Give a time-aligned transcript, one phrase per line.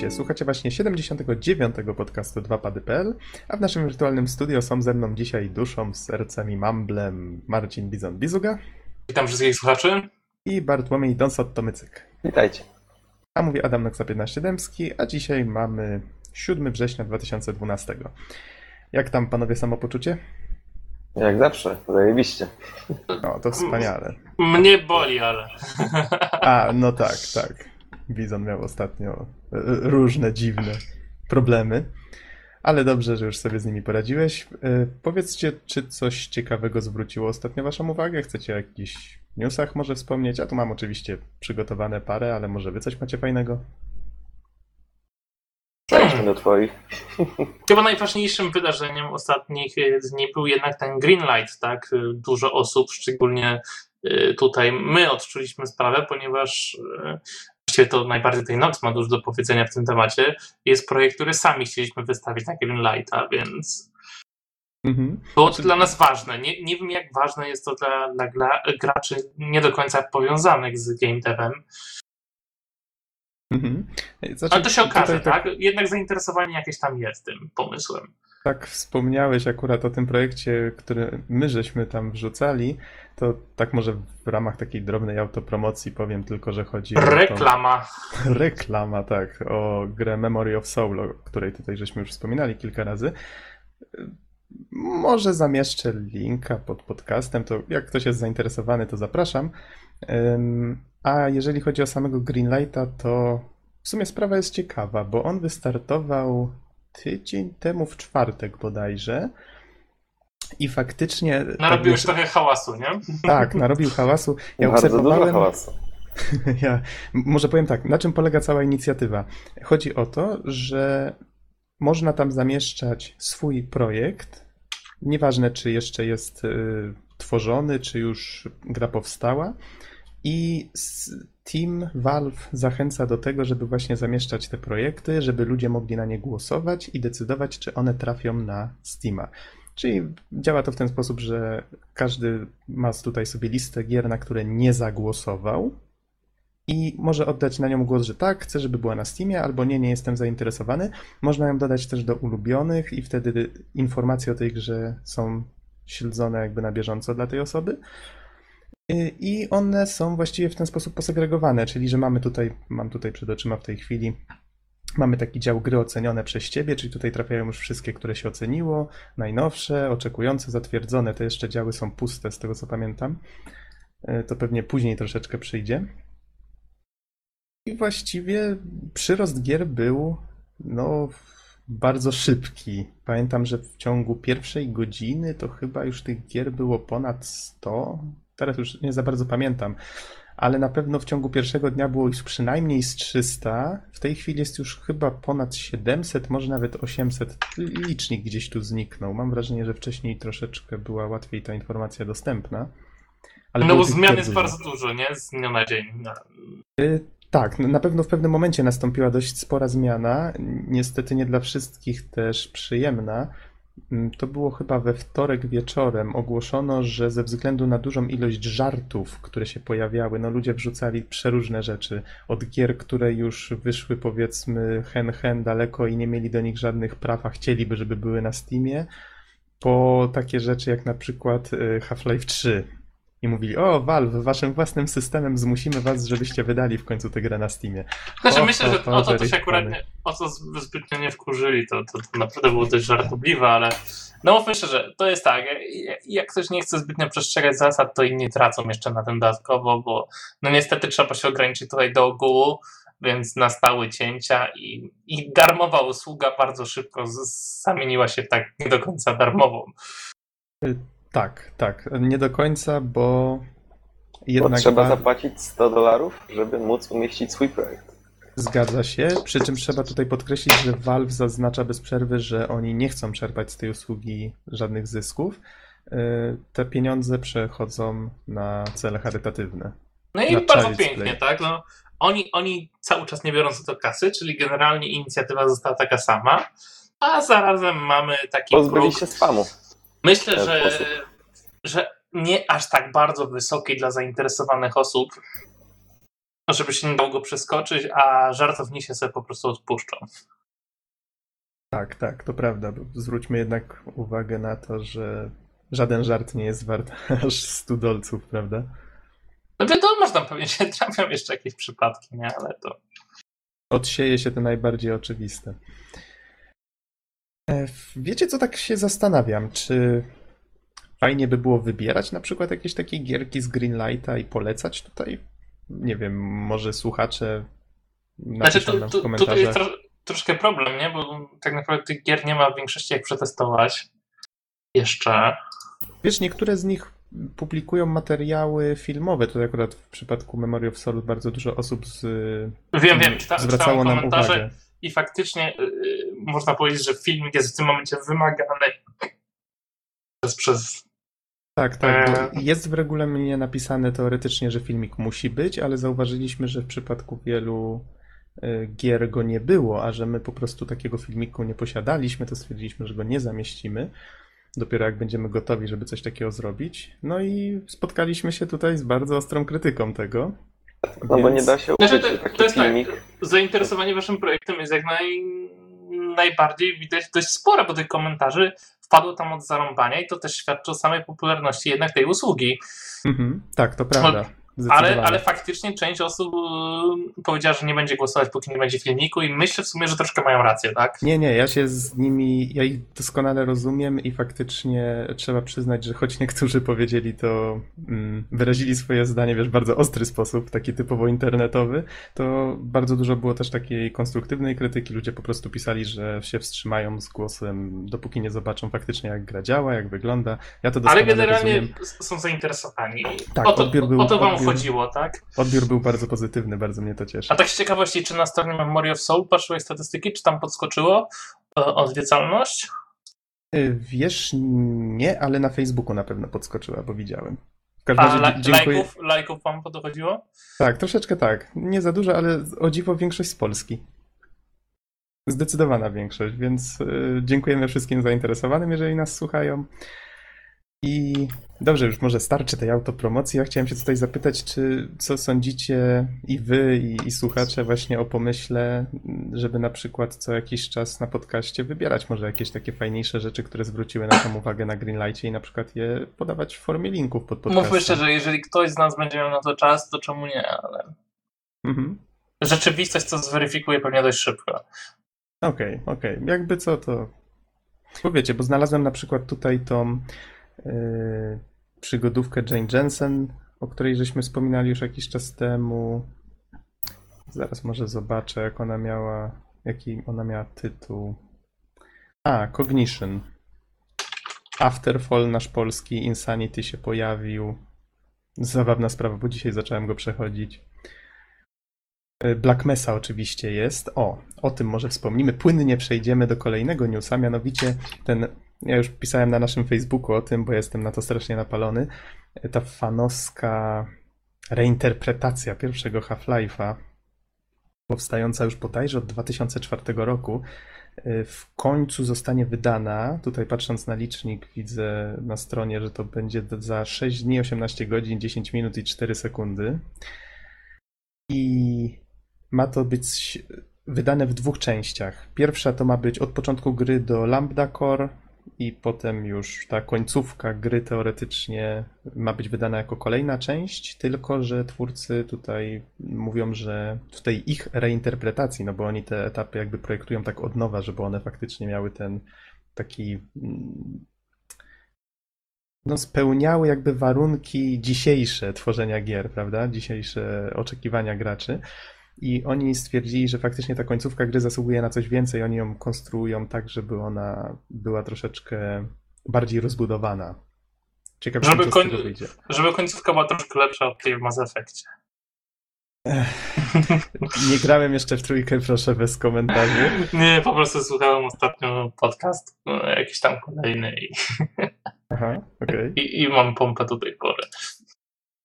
[0.00, 1.76] Witajcie, słuchacie właśnie 79.
[1.96, 3.14] podcastu 2pady.pl,
[3.48, 8.58] a w naszym wirtualnym studio są ze mną dzisiaj duszą, sercem i mamblem Marcin Bizon-Bizuga
[9.08, 10.08] Witam wszystkich słuchaczy.
[10.44, 12.00] i Bartłomiej Donsot-Tomycyk.
[12.24, 12.62] Witajcie.
[13.34, 16.00] A mówi Adam Noksa 15 Dębski, a dzisiaj mamy
[16.32, 17.96] 7 września 2012.
[18.92, 20.18] Jak tam panowie samopoczucie?
[21.16, 22.46] Jak zawsze, zajebiście.
[23.22, 24.14] O, to wspaniale.
[24.38, 25.48] Mnie boli, ale.
[26.32, 27.70] A, no tak, tak.
[28.10, 29.26] Bizon miał ostatnio e,
[29.82, 30.72] różne dziwne
[31.28, 31.84] problemy,
[32.62, 34.48] ale dobrze, że już sobie z nimi poradziłeś.
[34.62, 38.22] E, Powiedzcie, czy coś ciekawego zwróciło ostatnio Waszą uwagę?
[38.22, 40.38] Chcecie o jakichś newsach może wspomnieć?
[40.38, 43.58] Ja tu mam oczywiście przygotowane parę, ale może Wy coś macie fajnego?
[45.90, 46.72] Przejdźmy do twoich.
[47.68, 49.74] Chyba najważniejszym wydarzeniem ostatnich
[50.10, 51.90] dni był jednak ten green light, tak?
[52.14, 53.60] Dużo osób, szczególnie
[54.06, 57.18] y, tutaj my odczuliśmy sprawę, ponieważ y,
[57.70, 60.36] właściwie to najbardziej tej Nox ma dużo do powiedzenia w tym temacie.
[60.64, 63.90] Jest projekt, który sami chcieliśmy wystawić na green lighta, więc
[64.86, 65.20] Mhm.
[65.34, 66.38] było to Znaczy- dla nas ważne.
[66.38, 70.78] Nie, nie wiem, jak ważne jest to dla, dla gra, graczy nie do końca powiązanych
[70.78, 71.52] z game devem,
[73.52, 73.86] Mhm.
[74.36, 75.44] Znaczy, ale to się okaże, tutaj tak?
[75.58, 78.12] Jednak zainteresowanie jakieś tam jest tym pomysłem.
[78.44, 82.76] Tak wspomniałeś akurat o tym projekcie, który my żeśmy tam wrzucali,
[83.16, 83.92] to tak może
[84.24, 87.86] w ramach takiej drobnej autopromocji powiem tylko, że chodzi o tą- Reklama.
[88.26, 93.12] reklama, tak, o grę Memory of Soul, o której tutaj żeśmy już wspominali kilka razy.
[94.72, 99.50] Może zamieszczę linka pod podcastem, to jak ktoś jest zainteresowany, to zapraszam.
[101.02, 103.40] A jeżeli chodzi o samego Greenlighta, to
[103.82, 106.52] w sumie sprawa jest ciekawa, bo on wystartował
[106.92, 109.28] tydzień temu w czwartek bodajże.
[110.58, 111.44] I faktycznie.
[111.58, 112.86] Narobiłeś wiesz- trochę hałasu, nie?
[113.22, 114.36] Tak, narobił hałasu.
[114.58, 115.34] Ja Bardzo dużo obserwowałem.
[115.34, 115.72] hałasu.
[116.62, 119.24] Ja może powiem tak, na czym polega cała inicjatywa?
[119.64, 121.14] Chodzi o to, że
[121.80, 124.44] można tam zamieszczać swój projekt.
[125.02, 129.52] Nieważne, czy jeszcze jest y, tworzony, czy już gra powstała.
[130.24, 131.14] I s-
[131.52, 136.18] Team Valve zachęca do tego, żeby właśnie zamieszczać te projekty, żeby ludzie mogli na nie
[136.18, 139.28] głosować i decydować, czy one trafią na Steama.
[139.74, 140.02] Czyli
[140.32, 141.62] działa to w ten sposób, że
[141.94, 145.74] każdy ma tutaj sobie listę gier, na które nie zagłosował
[146.66, 149.78] i może oddać na nią głos, że tak, chcę, żeby była na Steamie, albo nie,
[149.78, 150.90] nie jestem zainteresowany.
[151.22, 155.42] Można ją dodać też do ulubionych i wtedy informacje o tej grze są
[155.86, 157.76] śledzone jakby na bieżąco dla tej osoby.
[158.90, 163.12] Y, I one są właściwie w ten sposób posegregowane, czyli że mamy tutaj, mam tutaj
[163.12, 164.16] przed oczyma w tej chwili,
[164.96, 168.88] mamy taki dział gry ocenione przez ciebie, czyli tutaj trafiają już wszystkie, które się oceniło,
[169.16, 173.18] najnowsze, oczekujące, zatwierdzone, te jeszcze działy są puste, z tego co pamiętam.
[174.08, 175.86] Y, To pewnie później troszeczkę przyjdzie.
[177.66, 178.56] I właściwie
[178.94, 180.16] przyrost gier był
[180.60, 181.08] no
[181.68, 182.86] bardzo szybki.
[183.04, 188.04] Pamiętam, że w ciągu pierwszej godziny to chyba już tych gier było ponad 100.
[188.40, 189.74] Teraz już nie za bardzo pamiętam,
[190.36, 193.80] ale na pewno w ciągu pierwszego dnia było już przynajmniej z 300.
[193.92, 197.38] W tej chwili jest już chyba ponad 700, może nawet 800.
[197.58, 199.14] Licznik gdzieś tu zniknął.
[199.14, 202.68] Mam wrażenie, że wcześniej troszeczkę była łatwiej ta informacja dostępna.
[203.52, 204.40] Ale No bo zmian jest dużo.
[204.40, 205.06] bardzo dużo, nie?
[205.14, 205.84] Z dnia na dzień.
[205.96, 206.10] No.
[207.30, 210.32] Tak, n- na pewno w pewnym momencie nastąpiła dość spora zmiana.
[210.68, 213.26] Niestety nie dla wszystkich też przyjemna.
[213.92, 216.16] Mm, To było chyba we wtorek wieczorem.
[216.16, 221.62] Ogłoszono, że ze względu na dużą ilość żartów, które się pojawiały, no ludzie wrzucali przeróżne
[221.62, 222.02] rzeczy.
[222.28, 226.96] Od gier, które już wyszły powiedzmy hen hen daleko i nie mieli do nich żadnych
[226.96, 228.86] praw, a chcieliby, żeby były na Steamie,
[229.60, 232.79] po takie rzeczy jak na przykład y, Half-Life 3.
[233.22, 237.38] I mówili, o Valve, waszym własnym systemem zmusimy was, żebyście wydali w końcu tę grę
[237.38, 237.84] na Steamie.
[238.20, 240.28] Znaczy O, myślę, o, że o, o to, to się akurat nie, o to
[240.60, 243.68] zbytnio nie wkurzyli, to, to, to naprawdę było dość żartobliwe, ale
[244.24, 245.44] no mówmy szczerze, to jest tak,
[246.06, 250.08] jak- ktoś nie chce zbytnio przestrzegać zasad, to inni tracą jeszcze na tym dodatkowo, bo
[250.42, 252.58] no niestety trzeba się ograniczyć tutaj do ogółu,
[253.02, 257.04] więc nastały cięcia i, i darmowa usługa bardzo szybko
[257.62, 259.64] zamieniła się tak nie do końca darmową.
[261.12, 263.38] Tak, tak, nie do końca, bo
[264.20, 267.90] Bo jednak trzeba Valve- zapłacić 100 dolarów, żeby móc umieścić swój projekt.
[268.36, 272.88] zgadza się, przy czym trzeba tutaj podkreślić, że Valve zaznacza bez przerwy, że oni nie
[272.88, 275.40] chcą czerpać z tej usługi żadnych zysków.
[275.92, 275.98] Yy,
[276.52, 279.72] Te pieniądze przechodzą na cele charytatywne.
[280.14, 281.18] No i bardzo pięknie, Play.
[281.18, 281.40] tak?
[281.40, 281.62] No,
[281.98, 286.46] oni, oni cały czas nie biorą za to kasy, czyli generalnie inicjatywa została taka sama,
[287.00, 288.98] a zarazem mamy taki Pozbyli próg.
[288.98, 289.44] się spamu.
[290.04, 290.86] Myślę, ten że, sposób.
[291.64, 295.08] że nie aż tak bardzo wysoki dla zainteresowanych osób.
[296.50, 299.96] żeby się nie dało go przeskoczyć, a żartownisie sobie po prostu odpuszczą.
[301.72, 302.72] Tak, tak, to prawda.
[302.94, 305.30] Zwróćmy jednak uwagę na to, że
[305.72, 306.92] żaden żart nie jest wart
[307.26, 308.62] aż 100 dolców, prawda?
[309.58, 312.36] No wiadomo, że tam pewnie się trafią jeszcze jakieś przypadki, nie?
[312.36, 312.80] Ale to...
[313.70, 315.54] Odsieje się te najbardziej oczywiste.
[317.48, 317.66] E,
[317.96, 319.50] Wiecie, co tak się zastanawiam?
[319.50, 320.04] Czy
[321.00, 325.18] fajnie by było wybierać na przykład jakieś takie gierki z Greenlighta i polecać tutaj?
[325.70, 327.44] Nie wiem, może słuchacze
[328.18, 329.38] Znaczy, napiszą tu, nam w tu, tutaj komentarzach.
[329.38, 329.66] jest tro,
[330.04, 330.90] troszkę problem, nie?
[330.90, 333.88] Bo tak naprawdę tych gier nie ma w większości jak przetestować.
[334.74, 335.36] Jeszcze.
[336.04, 336.92] Wiesz, niektóre z nich
[337.36, 339.26] publikują materiały filmowe.
[339.26, 342.00] Tutaj akurat w przypadku Memory of Soul bardzo dużo osób z,
[342.74, 344.50] Wiem, wiem, czyta, zwracało nam uwagę.
[344.82, 348.66] I faktycznie yy, można powiedzieć, że filmik jest w tym momencie wymagany
[350.20, 350.84] przez, przez
[351.54, 352.34] Tak, tak.
[352.34, 357.20] Bo jest w regulaminie napisane teoretycznie, że filmik musi być, ale zauważyliśmy, że w przypadku
[357.24, 357.84] wielu
[358.42, 362.36] e, gier go nie było, a że my po prostu takiego filmiku nie posiadaliśmy, to
[362.36, 363.90] stwierdziliśmy, że go nie zamieścimy.
[364.56, 366.96] Dopiero jak będziemy gotowi, żeby coś takiego zrobić.
[367.02, 370.32] No i spotkaliśmy się tutaj z bardzo ostrą krytyką tego.
[370.84, 372.88] No bo Więc- nie da się Znaczy, to, to jest filmik.
[372.90, 375.24] tak, zainteresowanie waszym projektem jest jak naj,
[376.16, 380.70] najbardziej widać dość spore, bo tych komentarzy wpadło tam od zarąbania i to też świadczy
[380.70, 382.58] o samej popularności jednak tej usługi.
[383.04, 384.24] Mhm, tak, to prawda.
[384.68, 386.34] Ale, ale faktycznie część osób
[387.16, 389.96] yy, powiedziała, że nie będzie głosować, póki nie będzie filmiku i myślę w sumie, że
[389.96, 391.02] troszkę mają rację, tak?
[391.02, 395.94] Nie, nie, ja się z nimi, ja ich doskonale rozumiem i faktycznie trzeba przyznać, że
[395.94, 401.08] choć niektórzy powiedzieli to, mm, wyrazili swoje zdanie, wiesz, w bardzo ostry sposób, taki typowo
[401.08, 401.82] internetowy,
[402.14, 404.94] to bardzo dużo było też takiej konstruktywnej krytyki.
[404.94, 409.42] Ludzie po prostu pisali, że się wstrzymają z głosem, dopóki nie zobaczą faktycznie, jak gra
[409.42, 410.38] działa, jak wygląda.
[410.62, 411.74] Ja to Ale doskonale generalnie rozumiem.
[412.00, 413.04] są zainteresowani.
[413.34, 415.22] Tak, o to, odbiór był- o to wam odbiór- chodziło, tak?
[415.36, 417.32] Odbiór był bardzo pozytywny, bardzo mnie to cieszy.
[417.32, 421.08] A tak z ciekawości, czy na stronie Memory of Soul patrzyłeś statystyki, czy tam podskoczyło
[421.58, 422.68] e, odwiedzalność?
[423.56, 427.36] Y, Wiesz, nie, ale na Facebooku na pewno podskoczyła, bo widziałem.
[427.80, 428.76] W każdym A razie dzie- dziękuję.
[428.76, 430.26] lajków, lajków wam dochodziło?
[430.58, 431.52] Tak, troszeczkę tak.
[431.54, 433.82] Nie za dużo, ale o dziwo większość z Polski.
[435.26, 439.64] Zdecydowana większość, więc y, dziękujemy wszystkim zainteresowanym, jeżeli nas słuchają.
[440.82, 441.28] I
[441.60, 443.38] dobrze, już może starczy tej autopromocji.
[443.38, 448.04] Ja chciałem się tutaj zapytać, czy co sądzicie i wy, i, i słuchacze właśnie o
[448.04, 448.86] pomyśle,
[449.32, 453.64] żeby na przykład co jakiś czas na podcaście wybierać może jakieś takie fajniejsze rzeczy, które
[453.64, 457.64] zwróciły naszą uwagę na Greenlightie i na przykład je podawać w formie linków pod podcastem.
[457.64, 460.48] Mówmy szczerze, jeżeli ktoś z nas będzie miał na to czas, to czemu nie?
[460.48, 460.84] Ale
[461.64, 461.98] Mhm.
[462.40, 464.64] rzeczywistość to zweryfikuje pewnie dość szybko.
[465.40, 466.18] Okej, okej.
[466.26, 467.08] Jakby co, to
[468.02, 470.00] powiecie, bo znalazłem na przykład tutaj tą
[471.80, 476.08] przygodówkę Jane Jensen, o której żeśmy wspominali już jakiś czas temu.
[477.28, 481.14] Zaraz może zobaczę, jak ona miała, jaki ona miała tytuł.
[482.24, 483.20] A, Cognition.
[484.58, 487.58] Afterfall nasz polski Insanity się pojawił.
[488.36, 490.64] Zabawna sprawa, bo dzisiaj zacząłem go przechodzić.
[492.36, 493.90] Black Mesa oczywiście jest.
[493.94, 495.32] O, o tym może wspomnimy.
[495.32, 497.74] Płynnie przejdziemy do kolejnego newsa, mianowicie
[498.04, 498.28] ten,
[498.62, 501.86] ja już pisałem na naszym Facebooku o tym, bo jestem na to strasznie napalony,
[502.52, 503.86] ta fanowska
[504.50, 506.74] reinterpretacja pierwszego Half-Life'a,
[507.86, 510.42] powstająca już bodajże od 2004 roku,
[511.24, 513.18] w końcu zostanie wydana.
[513.22, 518.20] Tutaj patrząc na licznik widzę na stronie, że to będzie za 6 dni, 18 godzin,
[518.20, 519.78] 10 minut i 4 sekundy.
[521.28, 521.98] I
[522.50, 523.42] ma to być
[523.86, 525.28] wydane w dwóch częściach.
[525.34, 528.08] Pierwsza to ma być od początku gry do Lambda Core
[528.60, 531.84] i potem już ta końcówka gry teoretycznie
[532.16, 537.68] ma być wydana jako kolejna część, tylko że twórcy tutaj mówią, że w tej ich
[537.72, 541.90] reinterpretacji, no bo oni te etapy jakby projektują tak od nowa, żeby one faktycznie miały
[541.90, 542.20] ten
[542.74, 544.04] taki mm,
[545.86, 549.68] no, spełniały jakby warunki dzisiejsze tworzenia gier, prawda?
[549.68, 551.60] Dzisiejsze oczekiwania graczy.
[552.20, 555.42] I oni stwierdzili, że faktycznie ta końcówka gry zasługuje na coś więcej.
[555.42, 558.86] Oni ją konstruują tak, żeby ona była troszeczkę
[559.28, 560.34] bardziej rozbudowana.
[561.20, 561.90] Ciekawe, Żeby co koń-.
[562.48, 564.84] Żeby końcówka była troszkę lepsza od tej w Mass Effectie.
[567.50, 569.90] Nie grałem jeszcze w trójkę, proszę, bez komentarzy.
[570.12, 574.08] Nie, po prostu słuchałem ostatnio podcast no, jakiś tam kolejny i,
[575.10, 575.92] Aha, okej.
[575.96, 577.42] i, i mam pompę do tej pory.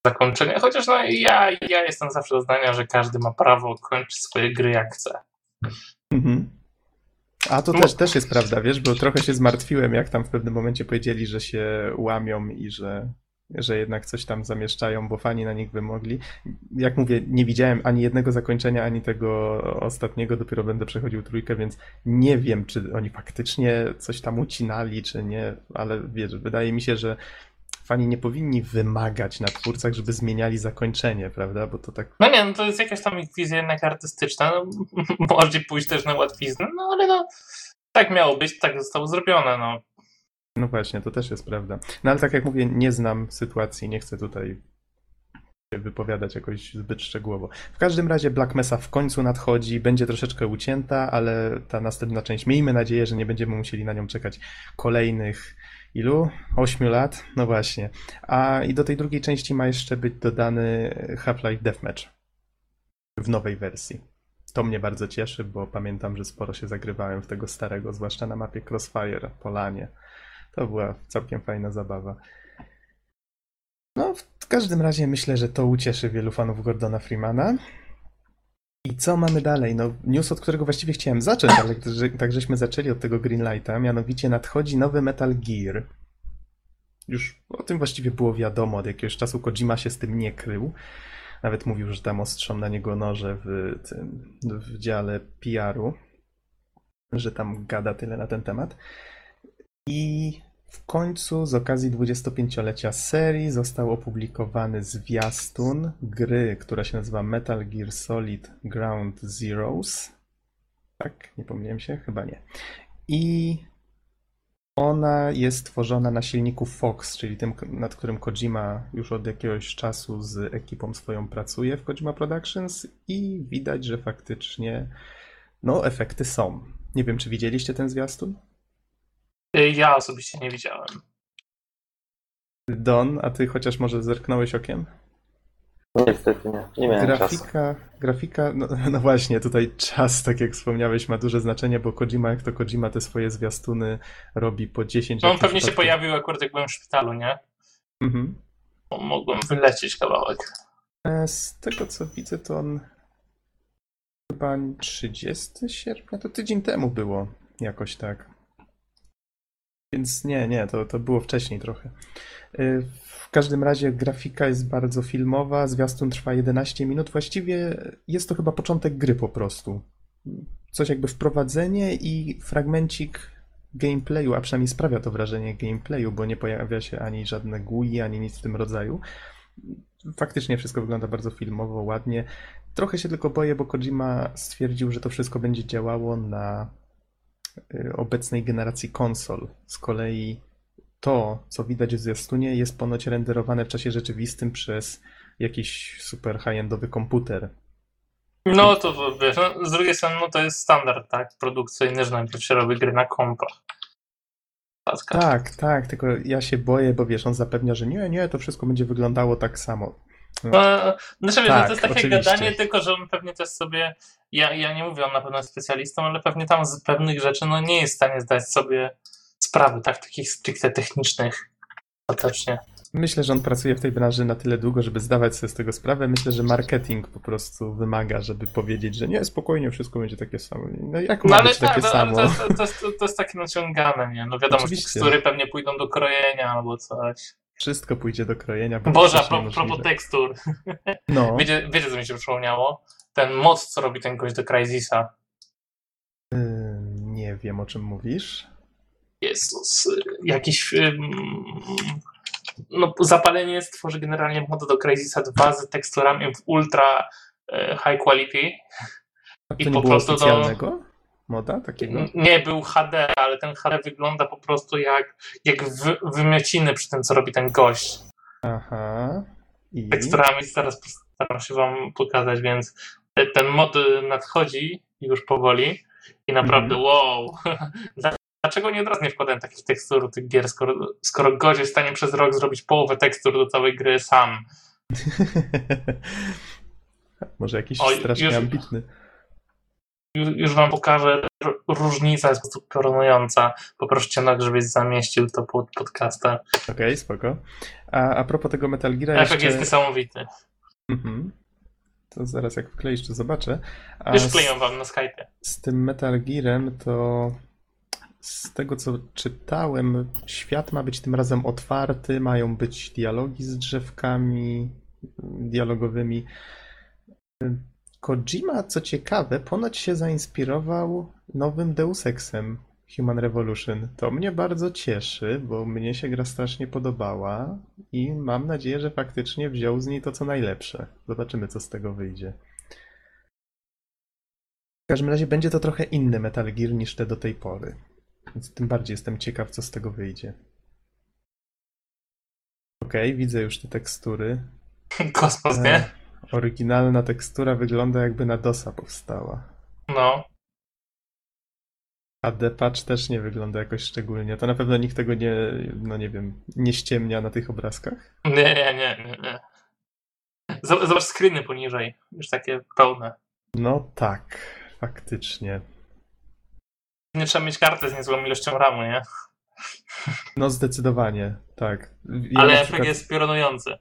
[0.05, 4.69] Zakończenia, chociaż no ja, ja jestem zawsze zdania, że każdy ma prawo kończyć swoje gry
[4.69, 5.19] jak chce.
[6.11, 6.49] Mhm.
[7.49, 7.79] A to No.
[7.81, 11.27] też, też jest prawda, wiesz, bo trochę się zmartwiłem, jak tam w pewnym momencie powiedzieli,
[11.27, 13.07] że się łamią i że
[13.49, 16.19] że jednak coś tam zamieszczają, bo fani na nich by mogli.
[16.75, 21.77] Jak mówię, nie widziałem ani jednego zakończenia, ani tego ostatniego, dopiero będę przechodził trójkę, więc
[22.05, 26.97] nie wiem, czy oni faktycznie coś tam ucinali, czy nie, ale wiesz, wydaje mi się,
[26.97, 27.17] że
[27.85, 31.67] fani nie powinni wymagać na twórcach, żeby zmieniali zakończenie, prawda?
[31.67, 34.51] Bo to tak No nie, no to jest jakaś tam wizja jednak artystyczna.
[34.51, 34.65] No,
[35.29, 37.27] może pójść też na łatwiznę, no ale no
[37.91, 39.81] tak miało być, tak zostało zrobione, no.
[40.55, 41.79] No właśnie, to też jest prawda.
[42.03, 44.61] No ale tak jak mówię, nie znam sytuacji, nie chcę tutaj
[45.73, 47.49] się wypowiadać jakoś zbyt szczegółowo.
[47.73, 52.45] W każdym razie Black Mesa w końcu nadchodzi, będzie troszeczkę ucięta, ale ta następna część,
[52.45, 54.39] miejmy nadzieję, że nie będziemy musieli na nią czekać
[54.75, 55.55] kolejnych
[55.95, 56.29] ilu?
[56.55, 57.23] Ośmiu lat?
[57.35, 57.89] No właśnie.
[58.21, 62.03] A i do tej drugiej części ma jeszcze być dodany Half-Life Deathmatch
[63.17, 64.01] w nowej wersji.
[64.53, 68.35] To mnie bardzo cieszy, bo pamiętam, że sporo się zagrywałem w tego starego, zwłaszcza na
[68.35, 69.87] mapie Crossfire, Polanie.
[70.55, 72.15] To była całkiem fajna zabawa.
[73.95, 77.53] No, w każdym razie myślę, że to ucieszy wielu fanów Gordona Freemana.
[78.85, 79.75] I co mamy dalej?
[79.75, 83.79] No, news, od którego właściwie chciałem zacząć, ale że- tak żeśmy zaczęli od tego Greenlighta,
[83.79, 85.83] mianowicie nadchodzi nowy Metal Gear.
[87.07, 90.73] Już o tym właściwie było wiadomo, od jakiegoś czasu Kojima się z tym nie krył.
[91.43, 95.93] Nawet mówił, że tam ostrzą na niego noże w, tym, w dziale PR-u,
[97.11, 98.75] że tam gada tyle na ten temat.
[99.89, 107.65] I w końcu z okazji 25-lecia serii został opublikowany zwiastun gry, która się nazywa Metal
[107.65, 110.11] Gear Solid Ground Zeroes.
[110.97, 111.29] Tak?
[111.37, 111.97] Nie pomyliłem się?
[111.97, 112.41] Chyba nie.
[113.07, 113.57] I
[114.75, 120.21] ona jest tworzona na silniku Fox, czyli tym, nad którym Kojima już od jakiegoś czasu
[120.21, 124.87] z ekipą swoją pracuje w Kojima Productions i widać, że faktycznie
[125.63, 126.63] no efekty są.
[126.95, 128.35] Nie wiem, czy widzieliście ten zwiastun?
[129.57, 130.87] Y, Ja osobiście nie widziałem.
[132.67, 134.85] Don, a ty chociaż może zerknąłeś okiem?
[136.07, 137.35] Niestety nie, nie miałem czasu.
[137.35, 142.29] Grafika, grafika, no, no właśnie, tutaj czas, tak jak wspomniałeś, ma duże znaczenie, bo Kojima,
[142.29, 143.99] jak to Kojima te swoje zwiastuny
[144.35, 147.39] robi po 10 No on pewnie się pojawił akurat jak byłem w szpitalu, nie?
[148.01, 148.35] Mhm.
[148.89, 150.53] Bo Mogłem wylecieć kawałek.
[151.03, 152.79] E, Z tego co widzę, to on
[154.31, 157.27] chyba 30 sierpnia, to tydzień temu było
[157.61, 158.34] jakoś tak.
[159.93, 161.89] Więc nie, nie, to, to było wcześniej trochę.
[162.59, 167.09] E, W każdym razie grafika jest bardzo filmowa, zwiastun trwa 11 minut.
[167.09, 167.77] Właściwie
[168.07, 169.81] jest to chyba początek gry po prostu.
[170.71, 173.19] Coś jakby wprowadzenie i fragmencik
[173.73, 178.19] gameplayu, a przynajmniej sprawia to wrażenie gameplayu, bo nie pojawia się ani żadne GUI, ani
[178.19, 178.99] nic w tym rodzaju.
[180.17, 182.23] Faktycznie wszystko wygląda bardzo filmowo, ładnie.
[182.73, 186.84] Trochę się tylko boję, bo Kojima stwierdził, że to wszystko będzie działało na y,
[187.97, 189.47] obecnej generacji konsol.
[189.65, 190.39] Z kolei
[190.99, 195.01] to, co widać w zwiastunie, jest ponoć renderowane w czasie rzeczywistym przez
[195.39, 197.49] jakiś super high-endowy komputer.
[198.45, 201.29] No to wiesz, no, z drugiej strony no, to jest standard, tak?
[201.39, 203.49] Produkcyjny, że najpierw się robi gry na kompach.
[204.83, 205.19] Paska.
[205.19, 208.65] Tak, tak, tylko ja się boję, bo wiesz, on zapewnia, że nie, nie, to wszystko
[208.65, 209.99] będzie wyglądało tak samo.
[210.43, 210.61] No,
[211.21, 212.31] znaczy, wiesz, Tak, no to jest takie oczywiście.
[212.31, 213.95] gadanie, tylko że on pewnie też sobie.
[214.31, 217.45] Ja, ja nie mówię, on na pewno jest specjalistą, ale pewnie tam z pewnych rzeczy
[217.45, 218.95] no, nie jest w stanie zdać sobie
[219.39, 221.49] sprawy, tak, takich stricte technicznych.
[222.07, 222.57] Ostatecznie.
[222.93, 225.71] Myślę, że on pracuje w tej branży na tyle długo, żeby zdawać sobie z tego
[225.71, 226.07] sprawę.
[226.07, 230.67] Myślę, że marketing po prostu wymaga, żeby powiedzieć, że nie, spokojnie, wszystko będzie takie samo.
[230.79, 232.15] No jak ma No ale być tak, takie no, samo?
[232.15, 234.25] to, to, to, jest, to jest takie naciągane, nie?
[234.25, 234.85] No wiadomo, Oczywiście.
[234.85, 237.33] tekstury pewnie pójdą do krojenia albo coś.
[237.55, 238.79] Wszystko pójdzie do krojenia.
[238.79, 240.33] bo Boże, pro, propos tekstur.
[241.07, 242.83] No, Wiecie, wiecie, co mi się przypomniało?
[243.13, 245.09] Ten moc, co robi ten gość do Crysisa.
[246.31, 246.39] yy,
[246.95, 248.47] nie wiem o czym mówisz.
[249.21, 249.87] Jezus,
[250.23, 250.73] jakiś.
[250.73, 251.11] ym,
[252.69, 257.09] No, zapalenie stworzy generalnie mod do Crysisa 2 z teksturami w ultra
[257.51, 258.51] e, high quality.
[259.49, 260.79] A I to po nie było prostu oficjalnego
[261.27, 261.99] moda takiego?
[262.15, 265.15] Nie był HD, ale ten HD wygląda po prostu jak,
[265.45, 267.99] jak wy, wymiociny przy tym, co robi ten gość.
[268.41, 269.23] Aha.
[269.73, 272.75] I Teksturami zaraz postaram się wam pokazać, więc
[273.33, 273.73] ten mod
[274.09, 275.83] nadchodzi już powoli
[276.27, 277.37] i naprawdę wow.
[278.43, 281.71] Dlaczego nie od razu nie wkładałem takich tekstur do tych gier, skoro, skoro gość jest
[281.71, 284.37] w stanie przez rok zrobić połowę tekstur do całej gry sam?
[287.39, 288.81] Może jakiś Oj, strasznie już- ambitny.
[290.15, 291.21] Już, już wam pokażę,
[291.67, 293.53] różnica jest po prostu piorunująca.
[293.77, 296.39] Poproście Nok, żebyś zamieścił to pod podcasta.
[296.69, 297.37] Okej, spoko.
[297.91, 299.45] A, a propos tego Metal Gear Efekt jeszcze...
[299.47, 300.25] jest niesamowity.
[300.89, 301.31] Mhm.
[302.09, 303.59] To zaraz jak wkleisz, to zobaczę.
[303.99, 305.27] A Już wkleję wam na Skype.
[305.41, 307.31] z tym Metal Gearem to
[308.19, 314.71] z tego co czytałem, świat ma być tym razem otwarty, mają być dialogi z drzewkami
[315.23, 316.25] dialogowymi.
[318.05, 322.57] Kojima, co ciekawe, ponoć się zainspirował nowym Deus Exem
[322.95, 323.87] Human Revolution.
[323.97, 327.59] To mnie bardzo cieszy, bo mnie się gra strasznie podobała
[327.91, 330.87] i mam nadzieję, że faktycznie wziął z niej to co najlepsze.
[331.07, 332.33] Zobaczymy, co z tego wyjdzie.
[334.83, 337.75] W każdym razie będzie to trochę inny Metal Gear niż te do tej pory.
[338.35, 340.33] Więc tym bardziej jestem ciekaw, co z tego wyjdzie.
[342.81, 344.41] Okej, widzę już te tekstury.
[345.13, 346.04] Kosmos, nie?
[346.31, 349.43] Oryginalna tekstura wygląda jakby na DOSa powstała.
[349.87, 350.23] No.
[352.23, 354.37] A Patch też nie wygląda jakoś szczególnie.
[354.37, 355.35] To na pewno nikt tego nie,
[355.75, 358.15] no nie wiem, nie ściemnia na tych obrazkach.
[358.25, 359.17] Nie, nie, nie, nie.
[359.21, 359.39] nie.
[360.63, 361.95] Zob- Zobacz screeny poniżej.
[362.11, 363.13] Już takie pełne.
[363.53, 364.37] No tak,
[364.79, 365.61] faktycznie.
[367.13, 369.01] Nie trzeba mieć karty z niezłą ilością ramu, nie?
[370.37, 371.91] No zdecydowanie, tak.
[372.05, 373.77] Ja Ale efekt przykład, jest piorunujący.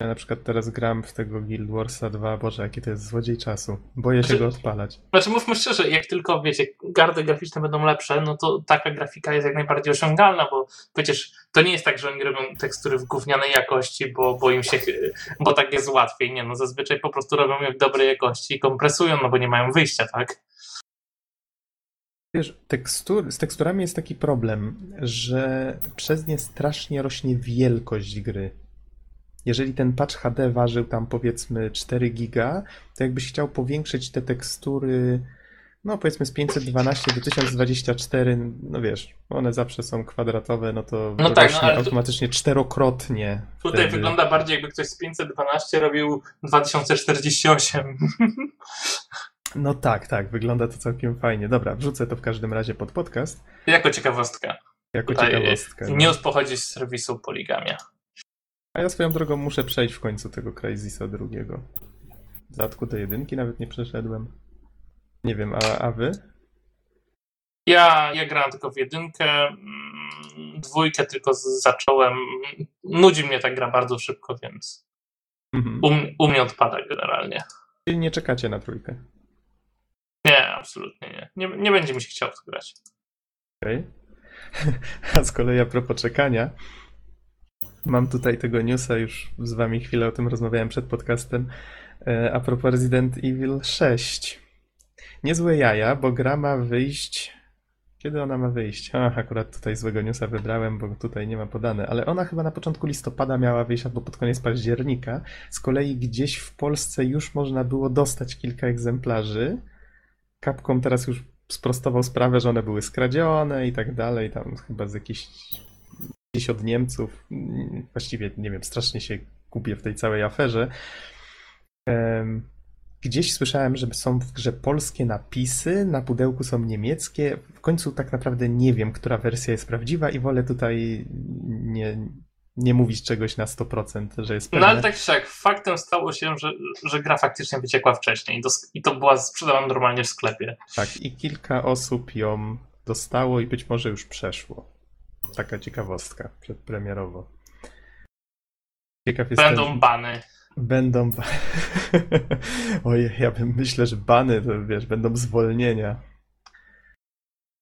[0.00, 2.36] Ja na przykład teraz gram w tego Guild Warsa 2.
[2.36, 3.78] Boże, jaki to jest złodziej czasu.
[3.96, 5.00] Boję się Znaczy- go odpalać.
[5.10, 9.46] Znaczy mówmy szczerze, jak tylko wiecie, karty graficzne będą lepsze, no to taka grafika jest
[9.46, 13.50] jak najbardziej osiągalna, bo przecież to nie jest tak, że oni robią tekstury w gównianej
[13.50, 14.78] jakości, bo, bo im się,
[15.44, 16.32] bo tak jest łatwiej.
[16.32, 19.48] Nie, no zazwyczaj po prostu robią je w dobrej jakości i kompresują, no bo nie
[19.48, 20.42] mają wyjścia, tak?
[22.34, 28.69] Wiesz, tekstur, z teksturami jest taki problem, że przez nie strasznie rośnie wielkość gry.
[29.46, 32.62] Jeżeli ten patch HD ważył tam powiedzmy 4 giga,
[32.98, 35.20] to jakbyś chciał powiększyć te tekstury,
[35.84, 41.30] no powiedzmy z 512 do 1024, no wiesz, one zawsze są kwadratowe, no to No
[41.30, 43.42] tak, no ale tu- automatycznie czterokrotnie.
[43.62, 43.92] Tutaj wtedy.
[43.96, 47.96] wygląda bardziej jakby ktoś z 512 robił 2048.
[49.54, 51.48] No tak, tak, wygląda to całkiem fajnie.
[51.48, 54.56] Dobra, wrzucę to w każdym razie pod podcast, jako ciekawostka.
[54.94, 55.86] jako Tutaj ciekawostkę.
[55.88, 55.96] no.
[55.96, 57.76] News pochodzi z serwisu Poligamia.
[58.74, 61.62] A ja swoją drogą muszę przejść w końcu tego Crysisa drugiego.
[62.50, 64.32] W dodatku do jedynki nawet nie przeszedłem.
[65.24, 66.12] Nie wiem, a, a wy?
[67.66, 69.60] Ja, ja grałem tylko w jedynkę, mm,
[70.60, 72.14] dwójkę tylko z- zacząłem.
[72.84, 74.90] Nudzi mnie ta gra bardzo szybko, więc
[75.52, 75.80] Mhm.
[76.18, 77.42] u, u mnie odpada generalnie.
[77.88, 79.04] Czyli nie czekacie na trójkę.
[80.24, 81.30] Nie, absolutnie nie.
[81.36, 82.74] Nie, nie będzie mi się chciało w to grać.
[83.62, 83.86] Okej.
[85.18, 86.50] A z kolei a propos czekania,
[87.86, 91.48] mam tutaj tego newsa, już z wami chwilę o tym rozmawiałem przed podcastem,
[92.06, 94.40] e, a propos Resident Evil 6.
[95.24, 97.40] Niezłe jaja, bo gra ma wyjść...
[97.98, 98.90] Kiedy ona ma wyjść?
[98.94, 102.50] Ach, akurat tutaj złego newsa wybrałem, bo tutaj nie ma podane, ale ona chyba na
[102.50, 105.20] początku listopada miała wyjść, albo pod koniec października.
[105.50, 109.58] Z kolei gdzieś w Polsce już można było dostać kilka egzemplarzy.
[110.44, 114.94] Capcom teraz już sprostował sprawę, że one były skradzione i tak dalej, tam chyba z
[114.94, 115.28] jakichś
[116.40, 117.26] gdzieś od Niemców.
[117.92, 119.18] Właściwie nie wiem, strasznie się
[119.50, 120.70] gubię w tej całej aferze.
[123.00, 127.38] Gdzieś słyszałem, że są w grze polskie napisy, na pudełku są niemieckie.
[127.54, 131.06] W końcu tak naprawdę nie wiem, która wersja jest prawdziwa i wolę tutaj
[131.48, 132.08] nie,
[132.56, 134.66] nie mówić czegoś na 100%, że jest No pewne.
[134.66, 136.52] ale tak czy siak, faktem stało się, że,
[136.84, 140.56] że gra faktycznie wyciekła wcześniej i to, i to była sprzedawana normalnie w sklepie.
[140.76, 144.79] Tak, i kilka osób ją dostało i być może już przeszło.
[145.36, 147.30] Taka ciekawostka przedpremierowo.
[149.08, 149.28] Ciekaw.
[149.28, 150.22] Będą bany.
[150.56, 151.10] Będą.
[152.84, 155.96] Ojej, ja bym myślę, że bany to wiesz, będą zwolnienia.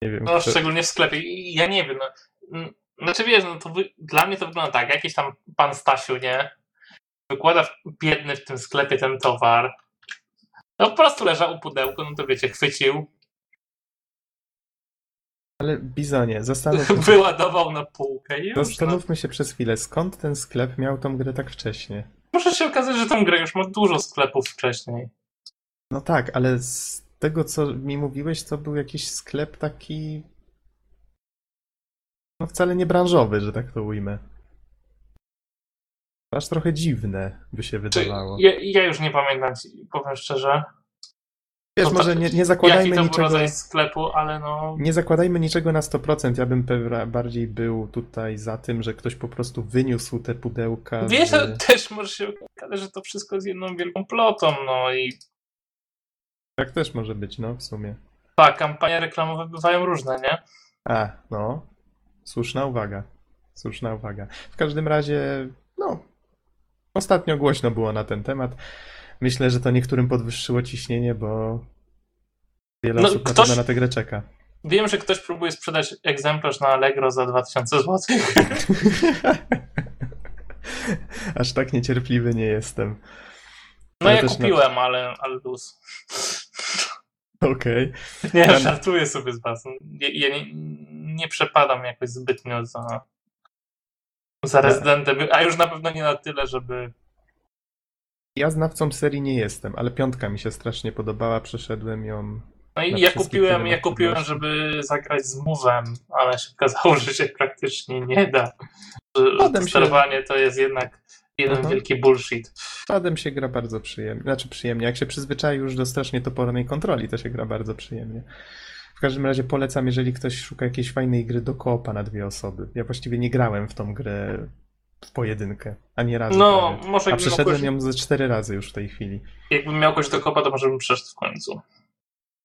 [0.03, 0.23] Nie wiem.
[0.23, 1.21] No, kto- szczególnie w sklepie.
[1.53, 1.99] Ja nie wiem.
[2.51, 2.69] No,
[3.03, 4.89] znaczy wiesz, no to wy, dla mnie to wygląda tak.
[4.89, 6.49] Jakiś tam pan Stasiu, nie?
[7.31, 7.69] Wykłada
[8.01, 9.71] biedny w tym sklepie ten towar.
[10.79, 13.11] No po prostu leżał u pudełku, no to wiecie, chwycił,
[15.59, 18.57] Ale Bizonie, zastanówmy, wyładował na półkę i już.
[18.57, 18.63] No.
[18.63, 22.07] zastanówmy się przez chwilę, skąd ten sklep miał tą grę tak wcześnie?
[22.33, 25.09] Może się okazać, że tą grę już ma dużo sklepów wcześniej.
[25.91, 30.23] No tak, ale z tego, co mi mówiłeś, to był jakiś sklep taki.
[32.39, 34.17] No wcale nie branżowy, że tak to ujmę.
[36.33, 38.37] Aż trochę dziwne by się wydawało.
[38.39, 39.53] ja, ja już nie pamiętam,
[39.91, 40.63] powiem szczerze.
[41.83, 43.21] Wiesz, no może tak, nie, nie Jaki zakładajmy był niczego.
[43.23, 44.75] rodzaj sklepu, ale no.
[44.79, 46.37] Nie zakładajmy niczego na 100%.
[46.39, 46.65] Ja bym
[47.07, 51.05] bardziej był tutaj za tym, że ktoś po prostu wyniósł te pudełka.
[51.07, 51.37] Wiesz, to
[51.67, 55.11] też może się okazać, że to wszystko jest jedną wielką plotą, no i
[56.55, 57.95] Tak też może być, no w sumie.
[58.35, 60.37] tak, kampanie reklamowe bywają różne, nie?
[60.85, 61.61] A, no.
[62.23, 63.03] Słuszna uwaga.
[63.53, 64.27] Słuszna uwaga.
[64.51, 65.99] W każdym razie, no.
[66.93, 68.51] Ostatnio głośno było na ten temat.
[69.21, 71.59] Myślę, że to niektórym podwyższyło ciśnienie, bo
[72.83, 74.21] wiele No, osób na ktoś- na tę grę czeka.
[74.63, 77.97] Wiem, że ktoś próbuje sprzedać egzemplarz na Allegro za 2000 zł.
[81.35, 82.89] Aż tak niecierpliwy nie jestem.
[84.01, 85.79] No Ale ja też na- kupiłem, ale, ale luz.
[87.41, 87.91] Okej.
[88.33, 89.63] Nie, Ja- żartuję sobie z was.
[89.99, 90.45] Ja, ja nie,
[91.15, 93.01] nie przepadam jakoś zbytnio za,
[94.45, 96.91] za rezydentem, a już na pewno nie na tyle, żeby.
[98.39, 102.41] Ja znawcą serii nie jestem, ale piątka mi się strasznie podobała, przeszedłem ją.
[102.75, 107.25] No i ja kupiłem, ja kupiłem, żeby zagrać z Move'em, ale się okazało, że się
[107.25, 108.51] praktycznie nie da.
[109.17, 111.01] Że, sterowanie to jest jednak
[111.37, 112.53] jeden wielki bullshit.
[112.87, 114.23] Padem się gra bardzo przyjemnie.
[114.23, 114.85] Znaczy przyjemnie.
[114.85, 118.23] Jak się przyzwyczai już do strasznie topornej kontroli, to się gra bardzo przyjemnie.
[118.95, 122.69] W każdym razie polecam, jeżeli ktoś szuka jakiejś fajnej gry do koopa na dwie osoby.
[122.75, 124.47] Ja właściwie nie grałem w tą grę
[125.05, 125.75] w pojedynkę.
[125.95, 126.39] Ani razu.
[126.39, 126.91] No, prawie.
[126.91, 129.21] może A przeszedłem kogoś, ją ze cztery razy już w tej chwili.
[129.51, 131.61] jakbym miał kogoś do kopa, to może bym przeszedł w końcu.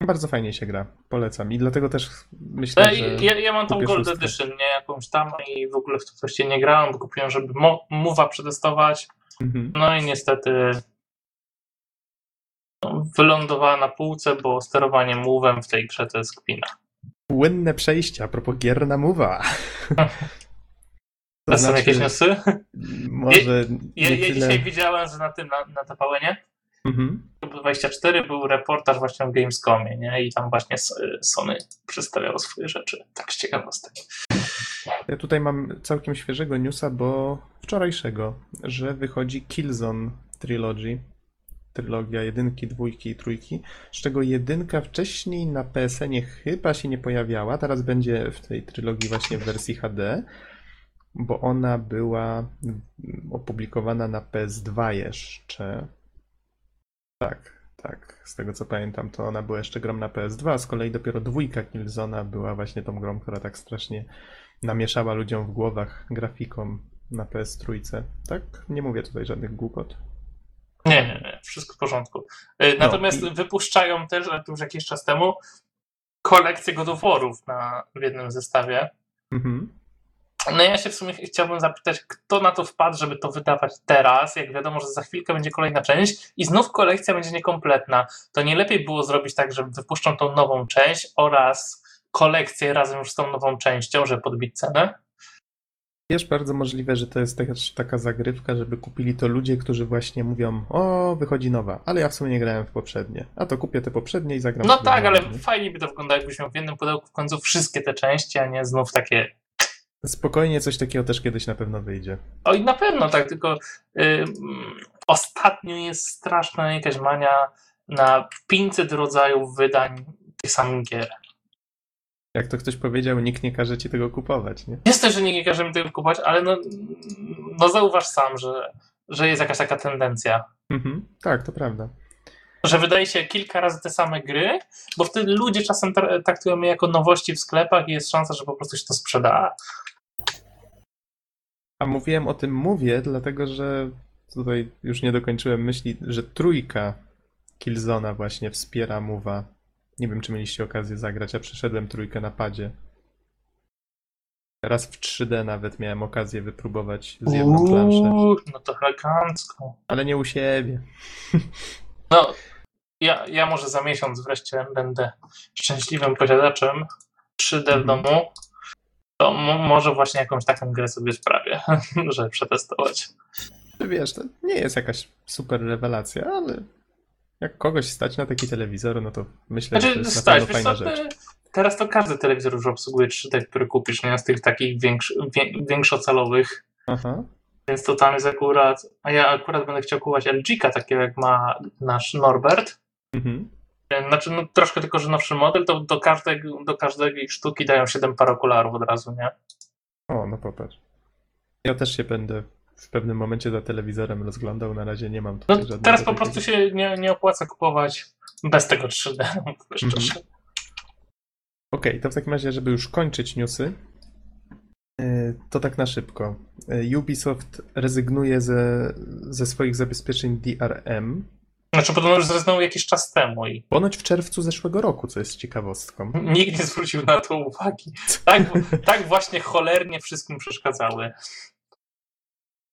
[0.06, 0.86] Bardzo fajnie się gra.
[1.08, 1.52] Polecam.
[1.52, 2.10] I dlatego też
[2.50, 3.24] myślę, No, że...
[3.24, 4.08] ja, ja mam tą Gold.
[4.08, 4.64] Edition, nie?
[4.74, 8.28] Jakąś tam i w ogóle w to właściwie nie grałem, bo kupiłem, żeby mo- Move'a
[8.28, 9.08] przetestować.
[9.40, 9.72] Mhm.
[9.74, 10.70] No i niestety
[13.16, 16.66] wylądowała na półce, bo sterowanie Move'em w tej grze to jest kpina.
[17.26, 19.42] Płynne przejścia, a propos gier na mowa.
[21.46, 22.36] To są jakieś newsy?
[23.10, 23.64] Może
[23.96, 24.34] Ja, ja tyle...
[24.34, 26.36] dzisiaj widziałem, że na tym, na, na TVN-ie,
[26.84, 27.22] Mhm.
[27.60, 30.24] 24 był reportaż właśnie w Gamescomie, nie?
[30.24, 30.76] I tam właśnie
[31.22, 33.04] Sony przedstawiało swoje rzeczy.
[33.14, 33.92] Tak z ciekawostek.
[35.08, 40.98] Ja tutaj mam całkiem świeżego newsa, bo wczorajszego, że wychodzi Killzone Trilogy.
[41.72, 47.58] Trylogia jedynki, dwójki i trójki, z czego jedynka wcześniej na PSN-ie chyba się nie pojawiała,
[47.58, 50.22] teraz będzie w tej trylogii właśnie w wersji HD,
[51.14, 52.80] bo ona była mm,
[53.30, 55.86] opublikowana na PS2 jeszcze.
[57.18, 60.66] Tak, tak, z tego co pamiętam, to ona była jeszcze grą na PS2, a z
[60.66, 64.04] kolei dopiero dwójka Killzona była właśnie tą grą, która tak strasznie
[64.62, 66.78] namieszała ludziom w głowach grafiką
[67.10, 68.02] na PS3.
[68.28, 68.42] Tak?
[68.68, 69.96] Nie mówię tutaj żadnych głupot.
[70.86, 72.26] Nie, nie, nie, wszystko w porządku.
[72.62, 75.34] Y, Natomiast i- wypuszczają też, ale to już jakiś czas temu,
[76.22, 76.88] kolekcję God
[77.46, 78.90] na, w jednym zestawie.
[79.32, 79.78] Mhm.
[80.52, 84.36] No ja się w sumie chciałbym zapytać, kto na to wpadł, żeby to wydawać teraz,
[84.36, 88.06] jak wiadomo, że za chwilkę będzie kolejna część i znów kolekcja będzie niekompletna.
[88.32, 93.10] To nie lepiej było zrobić tak, że wypuszczą tą nową część oraz kolekcję razem już
[93.10, 94.94] z tą nową częścią, żeby podbić cenę?
[96.10, 100.24] Wiesz, bardzo możliwe, że to jest też taka zagrywka, żeby kupili to ludzie, którzy właśnie
[100.24, 103.26] mówią, o, wychodzi nowa, ale ja w sumie nie grałem w poprzednie.
[103.36, 105.38] A to kupię te poprzednie i zagram No tak, ale nie?
[105.38, 108.46] fajnie by to wyglądało, jakbyś miał w jednym pudełku w końcu wszystkie te części, a
[108.46, 109.28] nie znów takie
[110.06, 112.18] Spokojnie coś takiego też kiedyś na pewno wyjdzie.
[112.44, 113.58] O i na pewno tak, tylko
[114.00, 114.34] ym,
[115.06, 117.48] ostatnio jest straszna jakaś mania
[117.88, 120.04] na 500 rodzajów wydań
[120.42, 121.08] tych samych gier.
[122.34, 124.78] Jak to ktoś powiedział, nikt nie każe ci tego kupować, nie?
[124.86, 126.56] Jest też, że nie każemy tego kupować, ale no,
[127.58, 128.72] no zauważ sam, że,
[129.08, 130.44] że jest jakaś taka tendencja.
[130.70, 131.08] Mhm.
[131.22, 131.88] Tak, to prawda.
[132.64, 134.58] Że wydaje się kilka razy te same gry,
[134.96, 138.44] bo wtedy ludzie czasem tra- traktują je jako nowości w sklepach i jest szansa, że
[138.44, 139.56] po prostu się to sprzeda.
[141.78, 143.90] A mówiłem o tym mówię, dlatego że
[144.34, 146.94] tutaj już nie dokończyłem myśli, że trójka
[147.58, 149.44] Killzona właśnie wspiera Mowa.
[149.98, 152.70] Nie wiem, czy mieliście okazję zagrać, ja przeszedłem trójkę na padzie.
[154.62, 159.74] Raz w 3D nawet miałem okazję wypróbować z jedną planszę, Uuu, no to elegancko.
[159.88, 160.80] ale nie u siebie.
[162.10, 162.32] No,
[163.00, 165.12] ja, ja może za miesiąc wreszcie będę
[165.54, 166.84] szczęśliwym posiadaczem
[167.42, 167.86] 3D w Mhm.
[167.86, 168.20] domu.
[169.16, 171.60] To mo- może właśnie jakąś taką grę sobie sprawię,
[172.14, 173.08] żeby przetestować.
[173.80, 176.62] Wiesz, to nie jest jakaś super rewelacja, ale
[177.40, 180.42] jak kogoś stać na taki telewizor, no to myślę, że to Znaczy, jest na stać,
[180.44, 181.14] wiesz fajna co, rzecz.
[181.52, 184.18] teraz to każdy telewizor już obsługuje 3D, który kupisz, nie?
[184.18, 186.64] Z tych takich większy, wię, większocalowych.
[186.86, 187.22] Aha.
[187.68, 188.86] Więc to tam jest akurat.
[189.02, 192.78] A ja akurat będę chciał kupować LG-ka, takiego jak ma nasz Norbert.
[193.12, 193.48] Mhm.
[194.08, 198.16] Znaczy, no, troszkę tylko, że nowszy model, to do każdej, do każdej sztuki dają 7
[198.16, 199.30] par okularów od razu, nie?
[200.08, 200.78] O, no popatrz.
[201.64, 202.42] Ja też się będę
[202.76, 206.14] w pewnym momencie za telewizorem rozglądał, na razie nie mam No tutaj żadnego teraz po
[206.14, 208.06] prostu się nie, nie opłaca kupować
[208.44, 209.36] bez tego 3D.
[209.46, 210.14] mówię szczerze.
[211.74, 213.72] Okej, to w takim razie, żeby już kończyć newsy,
[215.00, 216.36] yy, to tak na szybko.
[216.68, 221.24] Yy, Ubisoft rezygnuje ze, ze swoich zabezpieczeń DRM.
[221.74, 225.36] Znaczy, podobno już zrezygnował jakiś czas temu i Ponoć w czerwcu zeszłego roku, co jest
[225.36, 226.12] ciekawostką.
[226.22, 227.92] nikt nie zwrócił na to uwagi.
[228.24, 228.42] Tak,
[228.84, 231.12] tak właśnie cholernie wszystkim przeszkadzały.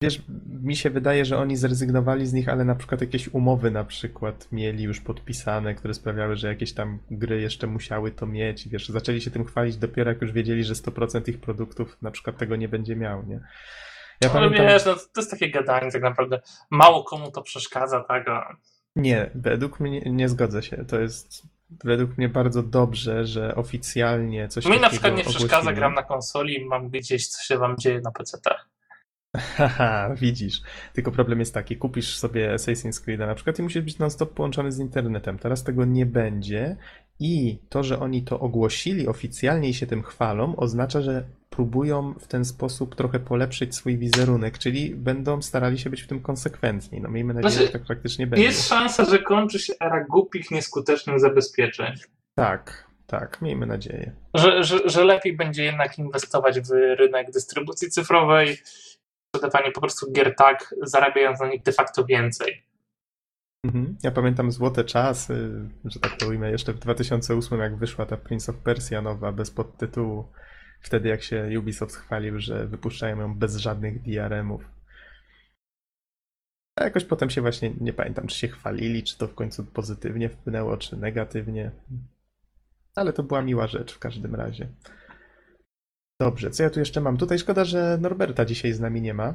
[0.01, 3.83] Wiesz, mi się wydaje, że oni zrezygnowali z nich, ale na przykład jakieś umowy na
[3.83, 8.67] przykład mieli już podpisane, które sprawiały, że jakieś tam gry jeszcze musiały to mieć.
[8.69, 12.37] Wiesz, zaczęli się tym chwalić dopiero jak już wiedzieli, że 100% ich produktów na przykład
[12.37, 13.39] tego nie będzie miał, nie?
[14.21, 14.67] Ja No pamiętam...
[14.67, 16.41] wiesz, no, to jest takie gadanie tak naprawdę.
[16.69, 18.27] Mało komu to przeszkadza, tak?
[18.27, 18.57] A
[18.95, 20.85] Nie, według mnie nie zgodzę się.
[20.85, 21.43] To jest
[21.83, 26.61] według mnie bardzo dobrze, że oficjalnie coś Mi na przykład nie przeszkadza, gram na konsoli
[26.61, 28.69] i mam gdzieś, co się wam dzieje na PC-tach.
[29.57, 30.61] Haha, widzisz.
[30.93, 34.71] Tylko problem jest taki, kupisz sobie Assassin's Creed na przykład i musisz być non-stop połączony
[34.71, 35.39] z internetem.
[35.39, 36.77] Teraz tego nie będzie
[37.21, 42.27] i to, że oni to ogłosili oficjalnie i się tym chwalą, oznacza, że próbują w
[42.27, 47.01] ten sposób trochę polepszyć swój wizerunek, czyli będą starali się być w tym konsekwentni.
[47.01, 48.45] No miejmy nadzieję, Znaczy, że tak faktycznie będzie.
[48.45, 51.93] Jest szansa, że kończy się era głupich, nieskutecznych zabezpieczeń.
[52.35, 54.11] Tak, tak, miejmy nadzieję.
[54.33, 58.57] Że, że, że lepiej będzie jednak inwestować w rynek dystrybucji cyfrowej,
[59.35, 62.63] sprzedawanie po prostu gier tak, zarabiając na nich de facto więcej.
[63.63, 63.97] Mhm.
[64.03, 65.51] Ja pamiętam złote czasy,
[65.85, 69.51] że tak to ujmę, jeszcze w 2008, jak wyszła ta Prince of Persia nowa, bez
[69.51, 70.31] podtytułu.
[70.81, 74.61] Wtedy jak się Ubisoft chwalił, że wypuszczają ją bez żadnych DRM-ów.
[76.75, 80.29] A jakoś potem się właśnie, nie pamiętam, czy się chwalili, czy to w końcu pozytywnie
[80.29, 81.71] wpłynęło, czy negatywnie.
[82.95, 84.67] Ale to była miła rzecz w każdym razie.
[86.19, 87.17] Dobrze, co ja tu jeszcze mam?
[87.17, 89.33] Tutaj szkoda, że Norberta dzisiaj z nami nie ma,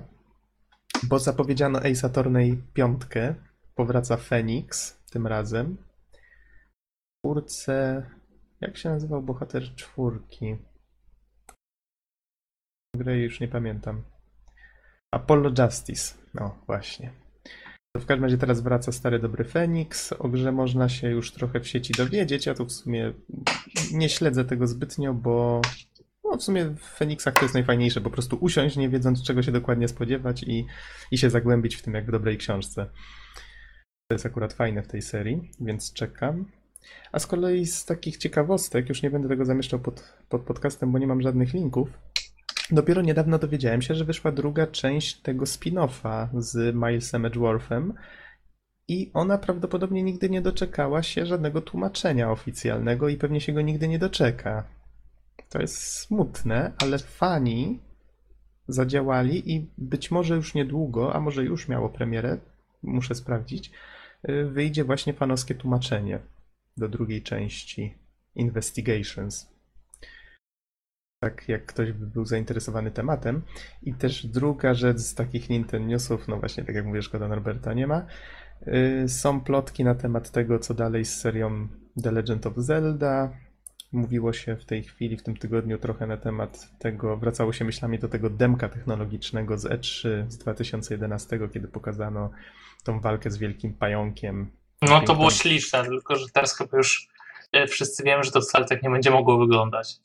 [1.09, 3.35] bo zapowiedziano Ace Attorney piątkę.
[3.77, 5.77] Powraca Phoenix tym razem.
[5.77, 8.07] W czwórce...
[8.61, 10.57] Jak się nazywał bohater czwórki?
[12.97, 14.05] Grę już nie pamiętam.
[15.11, 16.15] Apollo Justice.
[16.35, 17.13] No, właśnie.
[17.97, 20.13] W każdym razie teraz wraca stary dobry Phoenix.
[20.13, 22.47] O grze można się już trochę w sieci dowiedzieć.
[22.47, 23.13] Ja tu w sumie
[23.93, 25.61] nie śledzę tego zbytnio, bo
[26.25, 28.01] no w sumie w Phoenixach to jest najfajniejsze.
[28.01, 30.67] Po prostu usiąść, nie wiedząc czego się dokładnie spodziewać i,
[31.11, 32.91] i się zagłębić w tym jak w dobrej książce.
[34.09, 36.45] To jest akurat fajne w tej serii, więc czekam.
[37.13, 40.99] A z kolei z takich ciekawostek, już nie będę tego zamieszczał pod, pod podcastem, bo
[40.99, 41.89] nie mam żadnych linków.
[42.71, 47.95] Dopiero niedawno dowiedziałem się, że wyszła druga część tego spin-offa z Milesem Edgeworthem
[48.89, 53.89] i ona prawdopodobnie nigdy nie doczekała się żadnego tłumaczenia oficjalnego i pewnie się go nigdy
[53.89, 54.65] nie doczeka.
[55.49, 57.81] To jest smutne, ale fani
[58.69, 62.39] zadziałali i być może już niedługo, a może już miało premierę,
[62.83, 63.73] muszę sprawdzić,
[64.51, 66.19] wyjdzie właśnie fanowskie tłumaczenie
[66.77, 67.95] do drugiej części
[68.35, 69.57] Investigations.
[71.21, 73.43] Tak jak ktoś by był zainteresowany tematem.
[73.83, 77.75] I też druga rzecz z takich Nintendo Newsów, no właśnie tak jak mówię, szkoda Norberta
[77.75, 78.07] nie ma.
[79.05, 81.69] y, Są plotki na temat tego, co dalej z serią
[82.03, 83.33] The Legend of Zelda.
[83.93, 87.99] Mówiło się w tej chwili, w tym tygodniu trochę na temat tego, wracało się myślami
[87.99, 92.31] do tego demka technologicznego z E3 z 2011, kiedy pokazano
[92.87, 94.51] tą walkę z wielkim pająkiem.
[94.83, 97.09] No to było śliczne, tylko że teraz chyba już
[97.53, 99.97] e, wszyscy wiemy, że to wcale tak nie będzie mogło wyglądać.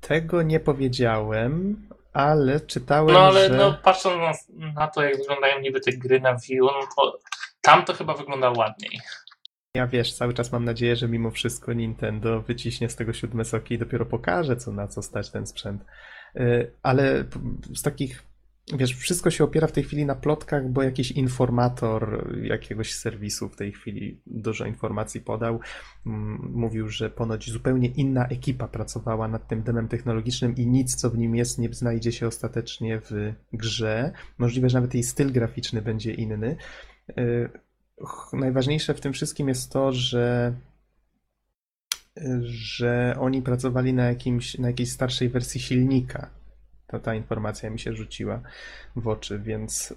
[0.00, 3.56] Tego nie powiedziałem, ale czytałem, No ale że...
[3.56, 7.18] no, patrząc na, na to, jak wyglądają niby te gry na Wii no to
[7.60, 9.00] tam to chyba wygląda ładniej.
[9.74, 13.74] Ja wiesz, cały czas mam nadzieję, że mimo wszystko Nintendo wyciśnie z tego siódme soki
[13.74, 15.84] i dopiero pokaże, co na co stać ten sprzęt.
[16.36, 17.24] Y, Ale
[17.74, 18.22] z takich,
[18.76, 23.56] wiesz, wszystko się opiera w tej chwili na plotkach, bo jakiś informator jakiegoś serwisu w
[23.56, 25.60] tej chwili dużo informacji podał.
[26.06, 31.10] Mm, Mówił, że ponoć zupełnie inna ekipa pracowała nad tym demem technologicznym i nic, co
[31.10, 34.12] w nim jest, nie znajdzie się ostatecznie w grze.
[34.38, 36.56] Możliwe, że nawet jej styl graficzny będzie inny.
[37.18, 37.48] Y,
[38.32, 40.54] najważniejsze w tym wszystkim jest to, że
[42.40, 46.37] że oni pracowali na, jakimś, na jakiejś starszej wersji silnika.
[46.88, 48.40] To ta informacja mi się rzuciła
[48.96, 49.94] w oczy, więc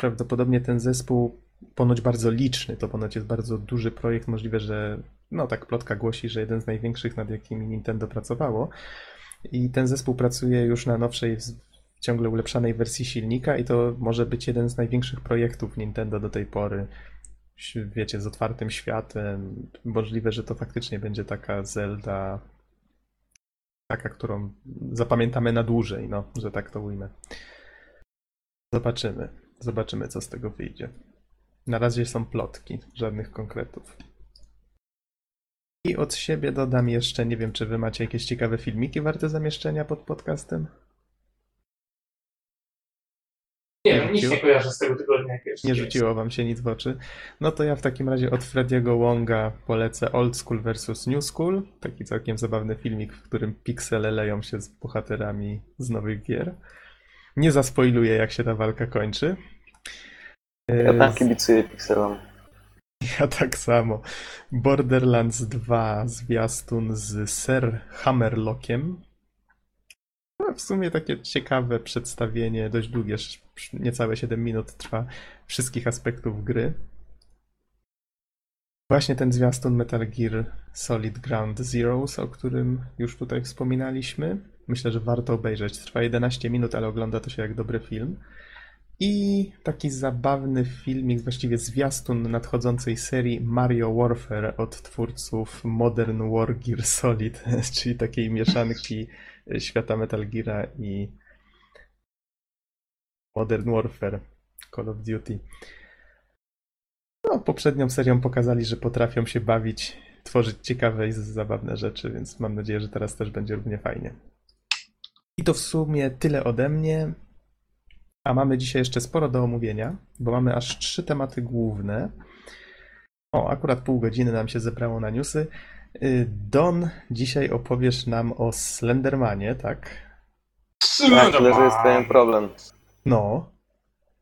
[0.00, 1.40] prawdopodobnie ten zespół
[1.74, 4.98] ponoć bardzo liczny, to ponoć jest bardzo duży projekt, możliwe, że
[5.30, 8.68] no tak plotka głosi, że jeden z największych, nad jakimi Nintendo pracowało.
[9.52, 11.36] I ten zespół pracuje już na nowszej,
[12.00, 16.46] ciągle ulepszanej wersji silnika i to może być jeden z największych projektów Nintendo do tej
[16.46, 16.86] pory.
[17.76, 19.66] Wiecie, z otwartym światem.
[19.84, 22.40] Możliwe, że to faktycznie będzie taka Zelda,
[23.90, 24.52] taka, którą
[24.92, 27.08] zapamiętamy na dłużej, no, że tak to ujmę.
[28.72, 29.28] Zobaczymy.
[29.60, 30.88] Zobaczymy, co z tego wyjdzie.
[31.66, 33.96] Na razie są plotki, żadnych konkretów.
[35.84, 39.84] I od siebie dodam jeszcze, nie wiem, czy wy macie jakieś ciekawe filmiki warte zamieszczenia
[39.84, 40.66] pod podcastem?
[43.88, 44.34] Nie Nie wiem, nic rzuciło?
[44.34, 45.34] nie kojarzę z tego tygodnia.
[45.64, 46.96] Nie rzuciło wam się nic w oczy.
[47.40, 51.62] No to ja w takim razie od Frediego Wonga polecę Old School vs New School.
[51.80, 56.54] Taki całkiem zabawny filmik, w którym piksele leją się z bohaterami z nowych gier.
[57.36, 59.36] Nie zaspoiluję, jak się ta walka kończy.
[60.68, 62.18] Ja E, tam kibicuję pikselom.
[63.20, 64.02] Ja tak samo.
[64.52, 69.02] Borderlands 2 zwiastun z Sir Hammerlockiem.
[70.40, 73.16] No, w sumie takie ciekawe przedstawienie, dość długie,
[73.72, 75.06] niecałe 7 minut trwa
[75.46, 76.74] wszystkich aspektów gry.
[78.90, 84.36] Właśnie ten zwiastun Metal Gear Solid Ground Zeroes, o którym już tutaj wspominaliśmy.
[84.68, 85.78] Myślę, że warto obejrzeć.
[85.78, 88.16] Trwa 11 minut, ale ogląda to się jak dobry film.
[89.00, 96.82] I taki zabawny filmik, właściwie zwiastun nadchodzącej serii Mario Warfare od twórców Modern War Gear
[96.82, 97.44] Solid,
[97.74, 99.06] czyli takiej mieszanki
[99.58, 101.08] świata Metal Geara i
[103.36, 104.20] Modern Warfare
[104.76, 105.38] Call of Duty.
[107.24, 112.54] No, poprzednią serią pokazali, że potrafią się bawić, tworzyć ciekawe i zabawne rzeczy, więc mam
[112.54, 114.14] nadzieję, że teraz też będzie równie fajnie.
[115.36, 117.12] I to w sumie tyle ode mnie.
[118.24, 122.10] A mamy dzisiaj jeszcze sporo do omówienia, bo mamy aż trzy tematy główne.
[123.32, 125.46] O, akurat pół godziny nam się zebrało na newsy.
[126.02, 130.08] Y, Don, dzisiaj opowiesz nam o Slendermanie, tak?
[131.10, 132.48] Tak, tyle, że jest pewien problem.
[133.06, 133.50] No,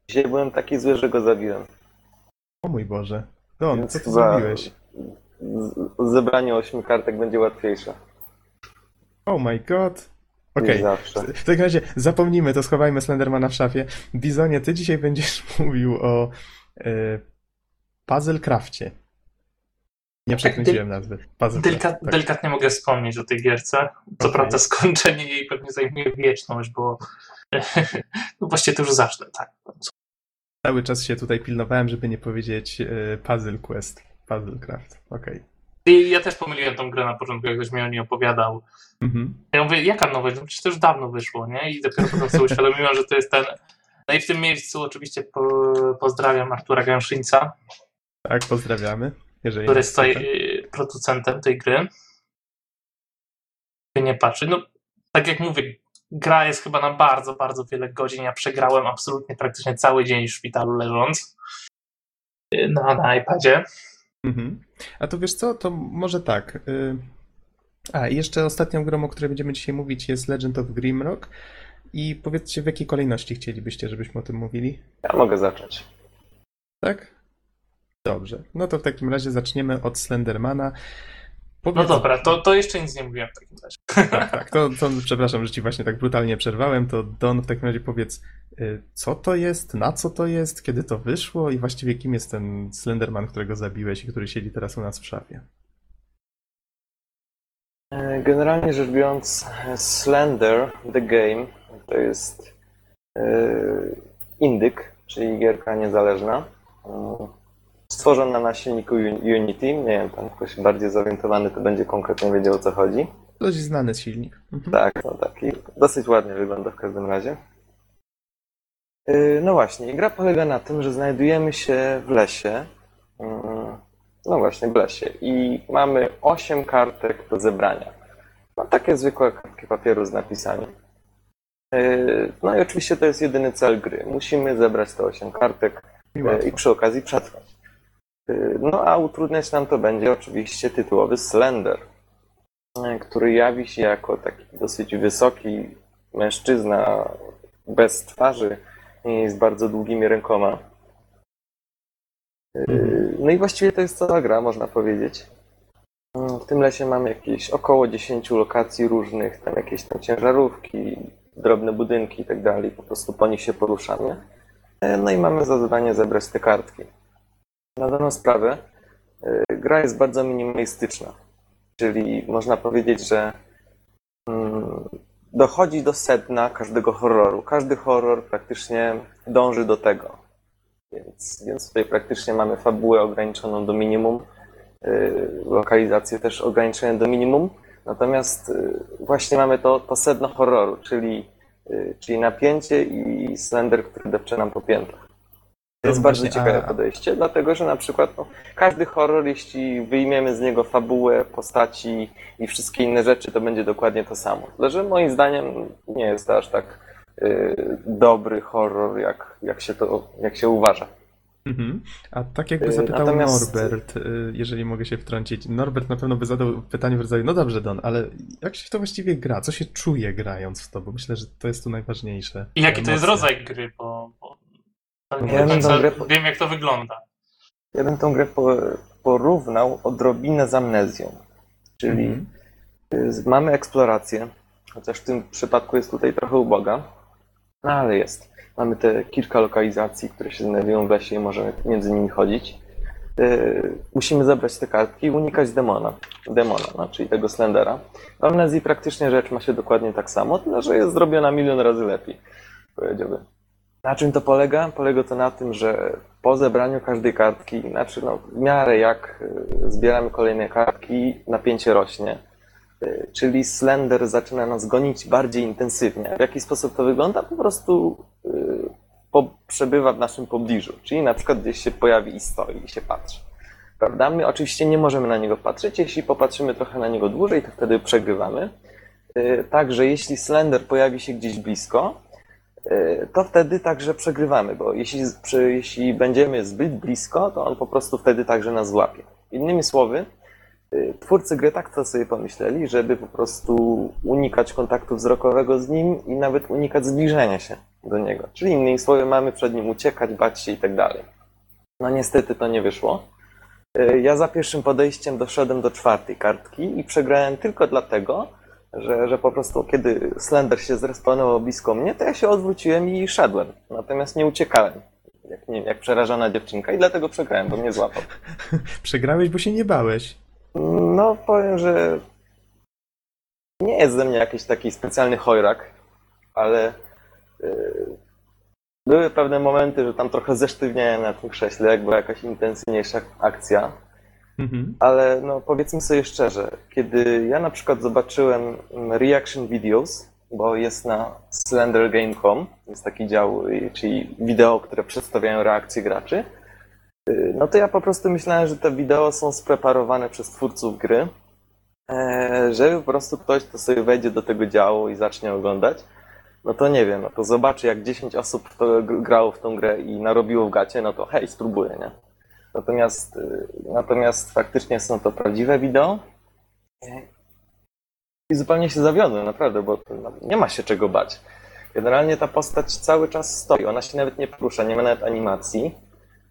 [0.08, 1.62] Dzisiaj byłem taki zły, że go zabiłem.
[2.62, 3.22] o mój Boże.
[3.60, 4.72] Don, Więc co ty chyba zrobiłeś?
[5.40, 7.94] z- Zebranie ośmiu kartek będzie łatwiejsze.
[9.26, 10.10] Oh my god.
[10.54, 11.20] Okej, zawsze.
[11.34, 13.84] w takim razie zapomnijmy, to schowajmy Slendermana w szafie.
[14.14, 16.30] Bizonie, ty dzisiaj będziesz mówił o
[16.80, 17.20] y,
[18.06, 18.90] Puzzle Crafcie.
[20.26, 21.18] Nie przekręciłem nazwy.
[21.38, 22.10] Puzzle Craft, tak.
[22.10, 23.88] Delikatnie mogę wspomnieć o tej gierce.
[24.18, 24.32] Co Okej.
[24.32, 26.98] prawda skończenie jej pewnie zajmuje wieczność, bo
[28.40, 29.50] no właściwie to już zacznę, tak.
[30.66, 34.02] Cały czas się tutaj pilnowałem, żeby nie powiedzieć y, Puzzle Quest.
[34.26, 35.00] Puzzle Craft.
[35.10, 35.42] Okej.
[35.86, 38.62] I ja też pomyliłem tą grę na początku, jak ktoś mi o niej opowiadał.
[39.00, 39.34] Mhm.
[39.52, 40.36] Ja mówię, jaka nowość?
[40.36, 41.70] No przecież to już dawno wyszło, nie?
[41.70, 43.44] I dopiero potem sobie uświadomiłem, że to jest ten...
[44.08, 47.52] No i w tym miejscu oczywiście po, pozdrawiam Artura Gęszyńca,
[48.22, 49.12] Tak, pozdrawiamy.
[49.46, 51.88] Jeżeli który jest tutaj y, producentem tej gry.
[53.96, 54.46] Nie patrzy.
[54.46, 54.62] No,
[55.12, 55.74] tak jak mówię,
[56.10, 58.24] gra jest chyba na bardzo, bardzo wiele godzin.
[58.24, 61.36] Ja przegrałem absolutnie praktycznie cały dzień w szpitalu leżąc
[62.54, 63.64] y, na, na iPadzie.
[64.24, 64.60] Mhm.
[64.98, 66.56] A to wiesz co, to może tak.
[66.68, 66.96] y,
[67.92, 71.28] A, i jeszcze ostatnią grą, o której będziemy dzisiaj mówić jest Legend of Grimrock.
[71.92, 74.82] I powiedzcie, w jakiej kolejności chcielibyście, żebyśmy o tym mówili?
[75.02, 75.84] Ja mogę zacząć.
[76.80, 77.15] Tak?
[78.12, 78.42] Dobrze.
[78.54, 80.72] No to w takim razie zaczniemy od Slendermana.
[81.66, 81.88] No Powiedz...
[81.88, 84.10] dobra, to, to jeszcze nic nie mówiłem w takim razie.
[84.10, 84.50] Tak, tak.
[84.50, 86.86] To, to przepraszam, że ci właśnie tak brutalnie przerwałem.
[86.86, 88.22] To Don, w takim razie powiedz,
[88.60, 92.30] y, co to jest, na co to jest, kiedy to wyszło i właściwie kim jest
[92.30, 95.40] ten Slenderman, którego zabiłeś i który siedzi teraz u nas w szafie.
[97.92, 101.46] E, Generalnie rzecz biorąc, Slender The Game
[101.86, 102.54] to jest
[103.18, 103.24] e,
[104.40, 106.44] indyk, czyli gierka niezależna,
[107.92, 109.74] stworzona na silniku Uni- Unity.
[109.74, 113.06] Nie wiem, tam ktoś bardziej zorientowany to będzie konkretnie wiedział o co chodzi.
[113.40, 114.40] Dość znany silnik.
[114.52, 114.72] Mhm.
[114.72, 117.36] Tak, no taki dosyć ładnie wygląda w każdym razie.
[119.08, 122.66] Yy, No właśnie, gra polega na tym, że znajdujemy się w lesie.
[123.20, 123.26] Yy,
[124.26, 125.10] No właśnie, w lesie.
[125.20, 127.92] I mamy 8 kartek do zebrania.
[128.56, 130.66] No takie zwykłe kartki papieru z napisami.
[131.72, 134.04] Yy, No i oczywiście to jest jedyny cel gry.
[134.06, 135.82] Musimy zebrać te 8 kartek
[136.14, 136.46] I łatwo.
[136.48, 137.55] i przy okazji przetrwać.
[138.30, 141.78] Y, No a utrudniać nam to będzie oczywiście tytułowy Slender,
[142.78, 145.76] y, który jawi się jako taki dosyć wysoki
[146.14, 147.08] mężczyzna
[147.66, 148.56] bez twarzy
[149.04, 150.58] i z bardzo długimi rękoma.
[152.56, 153.16] Y, Mhm.
[153.18, 155.26] No i właściwie to jest cała gra, można powiedzieć.
[156.14, 160.96] W tym lesie mamy jakieś około 10 lokacji różnych, tam jakieś tam ciężarówki,
[161.36, 162.70] drobne budynki i tak dalej.
[162.70, 164.16] Po prostu po nich się poruszamy.
[164.98, 166.82] No i mamy za zadanie zebrać te kartki.
[167.78, 168.58] Na daną sprawę
[169.22, 171.12] e, gra jest bardzo minimalistyczna,
[171.76, 173.32] czyli można powiedzieć, że
[174.28, 174.88] mm,
[175.32, 177.42] dochodzi do sedna każdego horroru.
[177.42, 178.94] Każdy horror praktycznie
[179.26, 180.18] dąży do tego.
[180.92, 184.20] Więc, więc tutaj praktycznie mamy fabułę ograniczoną do minimum,
[184.82, 184.90] e,
[185.44, 187.50] lokalizację też ograniczoną do minimum.
[187.86, 188.54] Natomiast e,
[189.00, 191.28] właśnie mamy to, to sedno horroru, czyli,
[192.00, 195.06] czyli napięcie i Slender, który depcze nam po piętach.
[195.86, 199.80] To jest bardzo właśnie, ciekawe a- podejście, dlatego że na przykład no, każdy horror, jeśli
[199.86, 204.46] wyjmiemy z niego fabułę, postaci i wszystkie inne rzeczy, to będzie dokładnie to samo.
[204.56, 205.44] Tyle, że moim zdaniem
[205.88, 206.64] nie jest to aż tak
[207.22, 210.86] y, dobry horror, jak, jak, się to, jak się uważa.
[211.46, 211.80] Mhm.
[212.10, 214.00] A tak jakby Y, zapytał natomiast- Norbert, y,
[214.34, 215.48] jeżeli mogę się wtrącić.
[215.48, 218.04] Norbert na pewno by zadał pytanie w rodzaju, no dobrze Don, ale
[218.42, 219.40] jak się w to właściwie gra?
[219.40, 220.80] Co się czuje grając w to?
[220.80, 222.46] Bo myślę, że to jest tu najważniejsze.
[222.54, 223.95] I jaki to jest rodzaj gry, bo,
[225.20, 227.00] nie Ja do bym końca tą grę wiem jak to wygląda.
[227.74, 228.50] Ja bym tą grę po,
[229.02, 231.16] porównał odrobinę z amnezją.
[231.76, 232.26] Czyli Mhm.
[232.94, 234.28] y, mamy eksplorację,
[234.74, 236.82] chociaż w tym przypadku jest tutaj trochę uboga,
[237.64, 238.30] no ale jest.
[238.56, 242.58] Mamy te kilka lokalizacji, które się znajdują w lesie i możemy między nimi chodzić.
[243.20, 245.92] Y, Musimy zebrać te kartki i unikać demona,
[246.26, 247.78] demona no, czyli tego Slendera.
[248.20, 251.84] W amnezji praktycznie rzecz ma się dokładnie tak samo, tyle że jest zrobiona milion razy
[251.84, 252.16] lepiej,
[252.76, 253.35] powiedziałbym.
[253.86, 254.68] Na czym to polega?
[254.68, 259.22] Polega to na tym, że po zebraniu każdej kartki, znaczy no, w miarę jak
[259.66, 262.18] y, zbieramy kolejne kartki, napięcie rośnie.
[262.82, 266.14] Y, Czyli Slender zaczyna nas gonić bardziej intensywnie.
[266.16, 267.22] W jaki sposób to wygląda?
[267.22, 268.28] Po prostu y,
[269.12, 270.72] po, przebywa w naszym pobliżu.
[270.82, 273.20] Czyli na przykład gdzieś się pojawi i stoi i się patrzy.
[273.78, 274.10] Prawda?
[274.10, 275.78] My oczywiście nie możemy na niego patrzeć.
[275.78, 278.48] Jeśli popatrzymy trochę na niego dłużej, to wtedy przegrywamy.
[279.50, 282.05] Także jeśli Slender pojawi się gdzieś blisko,
[283.12, 287.98] to wtedy także przegrywamy, bo jeśli, przy, jeśli będziemy zbyt blisko, to on po prostu
[287.98, 289.02] wtedy także nas złapie.
[289.32, 290.04] Innymi słowy,
[290.74, 293.54] y, twórcy gry tak to sobie pomyśleli, żeby po prostu
[294.04, 298.28] unikać kontaktu wzrokowego z nim i nawet unikać zbliżenia się do niego.
[298.32, 301.02] Czyli innymi słowy, mamy przed nim uciekać, bać się i tak dalej.
[301.80, 303.02] No niestety to nie wyszło.
[303.78, 308.28] Y, Ja za pierwszym podejściem doszedłem do czwartej kartki i przegrałem tylko dlatego,
[308.78, 313.08] że, że po prostu kiedy Slender się zrespawnował blisko mnie, to ja się odwróciłem i
[313.08, 313.52] szedłem.
[313.70, 314.72] Natomiast nie uciekałem,
[315.30, 318.02] jak, nie, jak przerażona dziewczynka i dlatego przegrałem, bo mnie złapał.
[318.82, 320.16] Przegrałeś, bo się nie bałeś.
[320.94, 322.00] No powiem, że
[323.60, 325.70] nie jest ze mnie jakiś taki specjalny chojrak,
[326.34, 326.72] ale
[327.40, 327.96] yy,
[328.86, 333.72] były pewne momenty, że tam trochę zesztywniałem na tym krześle, jak była jakaś intensywniejsza akcja.
[334.38, 334.74] Mhm.
[334.80, 338.56] Ale no powiedzmy sobie szczerze, kiedy ja na przykład zobaczyłem
[338.90, 346.24] reaction videos, bo jest na slendergame.com, jest taki dział, czyli wideo, które przedstawiają reakcje graczy,
[347.08, 351.08] y, no to ja po prostu myślałem, że te wideo są spreparowane przez twórców gry,
[351.90, 355.84] e, żeby po prostu ktoś, kto sobie wejdzie do tego działu i zacznie oglądać,
[356.44, 358.48] no to nie wiem, no to zobaczy jak 10 osób
[359.02, 362.05] grało w tą grę i narobiło w gacie, no to hej, spróbuję, nie?
[362.56, 365.98] Natomiast, y, natomiast faktycznie są to prawdziwe wideo.
[368.30, 371.20] I zupełnie się zawiodłem, naprawdę, bo no, nie ma się czego bać.
[371.74, 375.74] Generalnie ta postać cały czas stoi, ona się nawet nie porusza, nie ma nawet animacji.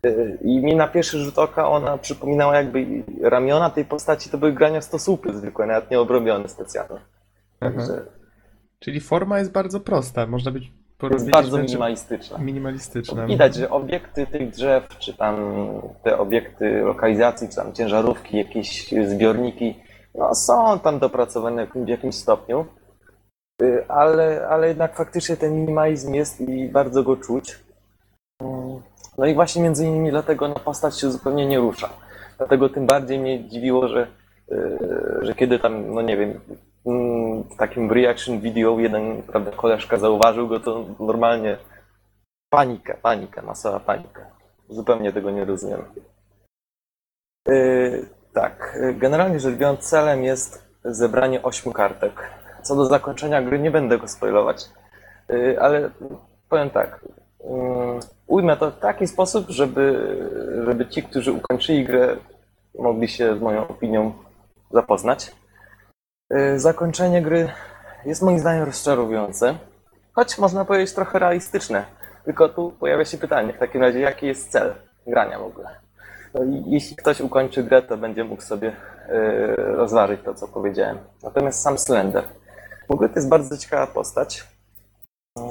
[0.05, 4.53] Y, I mi na pierwszy rzut oka ona przypominała jakby ramiona tej postaci to były
[4.53, 6.99] grania stosłupy zwykłe, nawet nie obrobione specjalnie.
[7.59, 8.05] Także
[8.79, 10.71] Czyli forma jest bardzo prosta, można być
[11.11, 12.37] jest bardzo minimalistyczna.
[12.37, 13.25] minimalistyczna.
[13.25, 15.35] Widać, że obiekty tych drzew, czy tam
[16.03, 19.75] te obiekty lokalizacji, czy tam ciężarówki, jakieś zbiorniki,
[20.15, 22.65] no są tam dopracowane w jakimś stopniu,
[23.61, 27.59] Y, ale, ale jednak faktycznie ten minimalizm jest i bardzo go czuć.
[28.41, 28.81] Mm,
[29.17, 31.89] No i właśnie między innymi dlatego no, postać się zupełnie nie rusza.
[32.37, 34.07] Dlatego tym bardziej mnie dziwiło, że,
[34.51, 34.77] y,
[35.21, 36.39] że kiedy tam, no nie wiem,
[37.51, 41.57] w takim reaction video jeden prawda, koleżka zauważył go, to normalnie
[42.55, 44.25] Panikę, panikę, masowa panika.
[44.69, 45.81] Zupełnie tego nie rozumiem.
[47.47, 52.31] Yy, tak, yy, generalnie rzecz biorąc, celem jest zebranie ośmiu kartek.
[52.63, 54.65] Co do zakończenia gry, nie będę go spoilować,
[55.29, 55.89] yy, ale
[56.49, 56.99] powiem tak.
[57.39, 57.49] Yy,
[58.27, 59.83] ujmę to w taki sposób, żeby,
[60.65, 62.17] żeby ci, którzy ukończyli grę,
[62.79, 64.13] mogli się z moją opinią
[64.71, 65.31] zapoznać.
[66.29, 67.49] Yy, zakończenie gry
[68.05, 69.57] jest moim zdaniem rozczarowujące,
[70.13, 71.85] choć można powiedzieć trochę realistyczne.
[72.25, 74.75] Tylko tu pojawia się pytanie, w takim razie jaki jest cel
[75.07, 75.69] grania w ogóle?
[76.33, 78.75] No jeśli ktoś ukończy grę, to będzie mógł sobie
[79.09, 80.97] yy, rozważyć to, co powiedziałem.
[81.23, 82.23] Natomiast sam Slender.
[82.87, 84.47] W ogóle to jest bardzo ciekawa postać.
[85.37, 85.43] Yy,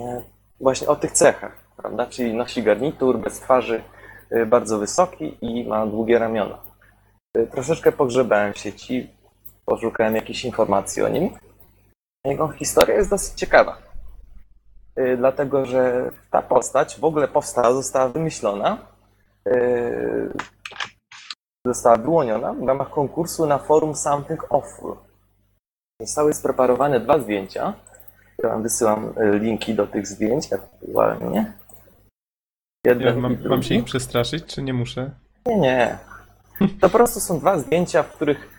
[0.61, 2.07] właśnie o tych cechach, prawda?
[2.07, 3.83] Czyli nosi garnitur, bez twarzy,
[4.47, 6.59] bardzo wysoki i ma długie ramiona.
[7.51, 9.14] Troszeczkę pogrzebałem w sieci,
[9.66, 11.30] poszukałem jakichś informacji o nim.
[12.24, 13.78] Jego historia jest dosyć ciekawa.
[14.98, 18.78] Y, dlatego że ta postać w ogóle powstała, została wymyślona,
[19.48, 20.32] y,
[21.66, 24.96] została wyłoniona w ramach konkursu na forum Something Awful.
[26.00, 27.72] Zostały spreparowane dwa zdjęcia.
[28.42, 31.52] Ja wam wysyłam y, linki do tych zdjęć aktualnie.
[32.86, 35.10] Jeden Ja mam, mam się ich przestraszyć, czy nie muszę?
[35.46, 35.98] Nie, nie.
[36.80, 38.53] To po prostu są dwa zdjęcia, w których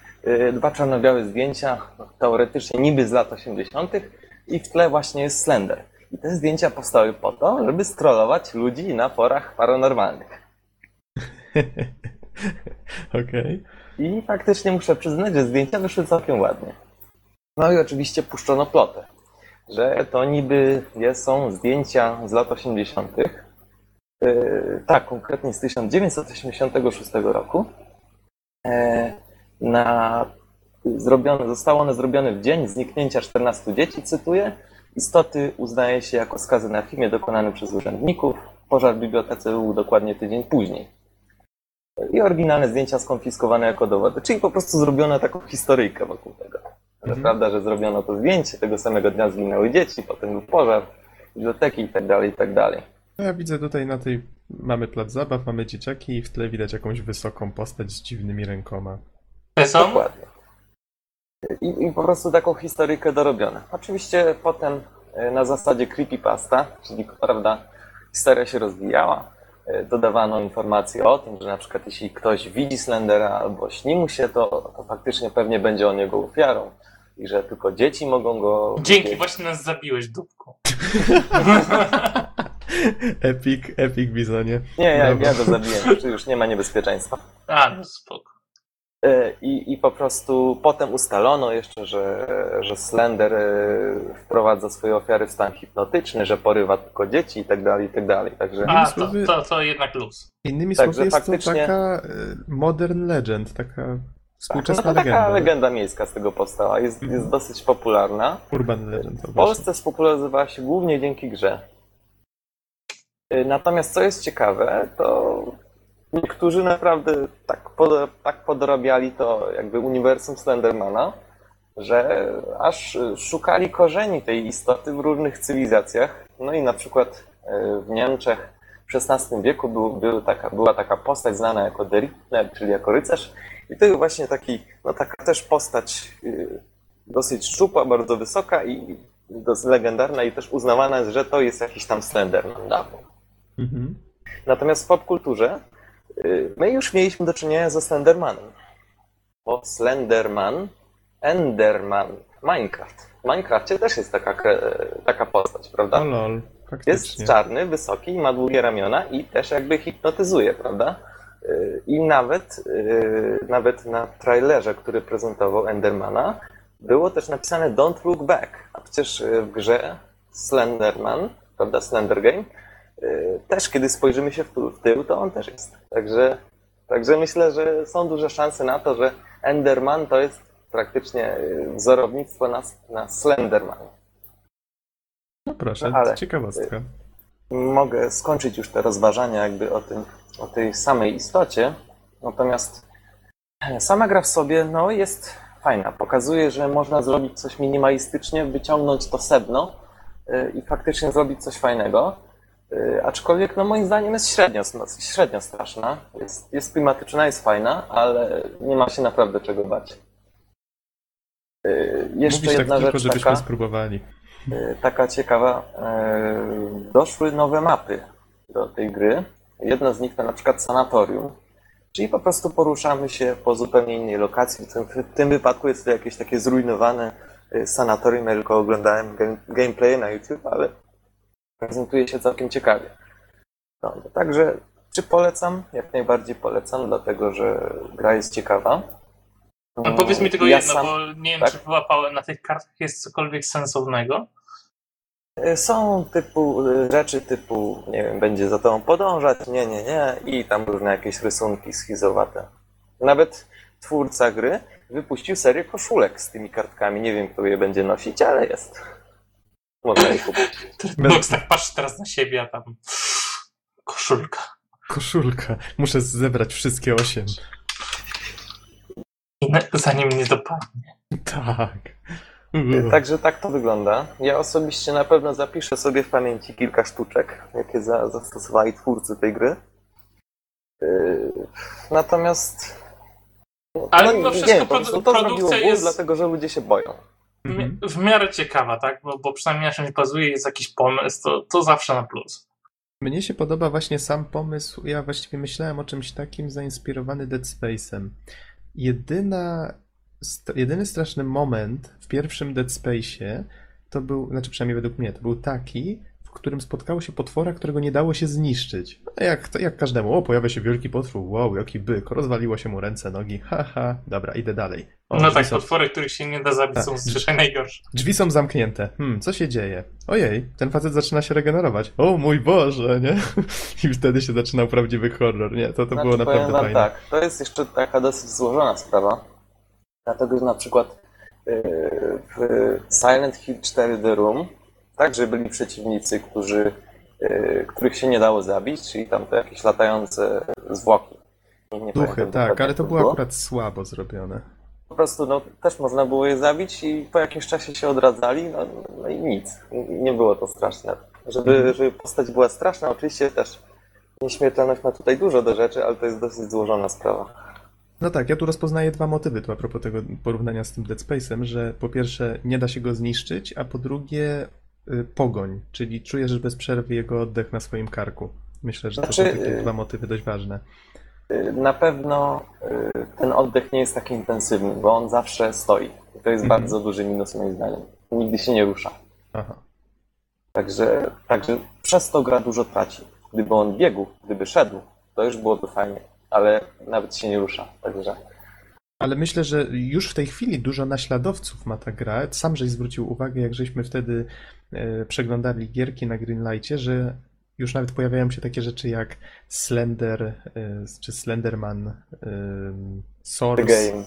[0.53, 3.91] dwa czarno-białe zdjęcia, no, teoretycznie niby z lat 80.
[4.47, 5.83] i w tle właśnie jest Slender.
[6.11, 10.27] I te zdjęcia powstały po to, żeby strollować ludzi na forach paranormalnych.
[13.23, 13.63] Okej.
[13.99, 16.73] I faktycznie muszę przyznać, że zdjęcia wyszły całkiem ładnie.
[17.57, 19.05] No i oczywiście puszczono plotę,
[19.69, 23.17] że to niby są zdjęcia z lat 80.
[24.21, 27.65] Yy, tak, konkretnie z 1986 roku.
[28.67, 29.13] E,
[29.61, 30.25] na,
[30.85, 34.51] zrobione, zostało one zrobione w dzień zniknięcia 14 dzieci, cytuję.
[34.95, 38.35] Istoty uznaje się jako skazy na filmie dokonany przez urzędników.
[38.69, 40.87] Pożar w bibliotece był dokładnie tydzień później.
[42.11, 44.21] I oryginalne zdjęcia skonfiskowane jako dowody.
[44.21, 46.59] Czyli po prostu zrobiono taką historyjkę wokół tego.
[47.01, 47.21] Ale Mhm.
[47.21, 50.83] prawda, że zrobiono to zdjęcie, tego samego dnia zginęły dzieci, potem był pożar,
[51.35, 52.81] biblioteki i tak dalej, i tak dalej.
[53.17, 54.21] No Ja widzę tutaj na tej.
[54.49, 58.97] Mamy plac zabaw, mamy dzieciaki i w tle widać jakąś wysoką postać z dziwnymi rękoma.
[59.63, 59.79] Są?
[59.79, 60.25] Dokładnie.
[61.61, 63.59] I, I po prostu taką historyjkę dorobiono.
[63.71, 64.81] Oczywiście potem
[65.13, 67.57] e, na zasadzie creepypasta, czyli prawda,
[68.13, 69.31] historia się rozwijała,
[69.67, 74.09] e, dodawano informacje o tym, że na przykład jeśli ktoś widzi Slendera albo śni mu
[74.09, 76.71] się, to, to faktycznie pewnie będzie on jego ofiarą
[77.17, 79.17] i że tylko dzieci mogą go Dzięki, widzieć.
[79.17, 80.55] właśnie nas zabiłeś, dupku.
[83.21, 84.61] Epic, epic bizonie.
[84.77, 87.17] Nie, ja, ja go zabiłem, czy już nie ma niebezpieczeństwa.
[87.47, 88.34] A, no spoko.
[89.05, 92.27] E, I, I po prostu potem ustalono jeszcze, że,
[92.61, 93.45] że Slender e,
[94.25, 98.07] wprowadza swoje ofiary w stan hipnotyczny, że porywa tylko dzieci i tak dalej, i tak
[98.07, 98.31] dalej.
[98.39, 100.31] Także A, to, słowy- to, to jednak luz.
[100.43, 102.01] Innymi słowy, jest faktycznie- to taka e,
[102.47, 103.99] modern legend, taka tak,
[104.39, 105.29] współczesna no to taka legenda.
[105.29, 106.79] legenda miejska z tego powstała.
[106.79, 108.37] Jest, jest dosyć popularna.
[108.51, 109.21] Urban legend.
[109.21, 109.33] W.
[109.33, 111.59] Polsce spopularyzowała się głównie dzięki grze.
[113.45, 115.43] Natomiast co jest ciekawe, to
[116.15, 121.13] niektórzy naprawdę tak, pod, tak podrabiali to jakby uniwersum Slendermana,
[121.77, 122.27] że
[122.59, 126.25] aż szukali korzeni tej istoty w różnych cywilizacjach.
[126.39, 128.53] No i na przykład e, w Niemczech
[128.87, 132.91] w XVI wieku był, był taka, była taka postać znana jako Der Rittner, czyli jako
[132.91, 133.33] rycerz.
[133.69, 136.29] I to był właśnie taki, no taka też postać e,
[137.07, 138.97] dosyć szczupła, bardzo wysoka i
[139.29, 142.69] dosyć legendarna i też uznawana jest, że to jest jakiś tam Slenderman.
[143.57, 143.95] Mhm.
[144.45, 145.59] Natomiast w popkulturze
[146.57, 148.51] my już mieliśmy do czynienia ze Slendermanem.
[149.45, 150.67] Bo Slenderman,
[151.21, 152.07] Enderman,
[152.43, 153.15] Minecraft.
[153.23, 154.35] W Minecrafcie też jest taka,
[155.05, 155.97] taka postać, prawda?
[156.01, 156.41] O lol,
[156.87, 160.95] Jest czarny, wysoki, ma długie ramiona i też jakby hipnotyzuje, prawda?
[161.43, 166.39] Y, I nawet, y, nawet na trailerze, który prezentował Endermana,
[166.79, 168.49] było też napisane Don't Look Back.
[168.73, 169.97] A przecież y, w grze
[170.31, 172.45] Slenderman, prawda, Slender Game, y,
[173.47, 175.77] też kiedy spojrzymy się w tył, to on też jest.
[175.89, 176.37] Także,
[176.87, 180.41] także myślę, że są duże szanse na to, że Enderman to jest
[180.71, 183.77] praktycznie y, wzorownictwo na, na Slenderman.
[185.45, 186.81] No proszę, ale- ciekawostka.
[187.51, 190.05] mogę skończyć już te rozważania jakby o, tym,
[190.39, 191.73] o tej samej istocie.
[192.21, 192.85] Natomiast
[193.79, 195.91] sama gra w sobie no, jest fajna.
[195.91, 199.75] Pokazuje, że można zrobić coś minimalistycznie, wyciągnąć to sedno
[200.53, 202.24] i faktycznie zrobić coś fajnego.
[202.73, 204.61] Y, Aczkolwiek no, moim zdaniem jest średnio,
[204.99, 205.97] średnio straszna.
[206.21, 209.97] Jest, jest klimatyczna, jest fajna, ale nie ma się naprawdę czego bać.
[211.67, 213.35] Y, Jeszcze Mówisz tak jedna tylko, rzecz żebyśmy taka.
[213.35, 213.99] spróbowali.
[214.51, 215.63] E, taka ciekawa.
[215.77, 217.99] e, Doszły nowe mapy
[218.49, 219.23] do tej gry.
[219.59, 221.31] Jedna z nich to na przykład sanatorium,
[221.91, 224.65] czyli po prostu poruszamy się po zupełnie innej lokacji.
[224.65, 227.11] W tym, w tym wypadku jest to jakieś takie zrujnowane
[227.51, 228.27] e, sanatorium.
[228.27, 230.69] Ja tylko oglądałem game, gameplay na YouTube, ale
[231.59, 232.89] prezentuje się całkiem ciekawie.
[233.83, 234.57] No, także
[234.95, 235.63] czy polecam?
[235.73, 238.81] Jak najbardziej polecam, dlatego że gra jest ciekawa.
[239.77, 241.51] No, powiedz mi tylko Ja jedno, sam- bo nie wiem, tak?
[241.51, 244.27] czy wyłapałem, na tych kartach jest cokolwiek sensownego.
[245.35, 250.15] E, Są typu e, rzeczy typu, nie wiem, będzie za tobą podążać, nie, nie, nie,
[250.25, 252.47] i tam różne jakieś rysunki schizowate.
[252.99, 253.47] Nawet
[253.81, 257.01] twórca gry wypuścił serię koszulek z tymi kartkami.
[257.01, 258.81] Nie wiem, kto je będzie nosić, ale jest.
[259.85, 260.95] Można je kupić.
[260.97, 262.63] Box tak patrzy teraz na siebie, a tam
[263.83, 264.39] koszulka.
[264.89, 265.55] Koszulka.
[265.77, 267.25] Muszę zebrać wszystkie osiem.
[269.41, 270.95] I na, zanim nie dopadnie.
[271.25, 271.71] Tak.
[272.53, 274.07] E, Także tak to wygląda.
[274.19, 279.33] Ja osobiście na pewno zapiszę sobie w pamięci kilka sztuczek, jakie za, zastosowali twórcy tej
[279.33, 279.55] gry.
[280.81, 280.87] E,
[281.91, 282.81] Natomiast.
[283.75, 286.27] no, Ale no, mimo nie wszystko prostu produ- to produkcja zrobiło ból, jest- dlatego że
[286.27, 286.93] ludzie się boją.
[287.45, 287.79] W, Mhm.
[287.89, 288.99] w miarę ciekawa, tak?
[289.03, 292.47] Bo, bo przynajmniej na czymś bazuje, jest jakiś pomysł, to, to zawsze na plus.
[293.01, 294.87] Mnie się podoba właśnie sam pomysł.
[294.87, 298.09] Ja właściwie myślałem o czymś takim zainspirowany Dead Space'em.
[298.75, 299.73] Jedyna,
[300.23, 303.43] st- jedyny straszny moment w pierwszym Dead Space'ie
[303.89, 305.99] to był, znaczy przynajmniej według mnie, to był taki,
[306.35, 309.01] którym spotkało się potwora, którego nie dało się zniszczyć.
[309.05, 312.69] No jak, to jak każdemu, o, pojawia się wielki potwór, wow, jaki byk, rozwaliło się
[312.69, 314.87] mu ręce, nogi, haha, dobra, idę dalej.
[315.09, 316.99] O, No tak, są- potwory, których się nie da zabić, są Tak.
[316.99, 317.83] zazwyczaj najgorsze.
[317.93, 318.89] Drzwi są zamknięte.
[318.97, 319.83] Hmm, co się dzieje?
[320.07, 321.93] Ojej, ten facet zaczyna się regenerować.
[321.97, 323.17] O mój Boże, nie?
[323.89, 325.67] I wtedy się zaczynał prawdziwy horror, nie?
[325.67, 326.73] To, to Znaczy, było naprawdę wam fajne.
[326.73, 329.25] tak, to jest jeszcze taka dosyć złożona sprawa,
[330.05, 331.01] dlatego że na przykład
[331.45, 331.61] yy,
[332.37, 334.47] w Silent Hill 4 The Room
[334.97, 336.71] także byli przeciwnicy, którzy,
[337.21, 341.15] yy, których się nie dało zabić, czyli tam te jakieś latające zwłoki.
[341.81, 344.41] Nie Duchy, tak, ale to jak było akurat słabo zrobione.
[344.89, 348.65] Po prostu no, też można było je zabić i po jakimś czasie się odradzali, no,
[349.01, 349.59] no i nic.
[349.89, 350.95] Nie było to straszne.
[351.27, 351.73] Żeby, Mhm.
[351.73, 353.59] żeby postać była straszna, oczywiście też
[354.21, 357.33] nieśmiertelność ma tutaj dużo do rzeczy, ale to jest dosyć złożona sprawa.
[358.01, 360.99] No tak, ja tu rozpoznaję dwa motywy tu a propos tego porównania z tym Dead
[360.99, 364.47] Space'em, że po pierwsze nie da się go zniszczyć, a po drugie
[365.15, 368.29] pogoń, czyli czujesz bez przerwy jego oddech na swoim karku.
[368.63, 370.59] Myślę, że to Znaczy, są takie y- dwa motywy dość ważne.
[371.31, 372.45] Y, Na pewno
[372.97, 375.85] y, ten oddech nie jest taki intensywny, bo on zawsze stoi.
[376.15, 376.61] I to jest Mhm.
[376.61, 377.81] bardzo duży minus moim zdaniem.
[378.11, 378.91] Nigdy się nie rusza.
[379.33, 379.55] Aha.
[380.51, 383.03] Także, także przez to gra dużo traci.
[383.33, 384.79] Gdyby on biegł, gdyby szedł,
[385.15, 387.67] to już byłoby fajnie, ale nawet się nie rusza.
[387.81, 388.15] Także
[388.99, 392.27] Ale myślę, że już w tej chwili dużo naśladowców ma ta gra.
[392.31, 394.25] Sam żeś zwrócił uwagę, jak żeśmy wtedy
[395.07, 397.17] przeglądali gierki na Greenlightie, że
[397.57, 403.91] już nawet pojawiają się takie rzeczy jak Slender, e, czy Slenderman, e, The Source.
[403.91, 404.05] Game.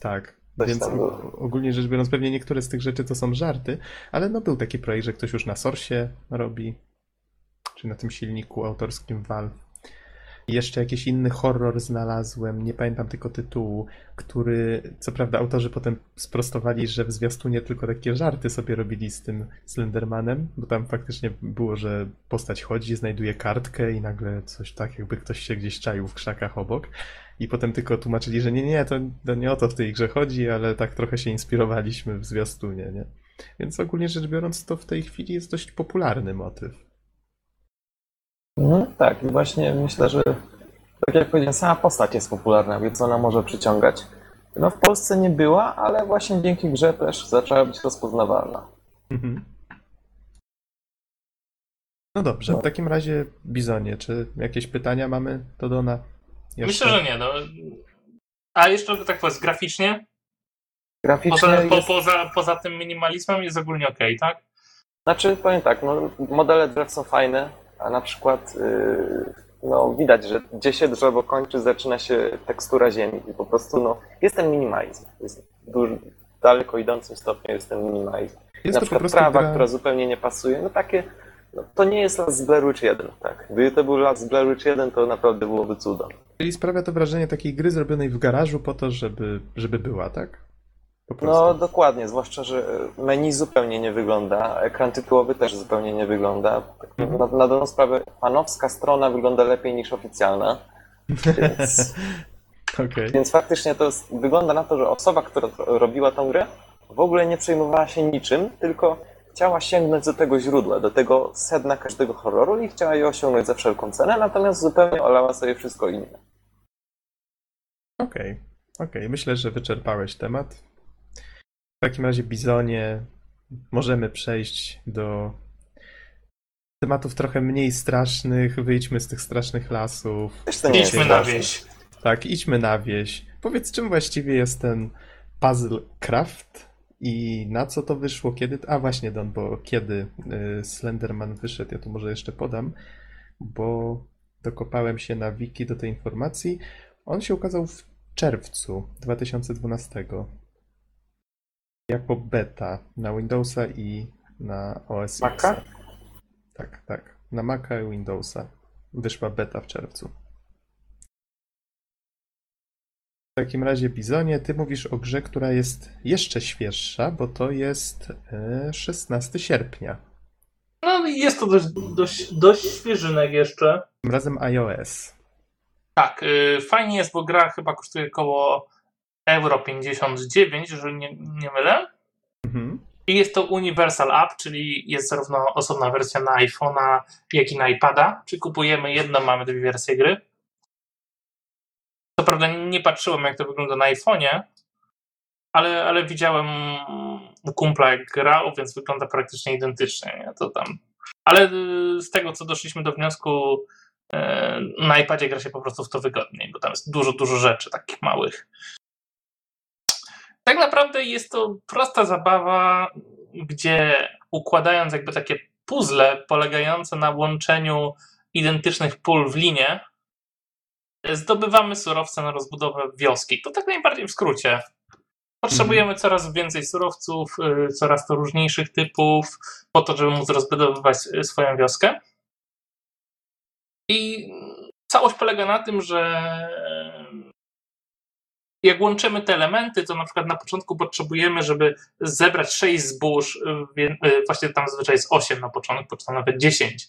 [0.00, 0.40] Tak.
[0.66, 0.82] Więc
[1.32, 3.78] ogólnie rzecz biorąc, pewnie niektóre z tych rzeczy to są żarty,
[4.12, 6.74] ale no był taki projekt, że ktoś już na Source robi,
[7.76, 9.69] czy na tym silniku autorskim Valve.
[10.50, 13.86] I Jeszcze jakiś inny horror znalazłem, nie pamiętam tylko tytułu,
[14.16, 19.22] który, co prawda autorzy potem sprostowali, że w zwiastunie tylko takie żarty sobie robili z
[19.22, 24.98] tym Slendermanem, bo tam faktycznie było, że postać chodzi, znajduje kartkę i nagle coś tak,
[24.98, 26.88] jakby ktoś się gdzieś czaił w krzakach obok.
[27.40, 30.08] I potem tylko tłumaczyli, że nie, nie, to, to nie o to w tej grze
[30.08, 33.04] chodzi, ale tak trochę się inspirowaliśmy w zwiastunie, nie?
[33.60, 36.89] Więc ogólnie rzecz biorąc, to w tej chwili jest dość popularny motyw.
[38.56, 40.22] No tak, i właśnie myślę, że
[41.06, 44.06] tak jak powiedziałem, sama postać jest popularna, więc ona może przyciągać.
[44.56, 48.66] No w Polsce nie była, ale właśnie dzięki grze też zaczęła być rozpoznawalna.
[49.10, 49.44] Mhm.
[52.14, 55.98] No dobrze, w takim razie Bizonie, czy jakieś pytania mamy do Dona?
[56.56, 56.66] Jeszcze?
[56.66, 57.18] Myślę, że nie.
[57.18, 57.32] No.
[58.54, 60.06] A jeszcze tak powiem, graficznie,
[61.04, 61.88] Graficznie poza, po, jest...
[61.88, 64.42] poza, poza tym minimalizmem jest ogólnie ok, tak?
[65.02, 67.50] Znaczy, powiem tak, no, modele drzew są fajne,
[67.80, 73.20] a na przykład yy, no, widać, że gdzie się drzewo kończy, zaczyna się tekstura ziemi
[73.30, 75.04] i po prostu no, jest ten minimalizm.
[75.20, 75.96] Jest duży,
[76.38, 78.36] w daleko idącym stopniu jest ten minimalizm.
[78.64, 79.50] Jest na przykład trawa, gra...
[79.50, 81.02] która zupełnie nie pasuje, no takie,
[81.54, 83.46] no, to nie jest las z Blair Witch 1, tak.
[83.50, 86.08] Gdyby to był las z Blair Witch 1, to naprawdę byłoby cudo.
[86.38, 90.38] Czyli sprawia to wrażenie takiej gry zrobionej w garażu po to, żeby, żeby była, tak?
[91.22, 92.64] No dokładnie, zwłaszcza, że
[92.98, 96.62] menu zupełnie nie wygląda, ekran tytułowy też zupełnie nie wygląda.
[96.98, 97.18] Mhm.
[97.18, 100.58] Na, na dobrą sprawę, fanowska strona wygląda lepiej niż oficjalna,
[101.08, 101.94] więc,
[102.84, 103.10] Okej.
[103.10, 106.46] więc faktycznie to jest, wygląda na to, że osoba, która robiła tą grę,
[106.90, 108.96] w ogóle nie przejmowała się niczym, tylko
[109.30, 113.54] chciała sięgnąć do tego źródła, do tego sedna każdego horroru i chciała je osiągnąć za
[113.54, 116.18] wszelką cenę, natomiast zupełnie olała sobie wszystko inne.
[117.98, 118.40] Okej,
[118.78, 119.08] okej.
[119.08, 120.69] Myślę, że wyczerpałeś temat.
[121.80, 123.00] W takim razie, Bizonie,
[123.70, 125.32] możemy przejść do
[126.82, 128.64] tematów trochę mniej strasznych.
[128.64, 130.44] Wyjdźmy z tych strasznych lasów.
[130.74, 131.64] Idźmy na wieś.
[132.02, 133.26] Tak, idźmy na wieś.
[133.40, 134.90] Powiedz, czym właściwie jest ten
[135.40, 136.68] Puzzle Craft
[137.00, 138.58] i na co to wyszło, kiedy...
[138.66, 140.06] A właśnie, Don, bo kiedy
[140.60, 142.72] y, Slenderman wyszedł, ja tu może jeszcze podam,
[143.40, 144.00] bo
[144.42, 146.58] dokopałem się na wiki do tej informacji.
[147.06, 150.04] On się ukazał w czerwcu 2012
[151.90, 154.06] jako beta na Windowsa i
[154.40, 155.20] na OS X.
[155.20, 155.62] Maca?
[156.54, 157.16] Tak, tak.
[157.32, 158.46] Na Maca i Windowsa.
[158.92, 160.10] Wyszła beta w czerwcu.
[163.30, 168.12] W takim razie, Bizonie, ty mówisz o grze, która jest jeszcze świeższa, bo to jest
[168.32, 169.96] e, 16 sierpnia.
[170.82, 171.66] No jest to dość,
[171.96, 173.82] dość, dość świeżynek jeszcze.
[174.00, 175.14] Tym razem iOS.
[175.94, 178.68] Tak, y, fajnie jest, bo gra chyba kosztuje około
[179.30, 181.90] euro 59, jeżeli nie, nie mylę.
[182.44, 182.80] Mhm.
[183.06, 187.00] I jest to Universal App, czyli jest zarówno osobna wersja na iPhone'a,
[187.32, 188.22] jak i na iPada.
[188.26, 190.20] Czy kupujemy jedną, mamy dwie wersje gry.
[192.20, 194.42] Co prawda nie patrzyłem, jak to wygląda na iPhone'ie,
[195.52, 196.46] ale, ale widziałem
[197.42, 200.12] u kumpla, jak grał, więc wygląda praktycznie identycznie.
[200.18, 200.32] Nie?
[200.38, 200.78] To tam
[201.24, 203.64] Ale y, z tego, co doszliśmy do wniosku,
[204.14, 204.16] y,
[204.78, 207.70] na iPadzie gra się po prostu w to wygodniej, bo tam jest dużo, dużo rzeczy
[207.70, 208.48] takich małych.
[210.50, 212.88] Tak naprawdę jest to prosta zabawa,
[213.34, 217.92] gdzie układając jakby takie puzzle polegające na łączeniu
[218.34, 219.80] identycznych pól w linie,
[221.12, 223.42] zdobywamy surowce na rozbudowę wioski.
[223.42, 224.62] To tak najbardziej w skrócie.
[225.40, 227.36] Potrzebujemy coraz więcej surowców,
[227.68, 229.26] y, coraz to różniejszych typów,
[229.72, 232.00] po to, żeby móc rozbudowywać y, swoją wioskę.
[233.88, 234.30] I
[234.86, 236.20] całość polega na tym, że
[238.62, 243.36] jak łączymy te elementy, to na przykład na początku potrzebujemy, żeby zebrać 6 zbóż,
[244.06, 246.88] y, właśnie tam zazwyczaj jest 8 na początku, czy tam nawet 10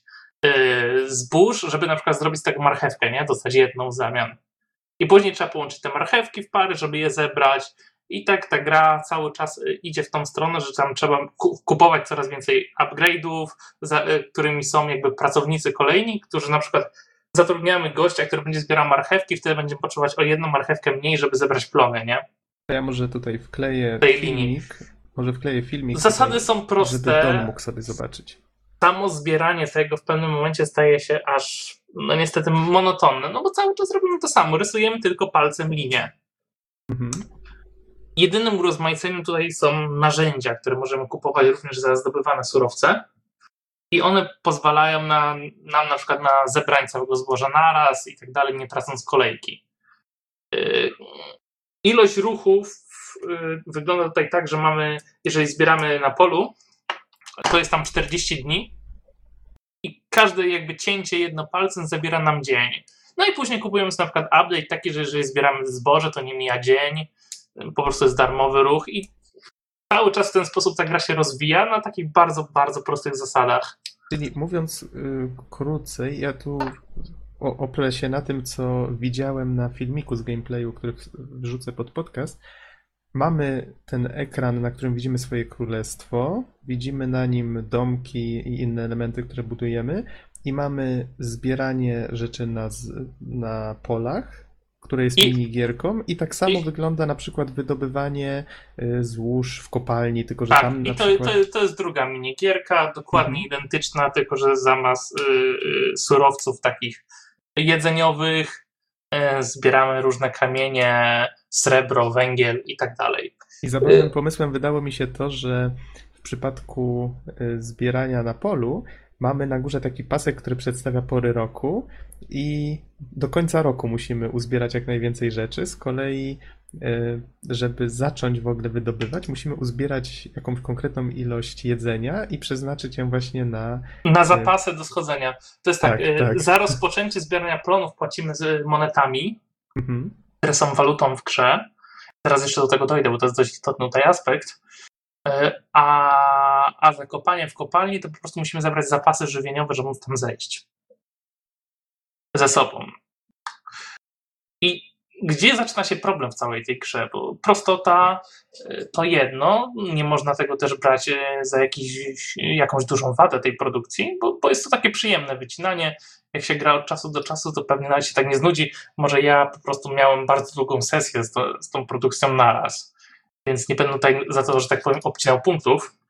[1.06, 3.26] zbóż, żeby na przykład zrobić tego marchewkę, nie?
[3.26, 4.38] Dostać jedną w zamian.
[5.00, 7.64] I później trzeba połączyć te marchewki w pary, żeby je zebrać.
[8.10, 11.18] I tak ta gra cały czas y, idzie w tą stronę, że tam trzeba
[11.66, 13.48] kupować coraz więcej upgrade'ów,
[14.34, 19.56] którymi są jakby pracownicy kolejni, którzy na przykład zatrudniamy gościa, który będzie zbierał marchewki, wtedy
[19.56, 22.26] będziemy potrzebować o jedną marchewkę mniej, żeby zebrać plony, nie?
[22.70, 24.38] Ja może tutaj wkleję tej filmik.
[24.38, 24.62] Linii.
[25.18, 26.00] Może wkleję filmik.
[26.00, 26.98] Zasady tutaj, są proste.
[26.98, 28.42] Żeby Don mógł sobie zobaczyć.
[28.84, 33.76] Samo zbieranie tego w pewnym momencie staje się aż, no niestety, monotonne, no bo cały
[33.76, 34.58] czas robimy to samo.
[34.58, 36.12] Rysujemy tylko palcem linię.
[36.90, 37.12] Mhm.
[38.18, 43.04] Jedynym urozmaiceniem tutaj są narzędzia, które możemy kupować również za zdobywane surowce.
[43.92, 48.58] I one pozwalają na, nam na przykład na zebranie całego zboża naraz i tak dalej,
[48.58, 49.66] nie tracąc kolejki.
[50.54, 50.92] Yy,
[51.84, 52.74] ilość ruchów
[53.30, 56.54] yy, wygląda tutaj tak, że mamy, jeżeli zbieramy na polu,
[57.52, 58.74] to jest tam 40 dni
[59.84, 62.70] i każde jakby cięcie jedno palcem zabiera nam dzień.
[63.18, 66.60] No i później kupujemy na przykład update taki, że jeżeli zbieramy zboże, to nie mija
[66.60, 67.08] dzień,
[67.76, 69.10] po prostu jest darmowy ruch i
[69.92, 73.80] cały czas w ten sposób ta gra się rozwija na takich bardzo, bardzo prostych zasadach.
[74.12, 74.88] Czyli mówiąc y,
[75.50, 76.60] krócej, ja tu
[77.40, 82.40] oprę się na tym, co widziałem na filmiku z gameplayu, który wrzucę pod podcast.
[83.14, 89.24] Mamy ten ekran, na którym widzimy swoje królestwo, widzimy na nim domki i inne elementy,
[89.24, 90.04] które budujemy,
[90.46, 92.70] i mamy zbieranie rzeczy na,
[93.22, 94.51] na polach,
[94.82, 98.46] które jest I, minigierką i tak samo i, wygląda na przykład wydobywanie
[98.82, 101.30] y, złóż w kopalni, tylko że tak, tam i na to, przykład...
[101.30, 103.46] to, to jest druga minigierka, dokładnie mhm.
[103.46, 105.24] identyczna, tylko że zamiast y,
[105.94, 107.06] y, surowców takich
[107.56, 108.68] jedzeniowych
[109.16, 113.36] y, zbieramy różne kamienie, srebro, węgiel i tak dalej.
[113.64, 115.72] I zabawnym pomysłem wydało mi się to, że
[116.14, 118.84] w przypadku y, zbierania na polu
[119.22, 121.88] mamy na górze taki pasek, który przedstawia pory roku
[122.30, 125.66] i do końca roku musimy uzbierać jak najwięcej rzeczy.
[125.66, 126.40] Z kolei,
[126.82, 126.88] e,
[127.50, 133.46] żeby zacząć w ogóle wydobywać, musimy uzbierać jakąś konkretną ilość jedzenia i przeznaczyć ją właśnie
[133.46, 133.80] na.
[134.06, 135.34] Na e, zapasy do schodzenia.
[135.64, 136.42] To jest tak, tak, e, tak.
[136.42, 139.40] za rozpoczęcie zbierania plonów płacimy z monetami,
[139.76, 140.12] mhm.
[140.38, 141.66] które są walutą w grze.
[142.22, 144.62] Teraz jeszcze do tego dojdę, bo to jest dość istotny tutaj aspekt.
[145.74, 146.12] A,
[146.82, 150.18] a za kopanie w kopalni to po prostu musimy zabrać zapasy żywieniowe, żeby móc tam
[150.18, 150.68] zejść
[152.36, 152.86] ze sobą.
[154.62, 154.92] I
[155.24, 157.10] gdzie zaczyna się problem w całej tej grze?
[157.14, 158.22] Bo prostota
[158.72, 161.98] y, to jedno, nie można tego też brać y, za jakiś,
[162.38, 165.96] jakąś dużą wadę tej produkcji, bo, bo jest to takie przyjemne wycinanie.
[166.34, 168.72] Jak się gra od czasu do czasu, to pewnie nawet się tak nie znudzi.
[168.98, 172.96] Może ja po prostu miałem bardzo długą sesję z, to, z tą produkcją naraz,
[173.46, 176.01] więc nie będę tutaj za to, że tak powiem, obcinał punktów.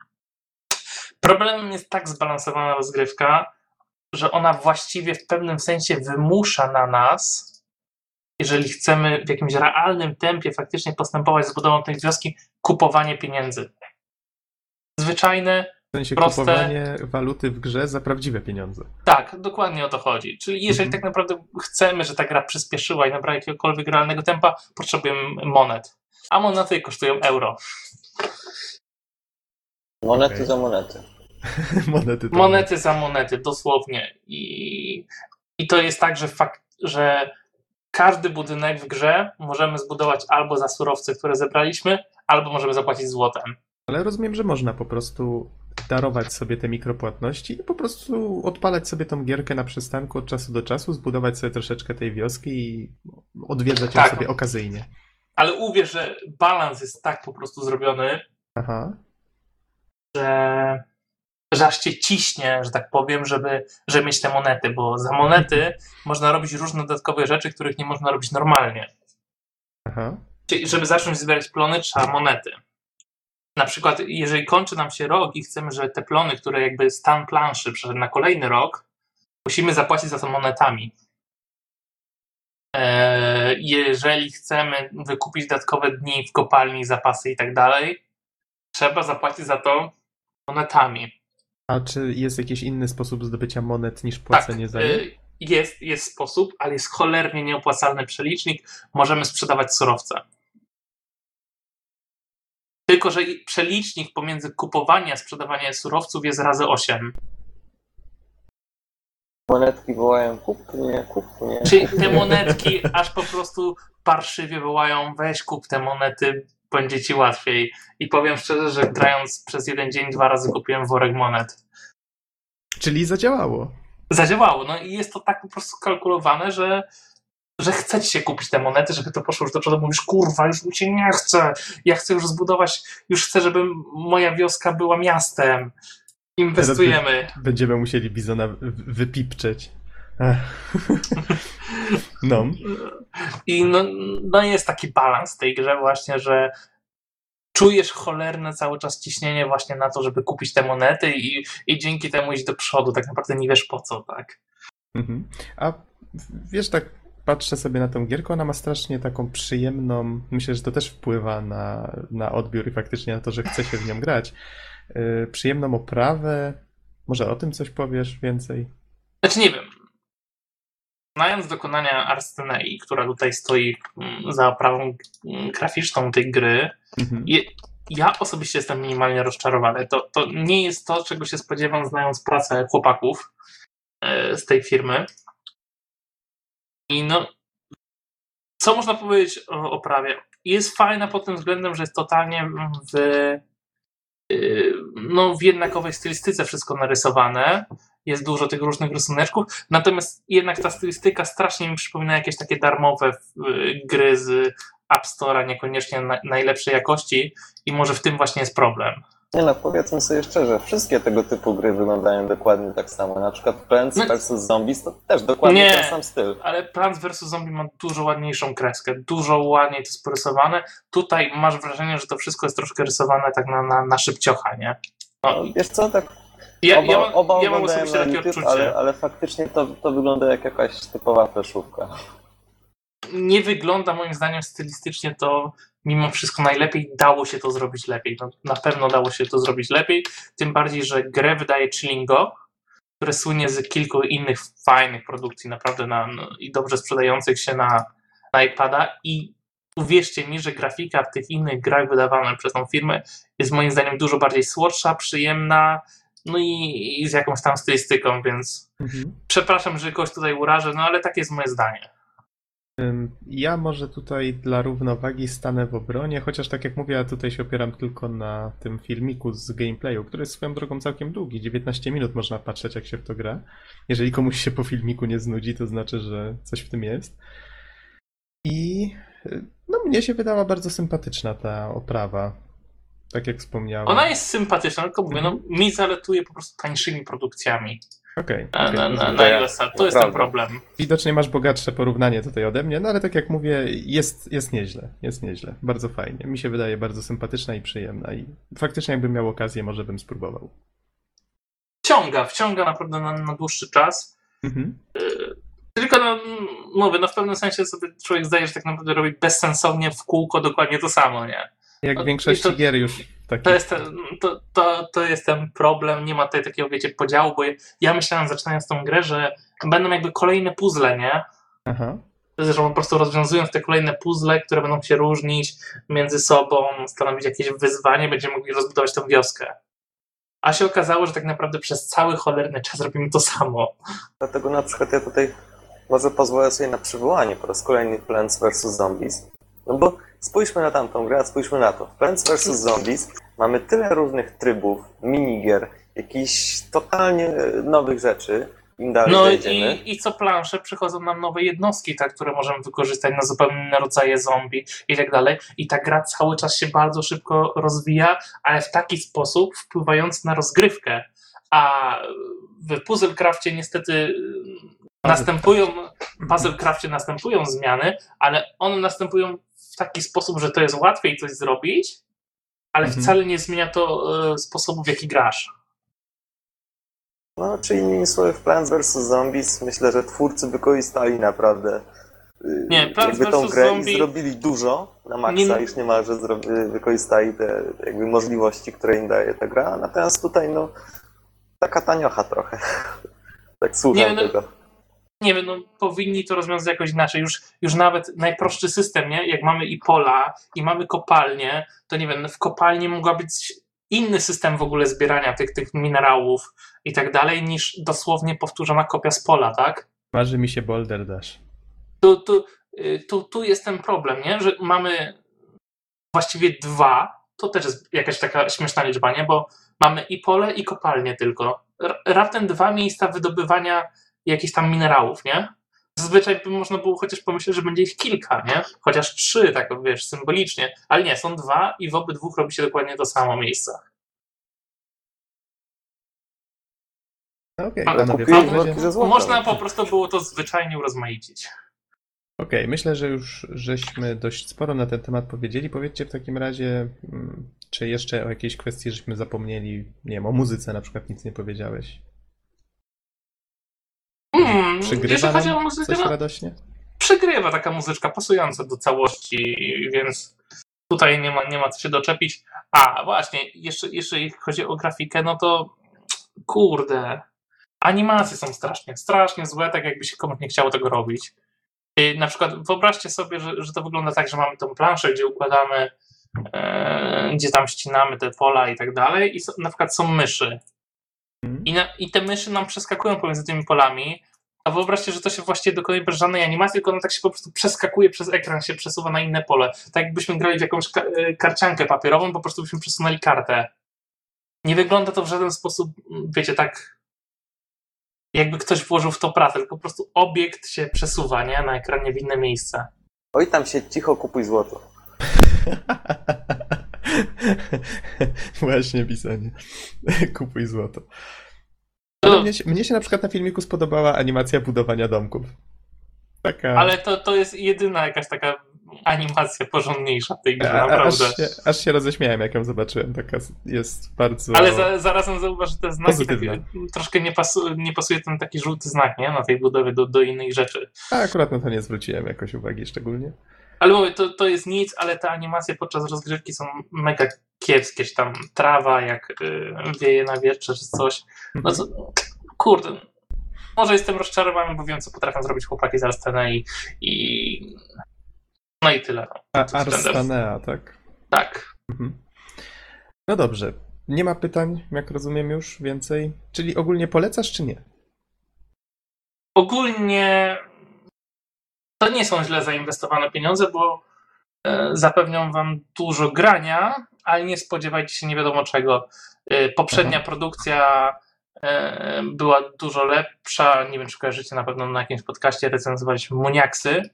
[1.21, 3.53] Problemem jest tak zbalansowana rozgrywka,
[4.13, 7.51] że ona właściwie w pewnym sensie wymusza na nas,
[8.39, 13.73] jeżeli chcemy w jakimś realnym tempie faktycznie postępować z budową tej wioski, kupowanie pieniędzy.
[14.99, 16.41] Zwyczajne, w sensie proste...
[16.41, 18.85] kupowanie waluty w grze za prawdziwe pieniądze.
[19.05, 20.37] Tak, dokładnie o to chodzi.
[20.37, 20.91] Czyli jeżeli mhm.
[20.91, 25.97] tak naprawdę chcemy, że ta gra przyspieszyła i nabrała jakiegokolwiek realnego tempa, potrzebujemy monet.
[26.29, 27.57] A monety kosztują euro.
[30.03, 30.45] Monety okay.
[30.45, 30.99] za monety.
[31.87, 34.17] monety, monety za monety, dosłownie.
[34.27, 35.05] I,
[35.57, 37.31] I to jest tak, że fakt, że
[37.91, 43.55] każdy budynek w grze możemy zbudować albo za surowce, które zebraliśmy, albo możemy zapłacić złotem.
[43.87, 45.51] Ale rozumiem, że można po prostu
[45.89, 50.53] darować sobie te mikropłatności i po prostu odpalać sobie tą gierkę na przystanku od czasu
[50.53, 52.91] do czasu, zbudować sobie troszeczkę tej wioski i
[53.47, 54.11] odwiedzać tak.
[54.11, 54.85] ją sobie okazyjnie.
[55.35, 58.19] Ale uwierz, że balans jest tak po prostu zrobiony,
[58.55, 58.93] Aha.
[60.17, 60.83] Że
[61.53, 65.73] że aż cię ciśnie, że tak powiem, żeby, żeby mieć te monety, bo za monety
[66.05, 68.95] można robić różne dodatkowe rzeczy, których nie można robić normalnie.
[69.87, 70.17] Aha.
[70.49, 72.51] Czyli żeby zacząć zbierać plony, trzeba monety.
[73.57, 77.25] na przykład, jeżeli kończy nam się rok i chcemy, że te plony, które jakby stan
[77.25, 78.85] planszy przeszedł na kolejny rok,
[79.47, 80.91] musimy zapłacić za to monetami.
[82.75, 88.03] E, Jeżeli chcemy wykupić dodatkowe dni w kopalni, zapasy i tak dalej,
[88.75, 89.91] trzeba zapłacić za to
[90.53, 91.11] monetami.
[91.67, 94.85] A czy jest jakiś inny sposób zdobycia monet niż płacenie za nie?
[94.85, 98.67] y, Jest, jest sposób, ale jest cholernie nieopłacalny przelicznik.
[98.93, 100.15] Możemy sprzedawać surowce.
[102.89, 107.13] Tylko, że przelicznik pomiędzy kupowaniem a sprzedawaniem surowców jest razy 8.
[109.49, 111.61] Monetki wołają kup mnie, kup mnie.
[111.69, 117.73] Czyli te monetki aż po prostu parszywie wołają weź kup te monety, będzie ci łatwiej.
[117.99, 121.63] I powiem szczerze, że grając przez jeden dzień dwa razy kupiłem worek monet.
[122.79, 123.71] Czyli zadziałało.
[124.11, 124.63] zadziałało.
[124.63, 126.83] No i jest to tak po prostu skalkulowane, że,
[127.59, 129.77] że chce ci się kupić te monety, żeby to poszło już do przodu.
[129.79, 131.53] Mówisz, kurwa, już mi się nie chce.
[131.85, 133.63] Ja chcę już zbudować, już chcę, żeby
[133.93, 135.71] moja wioska była miastem.
[136.37, 137.27] Inwestujemy.
[137.37, 139.71] Będziemy musieli Bizona wy- wypipczeć.
[142.23, 142.45] No.
[143.47, 143.83] I no,
[144.23, 146.51] no jest taki balans w tej grze właśnie, że
[147.53, 152.09] czujesz cholerne cały czas ciśnienie właśnie na to, żeby kupić te monety i, i dzięki
[152.09, 152.91] temu iść do przodu.
[152.91, 154.39] Tak naprawdę nie wiesz po co, tak?
[154.95, 155.29] Mhm.
[155.57, 155.73] A
[156.51, 156.89] wiesz, tak
[157.25, 161.41] patrzę sobie na tą gierkę, ona ma strasznie taką przyjemną, myślę, że to też wpływa
[161.41, 164.33] na, na odbiór i faktycznie na to, że chce się w nią grać.
[164.95, 166.53] Yy, przyjemną oprawę.
[167.07, 168.67] Może o tym coś powiesz więcej?
[169.23, 169.65] Znaczy nie wiem.
[171.17, 177.23] Znając dokonania Arstenei, która tutaj stoi mm, za oprawą mm, graficzną tej gry, Mhm.
[177.27, 177.41] je,
[177.89, 179.87] ja osobiście jestem minimalnie rozczarowany.
[179.87, 183.31] To, to nie jest to, czego się spodziewam, znając pracę chłopaków
[184.01, 185.05] e, z tej firmy.
[186.89, 187.27] I no,
[188.61, 190.21] co można powiedzieć o oprawie?
[190.45, 192.49] Jest fajna pod tym względem, że jest totalnie
[192.93, 192.97] w,
[194.31, 197.65] y, no, w jednakowej stylistyce wszystko narysowane.
[198.05, 203.09] Jest dużo tych różnych rysuneczków, natomiast jednak ta stylistyka strasznie mi przypomina jakieś takie darmowe
[203.09, 204.53] y, gry z
[204.95, 207.35] App Store'a, niekoniecznie na, najlepszej jakości
[207.65, 208.93] i może w tym właśnie jest problem.
[209.33, 213.19] Nie no, powiedzmy sobie szczerze, wszystkie tego typu gry wyglądają dokładnie tak samo.
[213.19, 214.27] Na przykład Plants No- vs.
[214.47, 215.73] Zombies to też dokładnie Nie.
[215.73, 216.35] ten sam styl.
[216.43, 217.19] Ale Plants vs.
[217.19, 220.63] Zombie ma dużo ładniejszą kreskę, dużo ładniej to jest porysowane.
[220.89, 224.75] Tutaj masz wrażenie, że to wszystko jest troszkę rysowane tak na, na, na szybciocha, nie?
[225.23, 226.05] No, Wiesz co, tak
[226.61, 228.49] ja, oba, ja, mam, oba ja mam osobiście takie YouTube, odczucie.
[228.49, 231.89] ale, ale faktycznie to, to wygląda jak jakaś typowa fleszówka.
[233.13, 235.53] nie wygląda moim zdaniem stylistycznie to
[235.85, 236.91] mimo wszystko najlepiej.
[236.97, 238.17] Dało się to zrobić lepiej.
[238.21, 240.05] No, na pewno dało się to zrobić lepiej.
[240.35, 242.35] Tym bardziej, że grę wydaje Chillingo,
[242.95, 247.85] które słynie z kilku innych fajnych produkcji, naprawdę na, no, i dobrze sprzedających się na,
[248.33, 248.99] na iPada.
[249.03, 249.33] I
[249.75, 253.01] uwierzcie mi, że grafika w tych innych grach wydawanych przez tą firmę
[253.39, 255.81] jest moim zdaniem dużo bardziej słodsza, przyjemna.
[256.25, 259.15] No i, i z jakąś tam stylistyką, więc Mhm.
[259.27, 261.89] przepraszam, że kogoś tutaj urażę, no ale takie jest moje zdanie.
[263.27, 267.43] Ja może tutaj dla równowagi stanę w obronie, chociaż tak jak mówię, ja tutaj się
[267.43, 271.41] opieram tylko na tym filmiku z gameplayu, który jest swoją drogą całkiem długi.
[271.41, 273.41] 19 minut można patrzeć, jak się w to gra.
[273.89, 277.17] Jeżeli komuś się po filmiku nie znudzi, to znaczy, że coś w tym jest.
[278.45, 278.89] I
[279.25, 282.50] y, no, mnie się wydała bardzo sympatyczna ta oprawa.
[283.13, 283.87] Tak jak wspomniałem.
[283.87, 287.79] Ona jest sympatyczna, tylko mówię, no, mi zaletuje po prostu tańszymi produkcjami
[288.15, 289.71] Okej, na, okej, na, na, na ja-.
[289.77, 290.47] To jest ten problem.
[290.79, 294.89] Widocznie masz bogatsze porównanie tutaj ode mnie, no ale tak jak mówię, jest, jest nieźle,
[295.01, 296.25] jest nieźle, bardzo fajnie.
[296.25, 298.25] Mi się wydaje bardzo sympatyczna i przyjemna i
[298.57, 300.49] faktycznie jakbym miał okazję, może bym spróbował.
[301.83, 304.17] Wciąga, wciąga naprawdę na, na dłuższy czas.
[304.43, 304.79] Mhm.
[305.73, 306.19] Tylko no,
[306.75, 310.41] mówię, no w pewnym sensie sobie człowiek zdaje, że tak naprawdę robi bezsensownie w kółko
[310.41, 311.49] dokładnie to samo, nie?
[311.83, 313.43] Jak No w większości i to- gier już takich.
[313.43, 317.33] To jest, ten, to, to, to jest ten problem, nie ma tutaj takiego, wiecie, podziału,
[317.35, 317.43] bo
[317.81, 321.23] ja myślałem, zaczynając tą grę, że będą jakby kolejne puzzle, nie?
[321.65, 321.97] Aha.
[322.37, 325.53] że po prostu rozwiązując te kolejne puzzle, które będą się różnić
[325.89, 329.53] między sobą, stanowić jakieś wyzwanie, będziemy mogli rozbudować tę wioskę.
[330.41, 333.73] A się okazało, że tak naprawdę przez cały cholerny czas robimy to samo.
[334.19, 335.33] Dlatego na przykład ja tutaj
[335.89, 338.77] może pozwolę sobie na przywołanie po raz kolejny Plants vs.
[338.77, 339.27] Zombies.
[339.67, 341.85] No bo spójrzmy na tamtą grę, a spójrzmy na to.
[341.85, 342.59] W Plants vs.
[342.59, 348.47] Zombies mamy tyle różnych trybów, minigier, jakichś totalnie e, nowych rzeczy.
[348.79, 353.13] Im dalej No i, i co plansze przychodzą nam nowe jednostki, tak, które możemy wykorzystać
[353.13, 355.37] na zupełnie inne rodzaje zombie i tak dalej.
[355.57, 360.33] I ta gra cały czas się bardzo szybko rozwija, ale w taki sposób wpływający na
[360.33, 361.03] rozgrywkę.
[361.51, 361.95] A
[362.69, 364.13] w Puzzlecrafcie niestety
[365.03, 365.67] następują,
[366.19, 369.37] w Puzzlecrafcie następują zmiany, ale one następują
[369.73, 371.97] w taki sposób, że to jest łatwiej coś zrobić,
[372.73, 373.03] ale Mhm.
[373.03, 375.49] wcale nie zmienia to e, sposobu, w jaki grasz.
[377.37, 378.93] No, czy innymi słowy, w Plants vs.
[379.07, 381.81] Zombies myślę, że twórcy wykorzystali naprawdę
[382.45, 386.13] y, Nie, Plants jakby tą grę Zombie- i zrobili dużo na maksa, Nie- już niemalże
[386.13, 390.69] zro- y, wykorzystali te jakby możliwości, które im daje ta gra, natomiast tutaj no
[391.59, 392.59] taka taniocha trochę.
[393.59, 394.43] tak słucham Nie, no- tego.
[395.21, 397.21] Nie wiem, no powinni to rozwiązać jakoś inaczej.
[397.21, 399.27] Już, już nawet najprostszy system, nie?
[399.27, 403.53] Jak mamy i pola, i mamy kopalnię, to nie wiem, w kopalni mogła być
[403.89, 406.53] inny system w ogóle zbierania tych, tych minerałów
[406.85, 409.87] i tak dalej, niż dosłownie powtórzona kopia z pola, tak?
[410.13, 411.39] Marzy mi się Boulder Dash.
[411.99, 412.45] tu, tu,
[412.79, 414.39] y, tu, tu jest ten problem, nie?
[414.39, 415.21] że mamy
[416.15, 419.23] właściwie dwa, to też jest jakaś taka śmieszna liczba, nie?
[419.23, 419.49] bo
[419.79, 421.63] mamy i pole, i kopalnię tylko.
[422.05, 423.83] Raptem dwa miejsca wydobywania
[424.25, 425.47] jakichś tam minerałów, nie?
[425.99, 428.61] Zazwyczaj by można było chociaż pomyśleć, że będzie ich kilka, nie?
[428.81, 430.73] Chociaż trzy, tak wiesz, symbolicznie.
[430.89, 433.71] Ale nie, są dwa i w obydwu robi się dokładnie to samo miejsce.
[437.57, 438.25] No Okej, Ale panowie.
[438.95, 441.49] Można po prostu było to zwyczajnie urozmaicić.
[442.37, 445.69] Okej, myślę, że już żeśmy dość sporo na ten temat powiedzieli.
[445.69, 450.31] Powiedzcie w takim razie, mm, czy jeszcze o jakiejś kwestii żeśmy zapomnieli, nie wiem, o
[450.31, 451.99] muzyce na przykład nic nie powiedziałeś.
[454.51, 456.53] Hmm, Przygrywa jeżeli chodzi o muzykę, coś radośnie?
[457.01, 459.55] przegrywa taka muzyczka pasująca do całości,
[459.93, 460.37] więc
[460.91, 462.43] tutaj nie ma, nie ma co się doczepić.
[462.71, 465.75] A właśnie, jeszcze, jeśli chodzi o grafikę, no to
[466.45, 467.21] kurde,
[467.79, 471.33] animacje są strasznie, strasznie złe, tak jakby się komuś nie chciało tego robić.
[471.97, 475.27] I na przykład wyobraźcie sobie, że, że to wygląda tak, że mamy tą planszę, gdzie
[475.27, 475.91] układamy,
[476.53, 480.59] e, gdzie tam ścinamy te pola i tak dalej i so, na przykład są myszy.
[481.43, 481.65] Mhm.
[481.65, 484.23] I, na, I te myszy nam przeskakują pomiędzy tymi polami,
[484.63, 487.29] a wyobraźcie, że to się właściwie dokonuje bez żadnej animacji, tylko ono tak się po
[487.29, 489.71] prostu przeskakuje przez ekran, się przesuwa na inne pole.
[489.93, 493.67] Tak jakbyśmy grali w jakąś e, karciankę papierową, po prostu byśmy przesunęli kartę.
[494.65, 497.01] Nie wygląda to w żaden sposób, m, wiecie, tak
[498.33, 501.63] jakby ktoś włożył w to pracę, tylko po prostu obiekt się przesuwa, nie?
[501.63, 502.87] Na ekranie w inne miejsce.
[503.33, 504.81] Oj, tam się cicho kupuj złoto.
[508.61, 509.51] Właśnie pisanie.
[510.37, 511.01] Kupuj złoto.
[512.21, 515.45] Ale mnie, się- mnie się na przykład na filmiku spodobała animacja budowania domków.
[516.41, 516.69] Taka.
[516.73, 518.55] ale to, to jest jedyna jakaś taka
[519.05, 521.25] animacja porządniejsza w tej grze, A- naprawdę.
[521.27, 523.13] Aż się, aż się roześmiałem, jak ją zobaczyłem.
[523.13, 524.55] Taka jest bardzo.
[524.55, 526.51] Ale za, zarazem zauważ, że te znaki Pozytywne.
[526.57, 529.29] takie, troszkę nie, pasu, nie pasuje ten taki żółty znak, nie?
[529.29, 530.89] Na tej budowie do, do innych rzeczy.
[531.11, 533.31] A akurat na to nie zwróciłem jakoś uwagi szczególnie.
[533.81, 537.27] Ale mówię, to, to jest nic, ale te animacje podczas rozgrywki są mega
[537.59, 541.23] kiepskie, czy tam trawa jak y, wieje na wietrze, czy coś.
[541.55, 541.87] No to,
[542.57, 542.89] kurde,
[543.77, 546.65] może jestem rozczarowany, bo wiem, co potrafią zrobić chłopaki z Arstana i,
[547.01, 547.75] i
[548.83, 549.27] no i tyle.
[549.53, 549.59] No.
[549.73, 550.97] Arstanea, tak.
[551.29, 551.75] Tak.
[551.91, 552.17] Mhm.
[553.27, 553.73] No dobrze.
[554.07, 556.33] Nie ma pytań, jak rozumiem już więcej.
[556.51, 557.83] Czyli ogólnie polecasz, czy nie?
[559.55, 560.57] Ogólnie
[562.01, 564.03] to nie są źle zainwestowane pieniądze, bo
[564.63, 569.09] e, zapewnią wam dużo grania, ale nie spodziewajcie się nie wiadomo czego.
[569.47, 570.25] E, poprzednia Aha.
[570.25, 571.09] produkcja
[571.61, 573.83] e, była dużo lepsza.
[573.83, 577.09] Nie wiem, czy kojarzycie, na pewno na jakimś podcaście recenzowaliśmy Muniaksy.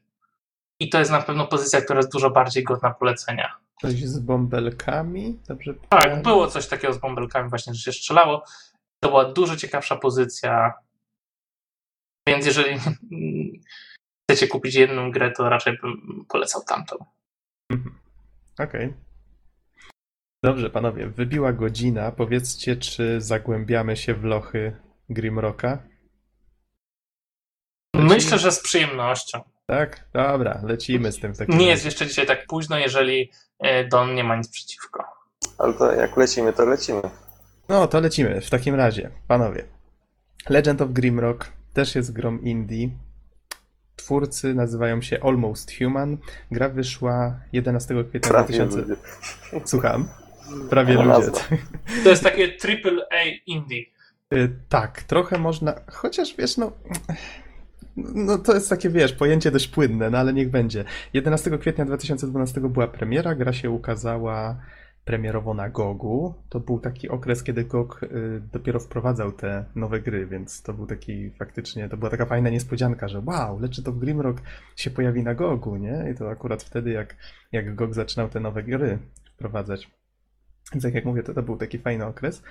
[0.80, 3.56] I to jest na pewno pozycja, która jest dużo bardziej godna polecenia.
[3.82, 5.40] Coś z bąbelkami?
[5.48, 8.44] Dobrze Tak, było coś takiego z bąbelkami właśnie, że się strzelało.
[9.00, 10.74] To była dużo ciekawsza pozycja.
[12.28, 12.80] Więc jeżeli
[14.32, 17.06] chcecie kupić jedną grę, to raczej bym polecał tamtą.
[18.60, 18.94] Okej.
[20.44, 22.12] Dobrze, panowie, wybiła godzina.
[22.12, 24.78] Powiedzcie, czy zagłębiamy się w lochy
[25.10, 25.84] Grimrocka?
[27.96, 28.16] Lecimy?
[28.16, 29.42] Myślę, że z przyjemnością.
[29.66, 30.10] Tak?
[30.14, 31.72] Dobra, lecimy z tym w takim Nie razie.
[31.72, 35.04] jest jeszcze dzisiaj tak późno, jeżeli e, Don nie ma nic przeciwko.
[35.58, 37.02] Ale to jak lecimy, to lecimy.
[37.70, 39.66] No, to lecimy w takim razie, panowie.
[40.50, 42.90] Legend of Grimrock też jest grom indie.
[43.98, 46.18] Twórcy nazywają się Almost Human.
[46.52, 48.78] Gra wyszła 11 kwietnia Prawie 2000.
[48.82, 48.96] ludzie.
[49.66, 50.08] Słucham.
[50.70, 51.08] Prawie ludzie.
[51.08, 51.40] nazwa.
[52.04, 53.84] To jest takie triple A indie.
[54.34, 56.72] Y, Tak, trochę można, chociaż wiesz, no,
[57.98, 60.84] no to jest takie, wiesz, pojęcie dość płynne, no ale niech będzie.
[61.14, 64.56] 11 kwietnia 2012 była premiera, gra się ukazała
[65.08, 66.34] premierowo na GOG-u.
[66.50, 70.86] To był taki okres, kiedy GOG y, dopiero wprowadzał te nowe gry, więc to był
[70.86, 74.42] taki faktycznie, to była taka fajna niespodzianka, że wow, Legend of Grimrock
[74.76, 76.06] się pojawi na GOG-u, nie?
[76.12, 77.16] I to akurat wtedy, jak,
[77.52, 79.00] jak GOG zaczynał te nowe gry
[79.36, 79.92] wprowadzać.
[80.74, 82.44] Więc tak jak mówię, to, to był taki fajny okres.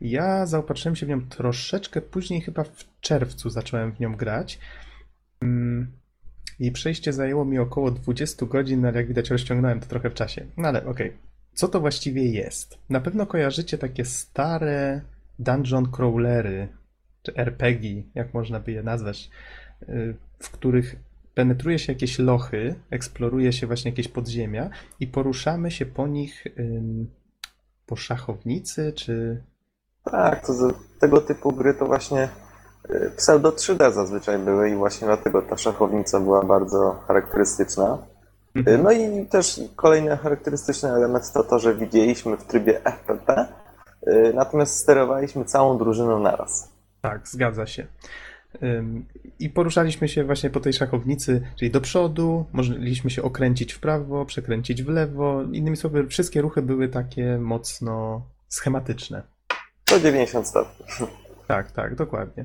[0.00, 4.58] Ja zaopatrzyłem się w nią troszeczkę później, chyba w czerwcu zacząłem w nią grać.
[5.40, 5.92] Mm,
[6.58, 10.46] Jej przejście zajęło mi około 20 godzin, ale jak widać rozciągnąłem to trochę w czasie.
[10.56, 11.12] No ale okej.
[11.56, 12.78] Co to właściwie jest?
[12.88, 15.00] Na pewno kojarzycie takie stare
[15.38, 16.68] dungeon crawlery,
[17.22, 19.30] czy RPG, jak można by je nazwać,
[19.82, 20.96] y, w których
[21.34, 26.44] penetruje się jakieś lochy, eksploruje się właśnie jakieś podziemia i poruszamy się po nich
[27.86, 29.42] po szachownicy, czy
[30.04, 32.28] Tak, to z, tego typu gry to właśnie
[32.90, 37.98] y, pseudo 3D zazwyczaj były i właśnie dlatego ta szachownica była bardzo charakterystyczna.
[38.68, 43.46] Y, No i też kolejny charakterystyczny element to to, że widzieliśmy w trybie FPP,
[44.08, 46.72] y, natomiast sterowaliśmy całą drużyną naraz.
[47.00, 47.86] Tak, zgadza się.
[49.38, 54.24] I poruszaliśmy się właśnie po tej szachownicy, czyli do przodu, mogliśmy się okręcić w prawo,
[54.24, 55.42] przekręcić w lewo.
[55.42, 59.22] Innymi słowy, wszystkie ruchy były takie mocno schematyczne.
[59.88, 60.86] 190 stopni.
[61.46, 62.44] Tak, tak, dokładnie.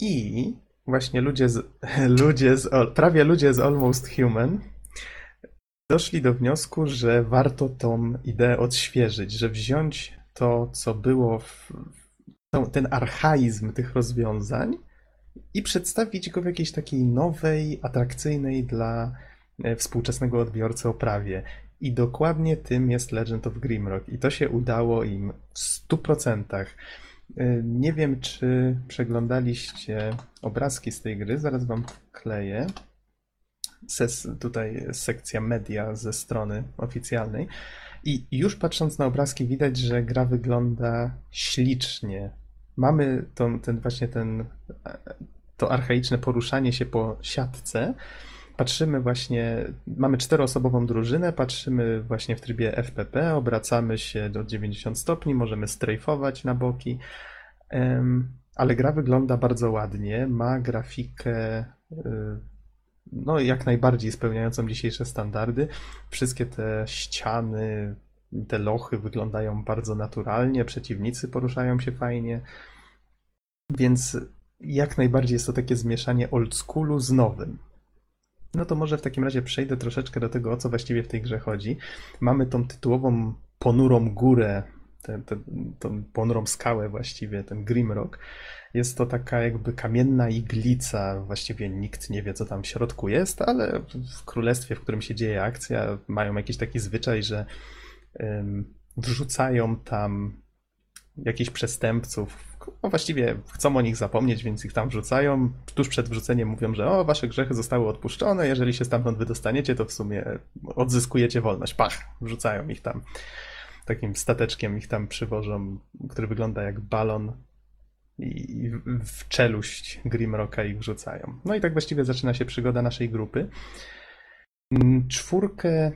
[0.00, 0.54] I
[0.86, 1.66] właśnie ludzie z,
[2.22, 4.60] ludzie z, prawie ludzie z Almost Human
[5.90, 11.72] doszli do wniosku, że warto tą ideę odświeżyć, że wziąć to, co było w,
[12.72, 14.76] ten archaizm tych rozwiązań
[15.54, 19.12] i przedstawić go w jakiejś takiej nowej, atrakcyjnej dla
[19.64, 21.42] e, współczesnego odbiorcy oprawie.
[21.80, 24.08] I dokładnie tym jest Legend of Grimrock.
[24.08, 26.62] I to się udało im w 100%.
[26.62, 26.66] Y,
[27.64, 30.10] Nie wiem, czy przeglądaliście
[30.42, 31.38] obrazki z tej gry.
[31.38, 32.66] Zaraz wam kleję.
[33.88, 37.48] Ses, tutaj sekcja media ze strony oficjalnej.
[38.04, 42.30] I już patrząc na obrazki widać, że gra wygląda ślicznie.
[42.76, 44.44] Mamy tą, ten właśnie ten,
[44.86, 44.98] e,
[45.56, 47.94] to archaiczne poruszanie się po siatce.
[48.56, 55.34] Patrzymy właśnie, mamy czteroosobową drużynę, patrzymy właśnie w trybie FPP, obracamy się do 90 stopni,
[55.34, 56.98] możemy strajfować na boki.
[58.56, 61.96] Ale gra wygląda bardzo ładnie, ma grafikę y,
[63.12, 65.68] no jak najbardziej spełniającą dzisiejsze standardy.
[66.10, 67.94] Wszystkie te ściany,
[68.48, 72.40] te lochy wyglądają bardzo naturalnie, przeciwnicy poruszają się fajnie.
[73.70, 74.18] Więc
[74.60, 77.58] jak najbardziej jest to takie zmieszanie oldschoolu z nowym.
[78.54, 81.22] No to może w takim razie przejdę troszeczkę do tego, o co właściwie w tej
[81.22, 81.76] grze chodzi.
[82.20, 84.62] Mamy tą tytułową ponurą górę,
[85.02, 85.36] tę, tę,
[85.78, 88.18] tą ponurą skałę właściwie, ten Grimrock.
[88.74, 93.42] Jest to taka jakby kamienna iglica, właściwie nikt nie wie, co tam w środku jest,
[93.42, 93.82] ale
[94.18, 97.46] w królestwie, w którym się dzieje akcja, mają jakiś taki zwyczaj, że
[98.96, 100.42] wrzucają tam
[101.16, 102.55] jakichś przestępców.
[102.82, 105.50] No właściwie chcą o nich zapomnieć, więc ich tam wrzucają.
[105.74, 109.84] Tuż przed wrzuceniem mówią, że o, wasze grzechy zostały odpuszczone, jeżeli się stamtąd wydostaniecie, to
[109.84, 110.24] w sumie
[110.74, 111.74] odzyskujecie wolność.
[111.74, 113.00] Pach, wrzucają ich tam.
[113.84, 115.78] Takim stateczkiem ich tam przywożą,
[116.10, 117.32] który wygląda jak balon
[118.18, 118.70] i
[119.04, 121.38] w- czeluść Grimrocka ich wrzucają.
[121.44, 123.48] No i tak właściwie zaczyna się przygoda naszej grupy.
[124.72, 125.92] Mm, Czwórkę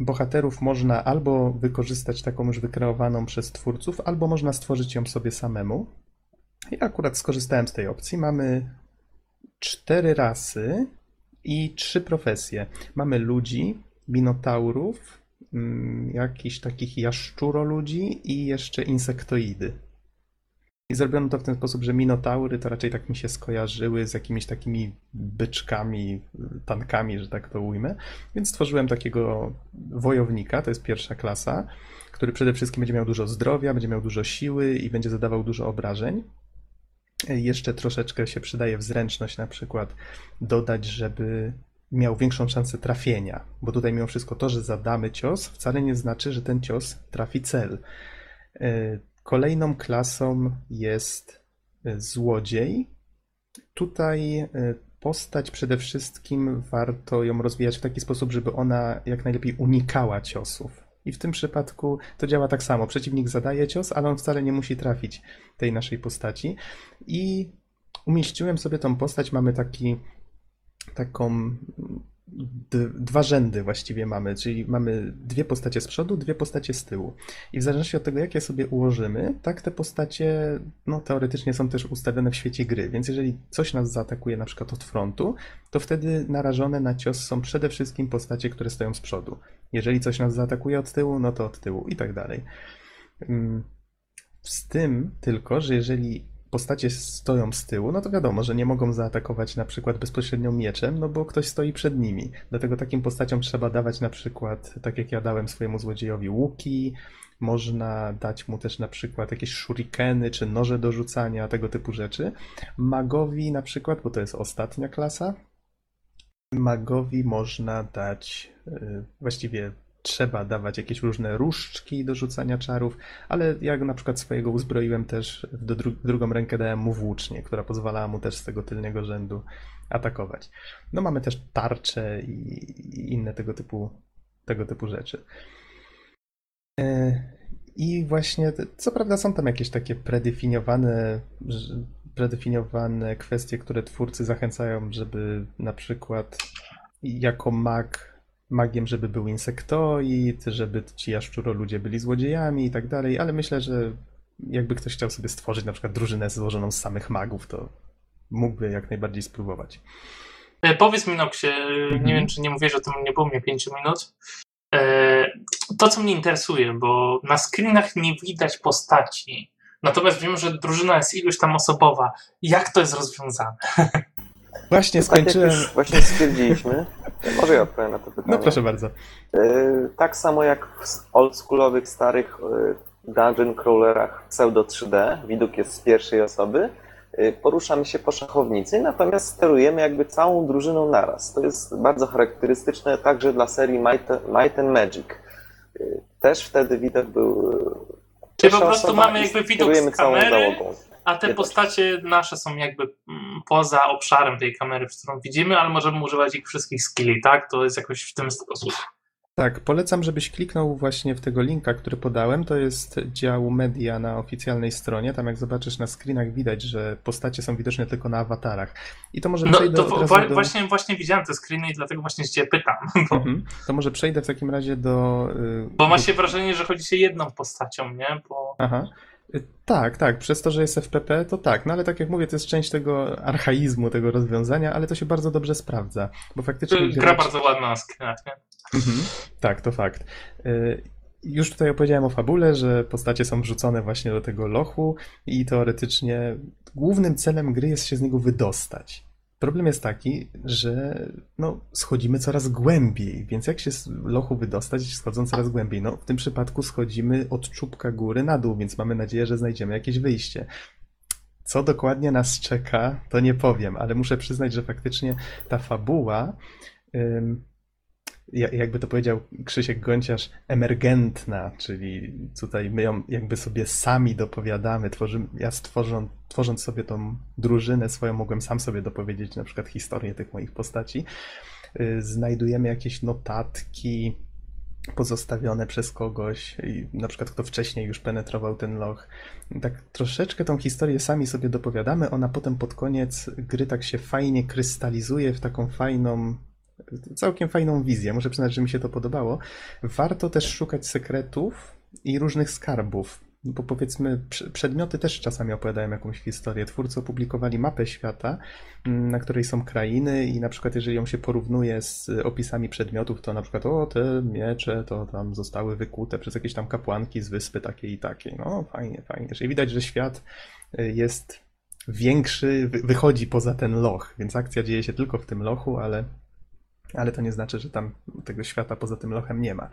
[0.00, 5.86] bohaterów można albo wykorzystać taką już wykreowaną przez twórców, albo można stworzyć ją sobie samemu.
[6.70, 8.18] Ja akurat skorzystałem z tej opcji.
[8.18, 8.70] Mamy
[9.58, 10.86] cztery rasy
[11.44, 12.66] i trzy profesje.
[12.94, 15.22] Mamy ludzi, minotaurów,
[15.54, 19.72] mm, jakichś takich jaszczuroludzi i jeszcze insektoidy.
[20.90, 24.14] I zrobiono to w ten sposób, że minotaury to raczej tak mi się skojarzyły z
[24.14, 26.20] jakimiś takimi byczkami,
[26.66, 27.94] tankami, że tak to ujmę.
[28.34, 29.52] Więc stworzyłem takiego
[29.90, 31.66] wojownika, to jest pierwsza klasa,
[32.12, 35.66] który przede wszystkim będzie miał dużo zdrowia, będzie miał dużo siły i będzie zadawał dużo
[35.66, 36.22] obrażeń.
[37.28, 39.94] Jeszcze troszeczkę się przydaje w zręczność na przykład
[40.40, 41.52] dodać, żeby
[41.92, 46.32] miał większą szansę trafienia, bo tutaj mimo wszystko to, że zadamy cios, wcale nie znaczy,
[46.32, 47.78] że ten cios trafi cel.
[48.60, 48.98] E,
[49.28, 51.44] Kolejną klasą jest
[51.84, 52.90] e, złodziej.
[53.74, 54.48] Tutaj e,
[55.00, 60.87] postać przede wszystkim warto ją rozwijać w taki sposób, żeby ona jak najlepiej unikała ciosów.
[61.08, 62.86] I w tym przypadku to działa tak samo.
[62.86, 65.22] Przeciwnik zadaje cios, ale on wcale nie musi trafić
[65.56, 66.56] tej naszej postaci.
[67.06, 67.52] I
[68.06, 69.32] umieściłem sobie tą postać.
[69.32, 69.96] Mamy taki,
[70.94, 71.56] taką
[72.98, 77.14] dwa rzędy właściwie mamy, czyli mamy dwie postacie z przodu, dwie postacie z tyłu.
[77.52, 81.86] I w zależności od tego, jakie sobie ułożymy, tak te postacie, no teoretycznie są też
[81.86, 85.34] ustawione w świecie gry, więc jeżeli coś nas zaatakuje na przykład od frontu,
[85.70, 89.36] to wtedy narażone na cios są przede wszystkim postacie, które stoją z przodu.
[89.72, 92.44] Jeżeli coś nas zaatakuje od tyłu, no to od tyłu i tak dalej.
[93.28, 93.64] Mm,
[94.42, 98.92] Z tym tylko, że jeżeli postacie stoją z tyłu, no to wiadomo, że nie mogą
[98.92, 102.32] zaatakować na przykład bezpośrednio mieczem, no bo ktoś stoi przed nimi.
[102.50, 106.94] Dlatego takim postaciom trzeba dawać na przykład, tak jak ja dałem swojemu złodziejowi, łuki,
[107.40, 112.32] można dać mu też na przykład jakieś shurikeny czy noże do rzucania, tego typu rzeczy.
[112.76, 115.34] Magowi na przykład, bo to jest ostatnia klasa,
[116.52, 119.72] magowi można dać y, właściwie
[120.02, 122.96] trzeba dawać jakieś różne różdżki do rzucania czarów,
[123.28, 127.42] ale ja na przykład swojego uzbroiłem też, do dru w drugą rękę dałem mu włócznię,
[127.42, 129.42] która pozwalała mu też z tego tylnego rzędu
[129.90, 130.50] atakować.
[130.92, 132.54] No mamy też tarcze i,
[132.98, 133.90] i inne tego typu,
[134.44, 135.24] tego typu rzeczy.
[136.80, 137.22] E,
[137.76, 141.20] I właśnie, co prawda są tam jakieś takie predefiniowane,
[142.18, 146.38] predefiniowane kwestie, które twórcy zachęcają, żeby na przykład
[147.02, 148.18] jako mag
[148.50, 153.92] magiem, żeby był insektoid, żeby ci jaszczuro-ludzie byli złodziejami i tak dalej, ale myślę, że
[154.50, 157.68] jakby ktoś chciał sobie stworzyć na przykład drużynę złożoną z samych magów, to
[158.30, 159.80] mógłby jak najbardziej spróbować.
[160.62, 162.04] E, powiedz mi, Noxie, Mhm.
[162.04, 164.12] nie wiem, czy nie mówię, że to nie było mnie 5 minut.
[164.74, 165.26] E,
[165.78, 169.50] To, co mnie interesuje, bo na screenach nie widać postaci.
[169.82, 172.12] Natomiast wiem, że drużyna jest iluś tam osobowa.
[172.42, 173.56] Jak to jest rozwiązane?
[174.70, 175.48] Właśnie Tak skończyłem.
[175.50, 176.86] już właśnie stwierdziliśmy,
[177.40, 178.26] może ja odpowiem na to pytanie.
[178.36, 178.88] No proszę bardzo.
[179.32, 182.74] Yy, Tak samo jak w oldschoolowych, starych yy,
[183.14, 186.68] dungeon crawlerach pseudo 3D, widok jest z pierwszej osoby,
[187.18, 191.32] yy, poruszamy się po szachownicy, natomiast sterujemy jakby całą drużyną naraz.
[191.34, 195.06] To jest bardzo charakterystyczne także dla serii Might, Might and Magic.
[196.20, 197.97] Też wtedy widok był...
[198.40, 200.56] Czyli po prostu mamy jakby widok z kamery.
[201.04, 205.68] A te postacie nasze są jakby mm, poza obszarem tej kamery, w którą widzimy, ale
[205.68, 207.50] możemy używać ich wszystkich skilli, tak?
[207.50, 208.72] To jest jakoś w tym sposób.
[209.38, 212.44] Tak, polecam, żebyś kliknął właśnie w tego linka, który podałem.
[212.44, 215.12] To jest dział media na oficjalnej stronie.
[215.14, 218.74] Tam jak zobaczysz na screenach widać, że postacie są widoczne tylko na awatarach.
[219.12, 220.34] I to może No przejdę to w- do...
[220.34, 222.76] właśnie, właśnie widziałem te screeny i dlatego właśnie cię pytam.
[223.10, 223.44] Bo, Mhm.
[223.66, 225.28] To może przejdę w takim razie do...
[225.36, 228.20] y, bo ma się wrażenie, że chodzi się jedną postacią, nie?
[228.28, 228.86] Bo Aha.
[229.34, 232.26] Y, Tak, tak, przez to, że jest FPP, to tak, no ale tak jak mówię,
[232.26, 236.88] to jest część tego archaizmu, tego rozwiązania, ale to się bardzo dobrze sprawdza, bo faktycznie
[236.92, 238.32] gra gracz- bardzo ładna na screenach, nie?
[238.74, 238.96] Mhm.
[239.40, 240.04] Tak, to fakt.
[240.46, 240.82] Y,
[241.22, 244.96] Już tutaj opowiedziałem o fabule, że postacie są wrzucone właśnie do tego lochu
[245.26, 246.36] i teoretycznie
[246.74, 249.04] głównym celem gry jest się z niego wydostać.
[249.38, 251.06] Problem jest taki, że
[251.38, 255.82] no, schodzimy coraz głębiej, więc jak się z lochu wydostać, schodząc coraz głębiej?
[255.82, 259.74] No, w tym przypadku schodzimy od czubka góry na dół, więc mamy nadzieję, że znajdziemy
[259.74, 260.46] jakieś wyjście.
[261.44, 265.16] Co dokładnie nas czeka, to nie powiem, ale muszę przyznać, że faktycznie
[265.48, 266.36] ta fabuła
[268.32, 275.26] jakby to powiedział Krzysiek Gonciarz, emergentna, czyli tutaj my ją jakby sobie sami dopowiadamy, tworzymy,
[275.34, 280.32] ja stworzą, tworząc sobie tą drużynę swoją, mogłem sam sobie dopowiedzieć na przykład historię tych
[280.32, 281.04] moich postaci.
[281.80, 284.16] Y, Znajdujemy jakieś notatki
[284.94, 286.56] pozostawione przez kogoś,
[286.92, 289.08] na przykład kto wcześniej już penetrował ten loch.
[289.62, 294.44] Tak troszeczkę tą historię sami sobie dopowiadamy, ona potem pod koniec gry tak się fajnie
[294.44, 296.36] krystalizuje w taką fajną
[297.16, 298.12] całkiem fajną wizję.
[298.12, 299.38] Muszę przyznać, że mi się to podobało.
[299.82, 303.20] Warto też szukać sekretów i różnych skarbów.
[303.44, 306.64] Bo powiedzmy, prze- przedmioty też czasami opowiadają jakąś historię.
[306.66, 308.38] Twórcy opublikowali mapę świata,
[308.86, 313.20] mm, na której są krainy, i na przykład, jeżeli ją się porównuje z opisami przedmiotów,
[313.20, 317.28] to na przykład, o, te miecze to tam zostały wykute przez jakieś tam kapłanki z
[317.28, 318.36] wyspy takiej i takiej.
[318.38, 319.28] No, fajnie, fajnie.
[319.28, 320.22] Czyli widać, że świat
[320.80, 321.40] y, jest
[321.88, 326.04] większy, wy- wychodzi poza ten loch, więc akcja dzieje się tylko w tym lochu, ale
[326.94, 327.90] ale to nie znaczy, że tam
[328.24, 329.70] tego świata poza tym lochem nie ma.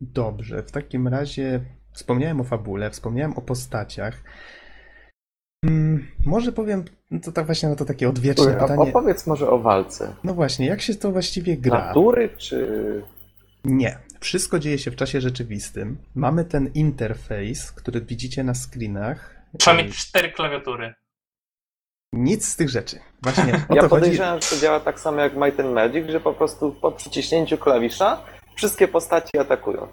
[0.00, 1.60] Dobrze, w takim razie
[1.92, 4.22] wspomniałem o fabule, wspomniałem o postaciach.
[5.66, 8.82] Ym, Może powiem, no to tak właśnie na to takie odwieczne pytanie.
[8.82, 10.16] opowiedz może o walce.
[10.24, 11.86] No właśnie, jak się to właściwie gra?
[11.86, 13.02] Natury czy...
[13.64, 13.98] Nie.
[14.20, 15.98] Wszystko dzieje się w czasie rzeczywistym.
[16.14, 19.36] Mamy ten interfejs, który widzicie na screenach.
[19.58, 20.94] Trzeba mieć cztery klawiatury.
[22.12, 22.98] Nic z tych rzeczy.
[23.22, 23.88] Właśnie o Ja to chodzi.
[23.88, 27.58] podejrzewam, że to działa tak samo jak Might and Magic, że po prostu po przyciśnięciu
[27.58, 28.24] klawisza
[28.56, 29.88] wszystkie postaci atakują.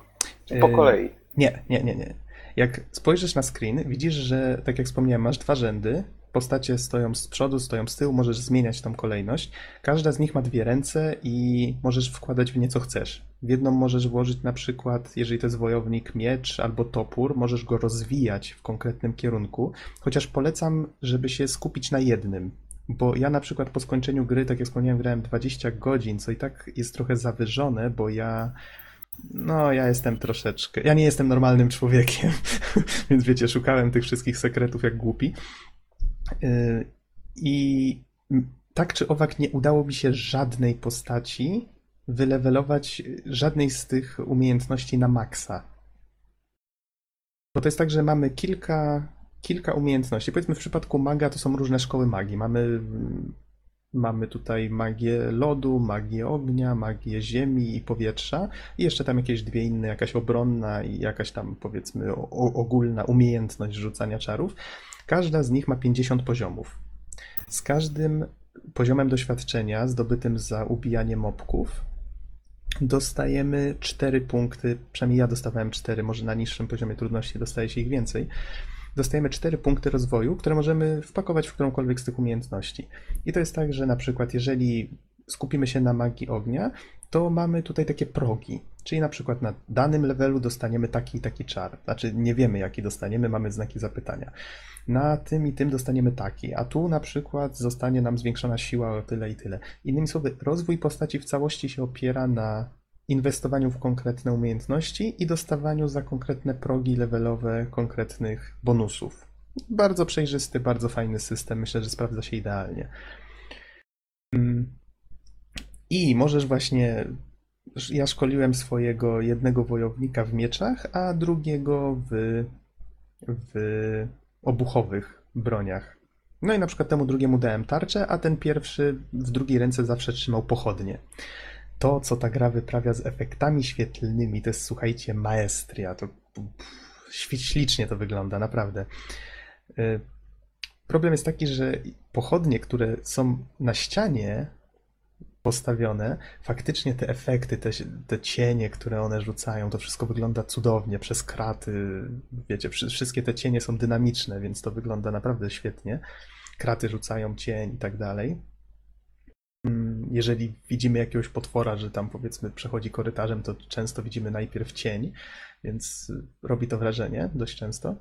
[0.45, 1.09] Czyli po Yy, kolei.
[1.37, 2.15] Nie, nie, nie, nie.
[2.55, 6.03] Jak spojrzysz na screen, widzisz, że tak jak wspomniałem, masz dwa rzędy.
[6.35, 9.51] Postacie stoją z przodu, stoją z tyłu, możesz zmieniać tą kolejność.
[9.81, 13.25] Każda z nich ma dwie ręce i możesz wkładać w nie co chcesz.
[13.43, 17.77] W jedną możesz włożyć na przykład, jeżeli to jest wojownik, miecz albo topór, możesz go
[17.77, 22.51] rozwijać w konkretnym kierunku, chociaż polecam, żeby się skupić na jednym.
[22.89, 26.35] Bo ja na przykład po skończeniu gry, tak jak wspomniałem, grałem 20 godzin, co i
[26.35, 28.51] tak jest trochę zawyżone, bo ja
[29.33, 30.81] no, ja jestem troszeczkę.
[30.81, 32.31] Ja nie jestem normalnym człowiekiem,
[33.09, 35.33] więc wiecie, szukałem tych wszystkich sekretów jak głupi.
[36.41, 36.85] Yy,
[37.35, 38.03] I
[38.73, 41.69] tak czy owak nie udało mi się żadnej postaci
[42.07, 45.63] wylewelować żadnej z tych umiejętności na maksa.
[47.55, 49.07] Bo to jest tak, że mamy kilka,
[49.41, 50.31] kilka umiejętności.
[50.31, 52.37] Powiedzmy w przypadku maga to są różne szkoły magii.
[52.37, 52.79] Mamy
[53.95, 59.63] Mamy tutaj magię lodu, magię ognia, magię ziemi i powietrza i jeszcze tam jakieś dwie
[59.63, 64.55] inne, jakaś obronna i jakaś tam powiedzmy o, ogólna umiejętność rzucania czarów.
[65.05, 66.79] Każda z nich ma 50 poziomów.
[67.49, 68.25] Z każdym
[68.73, 71.85] poziomem doświadczenia zdobytym za ubijanie mobków
[72.81, 77.89] dostajemy 4 punkty, przynajmniej ja dostawałem 4, może na niższym poziomie trudności dostaje się ich
[77.89, 78.27] więcej.
[78.95, 82.87] Dostajemy 4 punkty rozwoju, które możemy wpakować w którąkolwiek z tych umiejętności.
[83.25, 84.89] I to jest tak, że na przykład jeżeli
[85.27, 86.71] skupimy się na magii ognia,
[87.09, 88.61] to mamy tutaj takie progi.
[88.83, 91.77] Czyli na przykład na danym levelu dostaniemy taki i taki czar.
[91.83, 94.31] Znaczy nie wiemy jaki dostaniemy, mamy znaki zapytania.
[94.87, 99.01] Na tym i tym dostaniemy taki, a tu na przykład zostanie nam zwiększona siła o
[99.01, 99.59] tyle i tyle.
[99.83, 102.69] Innymi słowy, rozwój postaci w całości się opiera na
[103.07, 109.27] inwestowaniu w konkretne umiejętności i dostawaniu za konkretne progi levelowe konkretnych bonusów.
[109.69, 111.59] Bardzo przejrzysty, bardzo fajny system.
[111.59, 112.89] Myślę, że sprawdza się idealnie.
[115.89, 117.05] I możesz właśnie.
[117.91, 122.43] Ja szkoliłem swojego jednego wojownika w mieczach, a drugiego w,
[123.27, 124.07] w
[124.43, 125.97] obuchowych broniach.
[126.41, 130.13] No i na przykład temu drugiemu dałem tarczę, a ten pierwszy w drugiej ręce zawsze
[130.13, 130.99] trzymał pochodnie
[131.79, 135.95] to, co ta gra wyprawia z efektami świetlnymi, to jest, słuchajcie, maestria.
[135.95, 136.07] To
[137.11, 138.85] ślicznie to wygląda, naprawdę.
[139.79, 139.99] Y,
[140.87, 141.73] problem jest taki, że
[142.11, 144.47] pochodnie, które są na ścianie
[145.45, 147.69] postawione, faktycznie te efekty, te,
[148.07, 152.01] te cienie, które one rzucają, to wszystko wygląda cudownie przez kraty.
[152.49, 155.99] Wiecie, wszystkie te cienie są dynamiczne, więc to wygląda naprawdę świetnie.
[156.57, 158.41] Kraty rzucają cień i tak dalej.
[159.65, 165.11] Mm, jeżeli widzimy jakiegoś potwora, że tam powiedzmy przechodzi korytarzem, to często widzimy najpierw cień,
[165.63, 166.11] więc
[166.43, 167.97] robi to wrażenie dość często.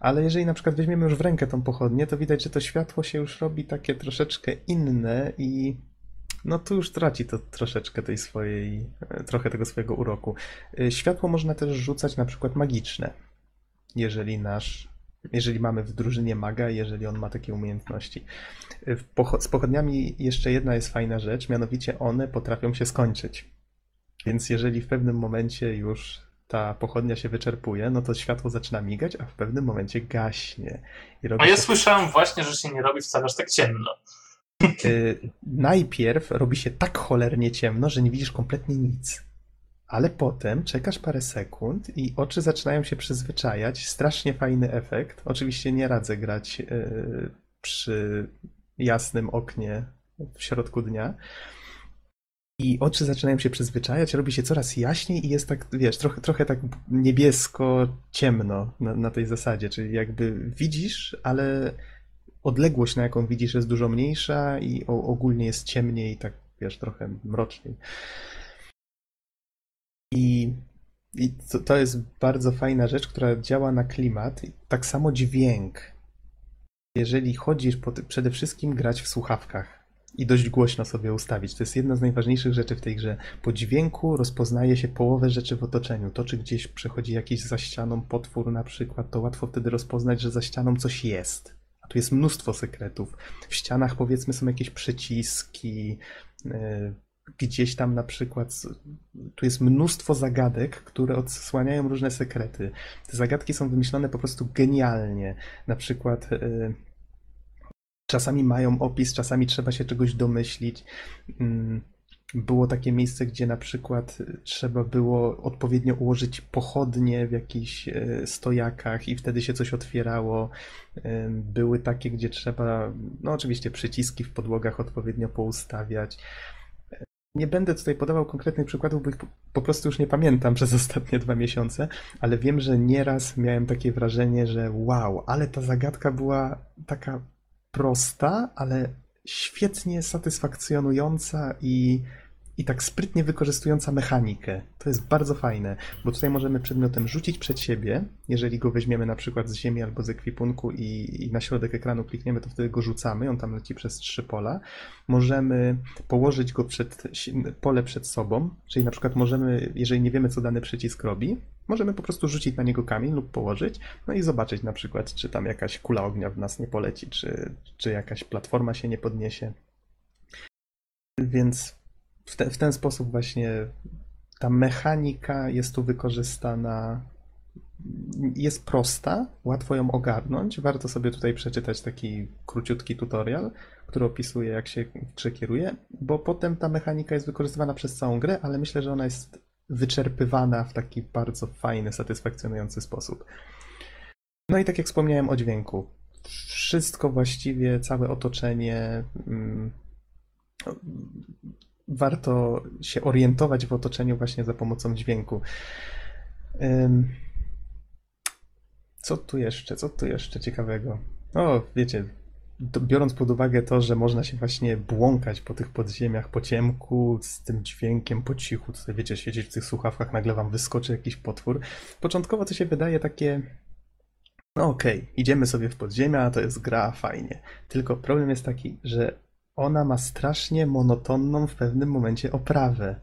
[0.00, 3.02] Ale jeżeli na przykład weźmiemy już w rękę tą pochodnię, to widać, że to światło
[3.02, 5.80] się już robi takie troszeczkę inne i
[6.46, 8.86] no tu już traci to troszeczkę tej swojej,
[9.26, 10.34] trochę tego swojego uroku.
[10.80, 13.12] Y, światło można też rzucać na przykład magiczne,
[13.96, 14.88] jeżeli nasz
[15.32, 18.24] jeżeli mamy w drużynie maga, jeżeli on ma takie umiejętności.
[19.40, 23.50] z pochodniami jeszcze jedna jest fajna rzecz, mianowicie one potrafią się skończyć.
[24.26, 29.16] Więc jeżeli w pewnym momencie już ta pochodnia się wyczerpuje, no to światło zaczyna migać,
[29.16, 30.82] a w pewnym momencie gaśnie.
[31.38, 33.90] a ja słyszałem właśnie, że się nie robi wcale aż tak ciemno.
[34.62, 39.22] Yy, najpierw robi się tak cholernie ciemno, że nie widzisz kompletnie nic.
[39.86, 43.86] Ale potem czekasz parę sekund i oczy zaczynają się przyzwyczajać.
[43.86, 45.22] Strasznie fajny efekt.
[45.24, 47.30] Oczywiście nie radzę grać yy,
[47.60, 48.28] przy
[48.78, 49.84] jasnym oknie
[50.34, 51.14] w środku dnia.
[52.58, 56.44] I oczy zaczynają się przyzwyczajać, robi się coraz jaśniej i jest tak, wiesz, trochę, trochę
[56.44, 56.58] tak
[56.90, 59.68] niebiesko-ciemno na, na tej zasadzie.
[59.68, 61.72] Czyli jakby widzisz, ale
[62.46, 67.74] odległość, na jaką widzisz, jest dużo mniejsza i ogólnie jest ciemniej, tak wiesz, trochę mroczniej.
[70.14, 70.52] I,
[71.14, 74.42] i to, to jest bardzo fajna rzecz, która działa na klimat.
[74.68, 75.80] Tak samo dźwięk.
[76.96, 81.54] Jeżeli chodzisz, po, przede wszystkim grać w słuchawkach i dość głośno sobie ustawić.
[81.54, 83.16] To jest jedna z najważniejszych rzeczy w tej grze.
[83.42, 86.10] Po dźwięku rozpoznaje się połowę rzeczy w otoczeniu.
[86.10, 90.30] To, czy gdzieś przechodzi jakiś za ścianą potwór na przykład, to łatwo wtedy rozpoznać, że
[90.30, 91.55] za ścianą coś jest.
[91.86, 93.16] A tu jest mnóstwo sekretów.
[93.48, 95.98] W ścianach powiedzmy są jakieś przyciski,
[96.44, 96.94] yy,
[97.38, 98.62] gdzieś tam na przykład
[99.34, 102.70] tu jest mnóstwo zagadek, które odsłaniają różne sekrety.
[103.06, 105.34] Te zagadki są wymyślone po prostu genialnie.
[105.66, 106.74] Na przykład y,
[108.06, 110.84] czasami mają opis, czasami trzeba się czegoś domyślić.
[112.34, 119.08] Było takie miejsce, gdzie na przykład trzeba było odpowiednio ułożyć pochodnie w jakichś y, stojakach
[119.08, 120.50] i wtedy się coś otwierało.
[120.96, 122.92] Y, były takie, gdzie trzeba,
[123.22, 126.18] no oczywiście przyciski w podłogach odpowiednio poustawiać.
[127.34, 129.16] Nie będę tutaj podawał konkretnych przykładów, bo ich
[129.52, 131.88] po prostu już nie pamiętam przez ostatnie dwa miesiące,
[132.20, 137.20] ale wiem, że nieraz miałem takie wrażenie, że wow, ale ta zagadka była taka
[137.70, 138.88] prosta, ale
[139.26, 142.02] świetnie satysfakcjonująca i
[142.58, 144.60] i tak sprytnie wykorzystująca mechanikę.
[144.78, 149.16] To jest bardzo fajne, bo tutaj możemy przedmiotem rzucić przed siebie, jeżeli go weźmiemy na
[149.16, 152.82] przykład z ziemi albo z ekwipunku i, i na środek ekranu klikniemy, to wtedy go
[152.82, 154.60] rzucamy, on tam leci przez trzy pola.
[155.08, 155.76] Możemy
[156.08, 157.02] położyć go przed
[157.60, 161.36] pole przed sobą, czyli na przykład możemy, jeżeli nie wiemy co dany przycisk robi,
[161.68, 165.28] możemy po prostu rzucić na niego kamień lub położyć, no i zobaczyć na przykład, czy
[165.28, 169.52] tam jakaś kula ognia w nas nie poleci, czy, czy jakaś platforma się nie podniesie.
[171.18, 171.76] Więc
[172.24, 173.66] w, te, w ten sposób właśnie
[174.38, 177.00] ta mechanika jest tu wykorzystana.
[178.36, 180.60] Jest prosta, łatwo ją ogarnąć.
[180.60, 183.50] Warto sobie tutaj przeczytać taki króciutki tutorial,
[183.86, 184.84] który opisuje, jak się
[185.16, 189.45] przekieruje, bo potem ta mechanika jest wykorzystywana przez całą grę, ale myślę, że ona jest
[189.68, 193.24] wyczerpywana w taki bardzo fajny, satysfakcjonujący sposób.
[194.48, 195.86] No i tak jak wspomniałem o dźwięku,
[196.46, 199.04] wszystko właściwie, całe otoczenie.
[199.26, 199.70] mm,
[201.88, 205.40] Warto się orientować w otoczeniu właśnie za pomocą dźwięku.
[209.02, 209.76] Co tu jeszcze?
[209.76, 210.98] Co tu jeszcze ciekawego?
[211.34, 212.04] O, wiecie,
[212.60, 217.42] biorąc pod uwagę to, że można się właśnie błąkać po tych podziemiach po ciemku, z
[217.42, 221.60] tym dźwiękiem po cichu, tutaj wiecie, siedzieć w tych słuchawkach, nagle wam wyskoczy jakiś potwór.
[222.00, 223.42] Początkowo to się wydaje takie,
[224.56, 227.42] no okej, idziemy sobie w podziemia, to jest gra, fajnie.
[227.68, 229.18] Tylko problem jest taki, że
[229.56, 233.00] ona ma strasznie monotonną w pewnym momencie oprawę.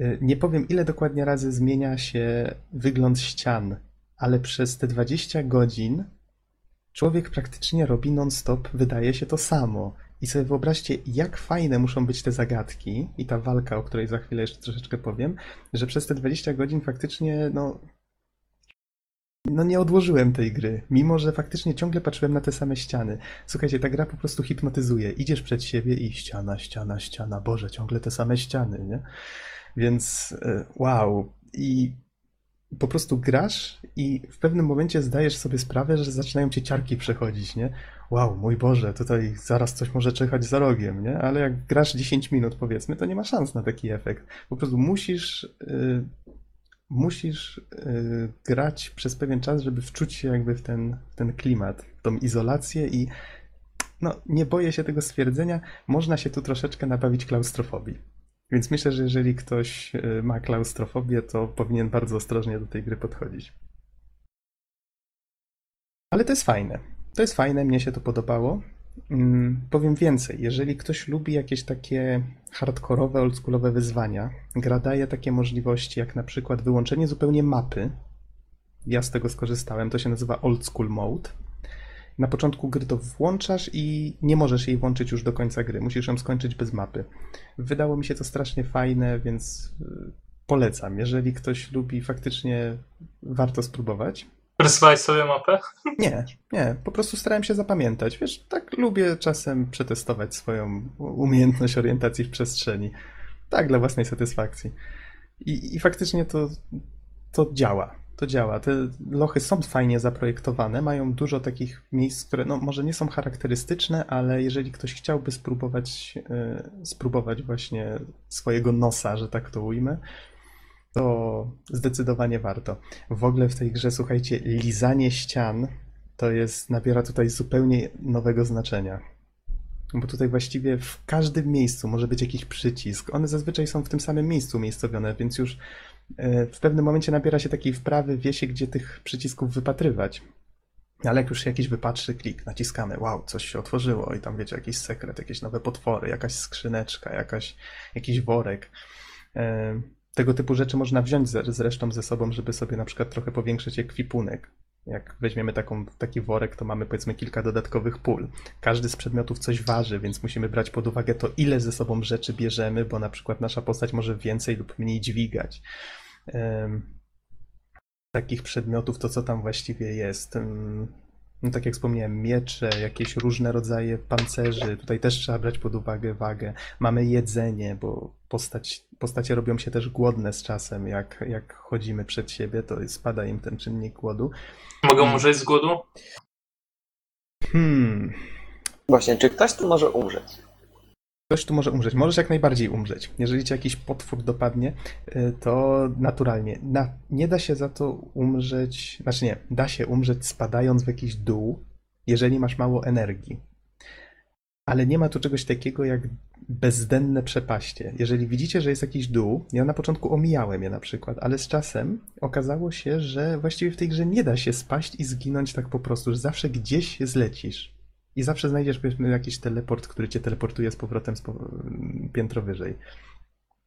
[0.00, 3.76] Y, Nie powiem, ile dokładnie razy zmienia się wygląd ścian,
[4.16, 6.04] ale przez te 20 godzin
[6.96, 9.94] człowiek praktycznie robi non-stop, wydaje się to samo.
[10.20, 14.18] I sobie wyobraźcie, jak fajne muszą być te zagadki i ta walka, o której za
[14.18, 15.36] chwilę jeszcze troszeczkę powiem,
[15.72, 17.80] że przez te 20 godzin faktycznie, no.
[19.44, 23.18] No nie odłożyłem tej gry, mimo że faktycznie ciągle patrzyłem na te same ściany.
[23.46, 25.10] Słuchajcie, ta gra po prostu hipnotyzuje.
[25.10, 27.40] Idziesz przed siebie i ściana, ściana, ściana.
[27.40, 29.02] Boże, ciągle te same ściany, nie?
[29.76, 31.32] Więc e, wow.
[31.52, 31.92] I
[32.78, 37.56] po prostu grasz i w pewnym momencie zdajesz sobie sprawę, że zaczynają cię ciarki przechodzić,
[37.56, 37.70] nie?
[38.10, 41.18] Wow, mój Boże, tutaj zaraz coś może czekać za rogiem, nie?
[41.18, 44.26] Ale jak grasz 10 minut, powiedzmy, to nie ma szans na taki efekt.
[44.48, 46.04] Po prostu musisz, y,
[46.90, 51.82] musisz y, grać przez pewien czas, żeby wczuć się jakby w ten, w ten klimat,
[51.98, 53.06] w tą izolację i
[54.00, 58.15] no, nie boję się tego stwierdzenia, można się tu troszeczkę nabawić klaustrofobii.
[58.50, 62.96] Więc myślę, że jeżeli ktoś y, ma klaustrofobię, to powinien bardzo ostrożnie do tej gry
[62.96, 63.52] podchodzić.
[66.10, 66.78] Ale to jest fajne.
[67.14, 68.62] To jest fajne, mnie się to podobało.
[69.10, 76.00] Mm, powiem więcej, jeżeli ktoś lubi jakieś takie hardkorowe, oldschoolowe wyzwania, gra daje takie możliwości
[76.00, 77.90] jak na przykład wyłączenie zupełnie mapy.
[78.86, 81.30] Ja z tego skorzystałem, to się nazywa Old School Mode.
[82.18, 85.80] Na początku gry to włączasz i nie możesz jej włączyć już do końca gry.
[85.80, 87.04] Musisz ją skończyć bez mapy.
[87.58, 90.12] Wydało mi się to strasznie fajne, więc y,
[90.46, 90.98] polecam.
[90.98, 92.76] Jeżeli ktoś lubi, faktycznie
[93.22, 94.26] warto spróbować.
[94.58, 95.58] Rysowałeś sobie mapę?
[95.98, 98.18] Nie, nie, po prostu starałem się zapamiętać.
[98.18, 102.90] Wiesz, tak lubię czasem przetestować swoją umiejętność orientacji w przestrzeni.
[103.50, 104.72] Tak, dla własnej satysfakcji.
[105.40, 106.48] I, i faktycznie to,
[107.32, 107.94] to działa.
[108.16, 108.60] To działa.
[108.60, 114.06] Te lochy są fajnie zaprojektowane, mają dużo takich miejsc, które no, może nie są charakterystyczne,
[114.06, 117.98] ale jeżeli ktoś chciałby spróbować, e, spróbować właśnie
[118.28, 119.98] swojego nosa, że tak to ujmę,
[120.92, 122.76] to zdecydowanie warto.
[123.10, 125.68] W ogóle w tej grze, słuchajcie, lizanie ścian
[126.16, 129.00] to jest, nabiera tutaj zupełnie nowego znaczenia.
[129.94, 133.14] Bo tutaj właściwie w każdym miejscu może być jakiś przycisk.
[133.14, 135.58] One zazwyczaj są w tym samym miejscu umiejscowione, więc już
[136.52, 140.22] w pewnym momencie nabiera się takiej wprawy, wie się, gdzie tych przycisków wypatrywać.
[141.04, 144.56] Ale jak już się jakiś wypatrzy klik, naciskamy, wow, coś się otworzyło i tam wiecie,
[144.56, 147.56] jakiś sekret, jakieś nowe potwory, jakaś skrzyneczka, jakaś,
[147.94, 148.70] jakiś worek.
[149.36, 149.80] E,
[150.14, 154.50] Tego typu rzeczy można wziąć zresztą ze sobą, żeby sobie na przykład trochę powiększyć ekwipunek.
[154.86, 158.28] Jak weźmiemy taką, taki worek, to mamy powiedzmy kilka dodatkowych pól.
[158.60, 162.32] Każdy z przedmiotów coś waży, więc musimy brać pod uwagę to, ile ze sobą rzeczy
[162.32, 165.62] bierzemy, bo na przykład nasza postać może więcej lub mniej dźwigać.
[166.26, 166.96] Em,
[168.14, 170.36] Takich przedmiotów, to co tam właściwie jest.
[170.36, 170.88] Em,
[171.42, 174.76] No tak jak wspomniałem, miecze, jakieś różne rodzaje pancerzy.
[174.76, 176.54] Tutaj też trzeba brać pod uwagę wagę.
[176.80, 180.88] Mamy jedzenie, bo postać, postacie robią się też głodne z czasem.
[180.88, 184.30] Jak, jak chodzimy przed siebie, to spada im ten czynnik głodu.
[184.82, 185.68] Mogę umrzeć z głodu?
[187.52, 188.12] Hmm,
[188.88, 190.45] Właśnie, czy ktoś tu może umrzeć?
[191.26, 191.94] Ktoś tu może umrzeć.
[191.94, 193.10] Możesz jak najbardziej umrzeć.
[193.18, 194.72] Jeżeli cię jakiś potwór dopadnie,
[195.08, 196.58] y, to naturalnie.
[196.62, 198.98] Na, nie da się za to umrzeć.
[199.02, 201.64] Znaczy nie, da się umrzeć spadając w jakiś dół,
[202.06, 203.40] jeżeli masz mało energii.
[204.66, 206.00] Ale nie ma tu czegoś takiego jak
[206.48, 207.94] bezdenne przepaście.
[207.98, 211.48] Jeżeli widzicie, że jest jakiś dół, ja na początku omijałem je na przykład, ale z
[211.48, 215.68] czasem okazało się, że właściwie w tej grze nie da się spaść i zginąć tak
[215.68, 217.75] po prostu, że zawsze gdzieś zlecisz.
[218.16, 221.50] I zawsze znajdziesz powiedzmy jakiś teleport, który cię teleportuje z powrotem z po...
[222.12, 222.78] piętro wyżej.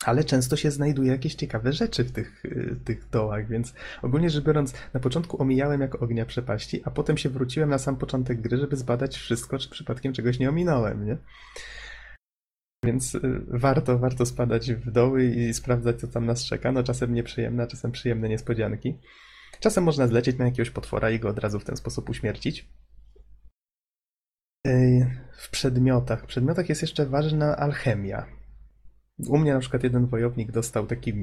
[0.06, 4.44] Ale często się znajduje jakieś ciekawe rzeczy w tych, y, tych dołach, więc ogólnie rzecz
[4.44, 8.58] biorąc, na początku omijałem jak ognia przepaści, a potem się wróciłem na sam początek gry,
[8.58, 11.18] żeby zbadać wszystko, czy przypadkiem czegoś nie ominąłem, nie?
[12.86, 16.72] Więc y, warto, warto spadać w doły i sprawdzać, co tam nas czeka.
[16.72, 18.98] No czasem nieprzyjemne, czasem przyjemne niespodzianki.
[19.60, 22.70] Czasem można zlecieć na jakiegoś potwora i go od razu w ten sposób uśmiercić.
[25.38, 26.24] W przedmiotach.
[26.24, 28.26] W przedmiotach jest jeszcze ważna alchemia.
[29.28, 31.14] U mnie na przykład jeden wojownik dostał taki,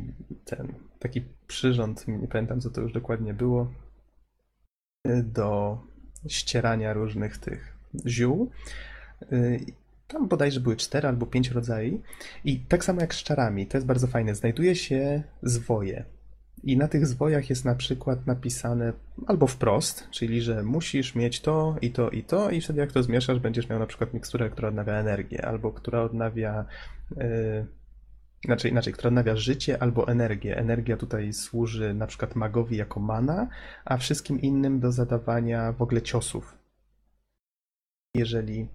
[0.44, 3.72] ten, taki przyrząd, nie pamiętam co to już dokładnie było,
[5.24, 5.78] do
[6.28, 7.76] ścierania różnych tych
[8.06, 8.50] ziół.
[9.32, 9.60] Y,
[10.08, 12.00] Tam bodajże były cztery albo pięć rodzajów.
[12.44, 14.34] I tak samo jak z czarami, to jest bardzo fajne.
[14.34, 16.04] Znajduje się zwoje.
[16.62, 18.92] I na tych zwojach jest na przykład napisane
[19.26, 23.02] albo wprost, czyli że musisz mieć to i to i to, i wtedy jak to
[23.02, 26.64] zmieszasz, będziesz miał na przykład miksturę, która odnawia energię, albo która odnawia.
[27.16, 27.66] Yy,
[28.44, 30.56] znaczy inaczej, która odnawia życie albo energię.
[30.56, 33.48] Energia tutaj służy na przykład magowi jako mana,
[33.84, 36.58] a wszystkim innym do zadawania w ogóle ciosów.
[38.14, 38.68] Jeżeli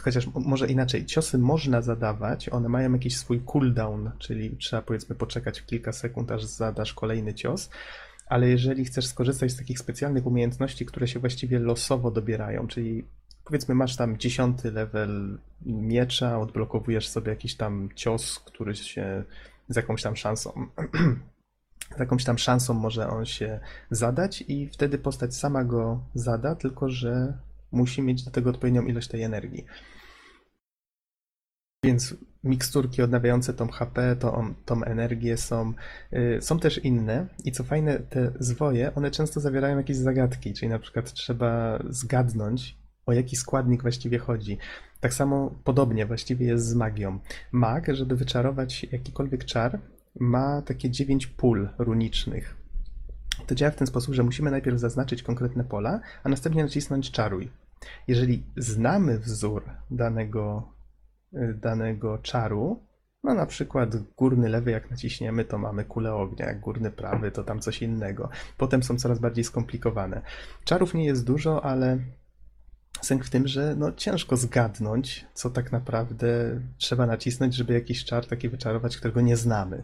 [0.00, 5.62] Chociaż może inaczej, ciosy można zadawać, one mają jakiś swój cooldown, czyli trzeba powiedzmy poczekać
[5.62, 7.70] kilka sekund, aż zadasz kolejny cios,
[8.26, 13.04] ale jeżeli chcesz skorzystać z takich specjalnych umiejętności, które się właściwie losowo dobierają, czyli
[13.44, 19.24] powiedzmy masz tam dziesiąty level miecza, odblokowujesz sobie jakiś tam cios, który się
[19.68, 20.52] z jakąś tam szansą
[21.96, 23.60] z jakąś tam szansą może on się
[23.90, 27.38] zadać i wtedy postać sama go zada, tylko że
[27.72, 29.64] musi mieć do tego odpowiednią ilość tej energii.
[31.84, 35.72] Więc miksturki odnawiające tą HP, tą, tą energię są,
[36.12, 40.68] y, są też inne i co fajne, te zwoje, one często zawierają jakieś zagadki, czyli
[40.68, 44.58] na przykład trzeba zgadnąć, o jaki składnik właściwie chodzi.
[45.00, 47.18] Tak samo podobnie właściwie jest z magią.
[47.52, 49.78] Mag, żeby wyczarować jakikolwiek czar,
[50.20, 52.56] ma takie 9 pól runicznych.
[53.46, 57.50] To działa w ten sposób, że musimy najpierw zaznaczyć konkretne pola, a następnie nacisnąć czaruj.
[58.08, 60.72] Jeżeli znamy wzór danego,
[61.34, 62.86] y, danego czaru,
[63.24, 67.44] no na przykład górny lewy jak naciśniemy, to mamy kulę ognia, jak górny prawy, to
[67.44, 68.28] tam coś innego.
[68.58, 70.22] Potem są coraz bardziej skomplikowane.
[70.64, 71.98] Czarów nie jest dużo, ale
[73.02, 78.26] sęk w tym, że no ciężko zgadnąć, co tak naprawdę trzeba nacisnąć, żeby jakiś czar
[78.26, 79.82] taki wyczarować, którego nie znamy.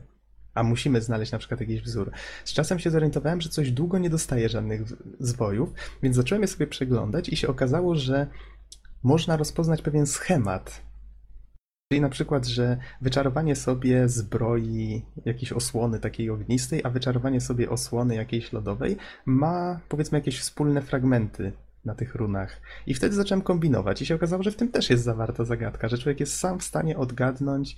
[0.59, 2.11] A musimy znaleźć na przykład jakiś wzór.
[2.45, 4.83] Z czasem się zorientowałem, że coś długo nie dostaje żadnych
[5.21, 5.73] zwojów,
[6.03, 8.27] więc zacząłem je sobie przeglądać i się okazało, że
[9.03, 10.83] można rozpoznać pewien schemat.
[11.93, 18.15] Czyli na przykład, że wyczarowanie sobie zbroi jakiejś osłony takiej ognistej, a wyczarowanie sobie osłony
[18.15, 21.53] jakiejś lodowej ma powiedzmy jakieś wspólne fragmenty
[21.85, 22.61] na tych runach.
[22.87, 25.99] I wtedy zacząłem kombinować i się okazało, że w tym też jest zawarta zagadka, że
[25.99, 27.77] człowiek jest sam w stanie odgadnąć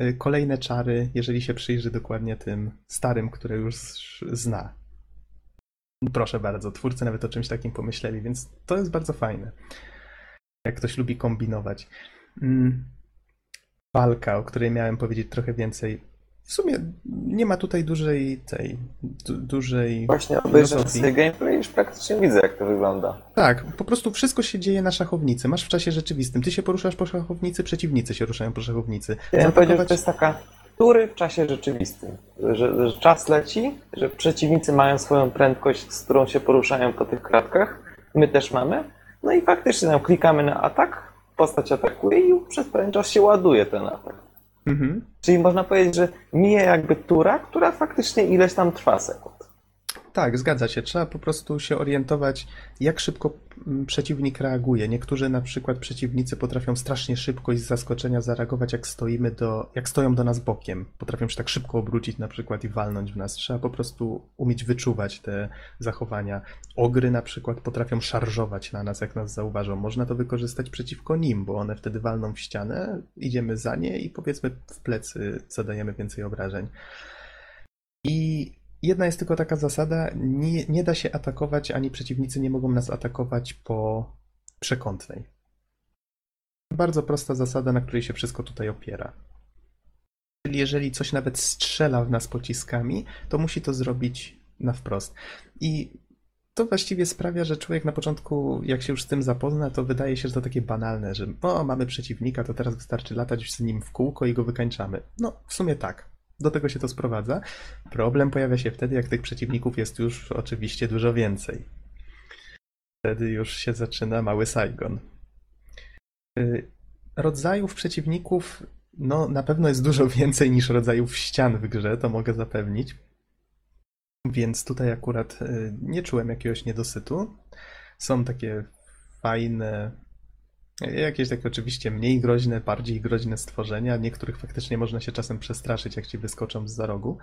[0.00, 3.76] y, kolejne czary, jeżeli się przyjrzy dokładnie tym starym, które już
[4.32, 4.74] zna.
[6.12, 9.52] Proszę bardzo, twórcy nawet o czymś takim pomyśleli, więc to jest bardzo fajne.
[10.64, 11.88] Jak ktoś lubi kombinować.
[12.42, 12.84] Mm,
[13.94, 16.09] Walka, o której miałem powiedzieć trochę więcej.
[16.44, 16.78] W sumie
[17.26, 20.88] nie ma tutaj dużej tej, du, dużej Właśnie filozofii.
[20.88, 23.18] sobie gameplay już praktycznie widzę, jak to wygląda.
[23.34, 25.48] Tak, po prostu wszystko się dzieje na szachownicy.
[25.48, 26.42] Masz w czasie rzeczywistym.
[26.42, 29.16] Ty się poruszasz po szachownicy, przeciwnicy się ruszają po szachownicy.
[29.32, 30.38] Ja bym powiedział, że to jest taka
[30.78, 32.16] tury w czasie rzeczywistym.
[32.52, 37.22] Że, że czas leci, że przeciwnicy mają swoją prędkość, z którą się poruszają po tych
[37.22, 37.78] kratkach.
[38.14, 38.84] My też mamy.
[39.22, 43.66] No i faktycznie tam klikamy na atak, postać atakuje i przez pewien czas się ładuje
[43.66, 44.14] ten atak.
[44.66, 45.04] Mhm.
[45.20, 49.39] Czyli można powiedzieć, że mija jakby tura, która faktycznie ileś tam trwa sekund.
[50.12, 50.82] Tak, zgadza się.
[50.82, 52.46] Trzeba po prostu się orientować,
[52.80, 53.32] jak szybko
[53.66, 54.88] mm, przeciwnik reaguje.
[54.88, 59.88] Niektórzy na przykład przeciwnicy potrafią strasznie szybko i z zaskoczenia zareagować, jak stoimy do, jak
[59.88, 60.86] stoją do nas bokiem.
[60.98, 63.34] Potrafią się tak szybko obrócić na przykład i walnąć w nas.
[63.34, 66.40] Trzeba po prostu umieć wyczuwać te zachowania.
[66.76, 69.76] Ogry na przykład potrafią szarżować na nas, jak nas zauważą.
[69.76, 74.10] Można to wykorzystać przeciwko nim, bo one wtedy walną w ścianę, idziemy za nie i
[74.10, 76.68] powiedzmy w plecy zadajemy więcej obrażeń.
[78.04, 82.72] I jedna jest tylko taka zasada, nie, nie da się atakować, ani przeciwnicy nie mogą
[82.72, 84.06] nas atakować po
[84.60, 85.24] przekątnej.
[86.72, 89.12] Bardzo prosta zasada, na której się wszystko tutaj opiera.
[90.46, 95.14] Czyli jeżeli coś nawet strzela w nas pociskami, to musi to zrobić na wprost.
[95.60, 96.00] I
[96.54, 100.16] to właściwie sprawia, że człowiek na początku, jak się już z tym zapozna, to wydaje
[100.16, 103.82] się, że to takie banalne, że o, mamy przeciwnika, to teraz wystarczy latać z nim
[103.82, 105.02] w kółko i go wykańczamy.
[105.18, 106.09] No, w sumie tak.
[106.40, 107.40] Do tego się to sprowadza.
[107.90, 111.64] Problem pojawia się wtedy, jak tych przeciwników jest już oczywiście dużo więcej.
[112.98, 114.98] Wtedy już się zaczyna mały Saigon.
[116.38, 116.70] Y,
[117.16, 118.62] Rodzajów przeciwników,
[118.98, 122.96] no na pewno jest dużo więcej niż rodzajów ścian w grze, to mogę zapewnić.
[124.26, 127.36] Więc tutaj akurat y, nie czułem jakiegoś niedosytu.
[127.98, 128.64] Są takie
[129.22, 129.90] fajne,
[130.80, 133.96] jakieś takie oczywiście mniej groźne, bardziej groźne stworzenia.
[133.96, 137.18] Niektórych faktycznie można się czasem przestraszyć, jak ci wyskoczą z za rogu.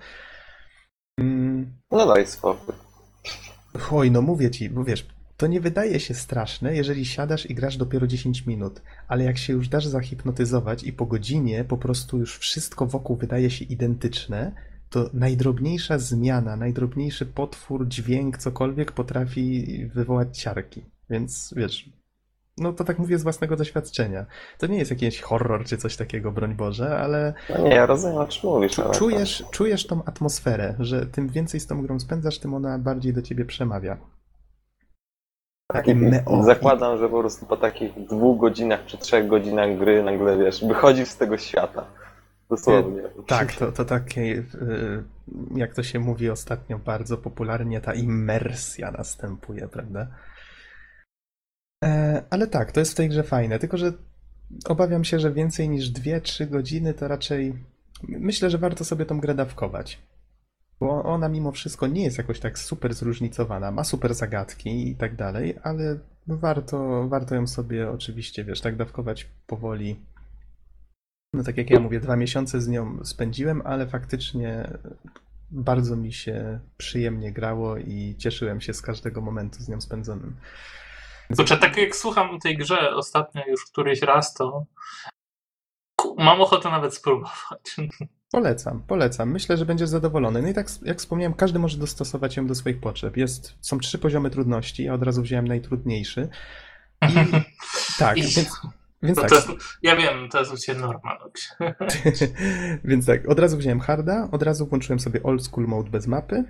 [1.20, 2.76] Mm, No daj spokój.
[3.92, 5.08] Oj, no mówię ci, bo wiesz,
[5.38, 9.54] to nie wydaje się straszne, jeżeli siadasz i grasz dopiero 10 minut, ale jak się
[9.54, 14.52] już dasz zahipnotyzować i po godzinie po prostu już wszystko wokół wydaje się identyczne,
[14.90, 20.86] to najdrobniejsza zmiana, najdrobniejszy potwór, dźwięk, cokolwiek potrafi wywołać ciarki.
[21.10, 21.90] Więc wiesz,
[22.58, 24.26] no to tak mówię z własnego doświadczenia.
[24.58, 28.18] To nie jest jakiś horror czy coś takiego, broń Boże, ale No nie, ja rozumiem
[28.18, 28.72] o czym mówisz.
[28.76, 32.80] czu- ale- czujesz, czujesz tą atmosferę, że tym więcej z tą grą spędzasz, tym ona
[32.80, 33.98] bardziej do ciebie przemawia.
[35.74, 40.04] Tak, i Meo- zakładam, że po prostu po takich dwóch godzinach czy trzech godzinach gry
[40.04, 41.86] nagle wiesz, wychodzisz z tego świata.
[42.50, 43.02] Dosłownie.
[43.28, 45.04] Tak, to, to takie, y,
[45.56, 50.08] jak to się mówi ostatnio bardzo popularnie, ta immersja następuje, prawda?
[51.84, 53.94] E, Ale tak, to jest w tej grze fajne, tylko że
[54.66, 57.54] obawiam się, że więcej niż 2-3 godziny to raczej
[58.04, 60.00] myślę, że warto sobie tą grę dawkować.
[60.80, 65.16] Bo ona mimo wszystko nie jest jakoś tak super zróżnicowana, ma super zagadki i tak
[65.16, 70.00] dalej, ale warto, warto ją sobie oczywiście, wiesz, tak dawkować powoli.
[71.34, 74.68] No tak jak ja mówię, dwa miesiące z nią spędziłem, ale faktycznie
[75.52, 80.36] bardzo mi się przyjemnie grało i cieszyłem się z każdego momentu z nią spędzonym.
[81.36, 84.66] Kurczę, tak jak słucham tej grze ostatnio już któryś raz, to
[86.18, 87.76] mam ochotę nawet spróbować.
[88.32, 89.32] Polecam, polecam.
[89.32, 90.42] Myślę, że będziesz zadowolony.
[90.42, 93.18] No i tak jak wspomniałem, każdy może dostosować ją do swoich potrzeb.
[93.18, 96.30] Jest, są trzy poziomy trudności, ja od razu wziąłem najtrudniejszy.
[97.02, 97.14] I
[98.00, 98.62] tak, I- więc,
[99.04, 99.32] więc tak.
[99.32, 99.48] jest,
[99.82, 101.18] ja wiem, to jest u Ciebie norma.
[101.20, 101.32] no.
[102.84, 106.44] Więc tak, od razu wziąłem harda, od razu włączyłem sobie old school mode bez mapy.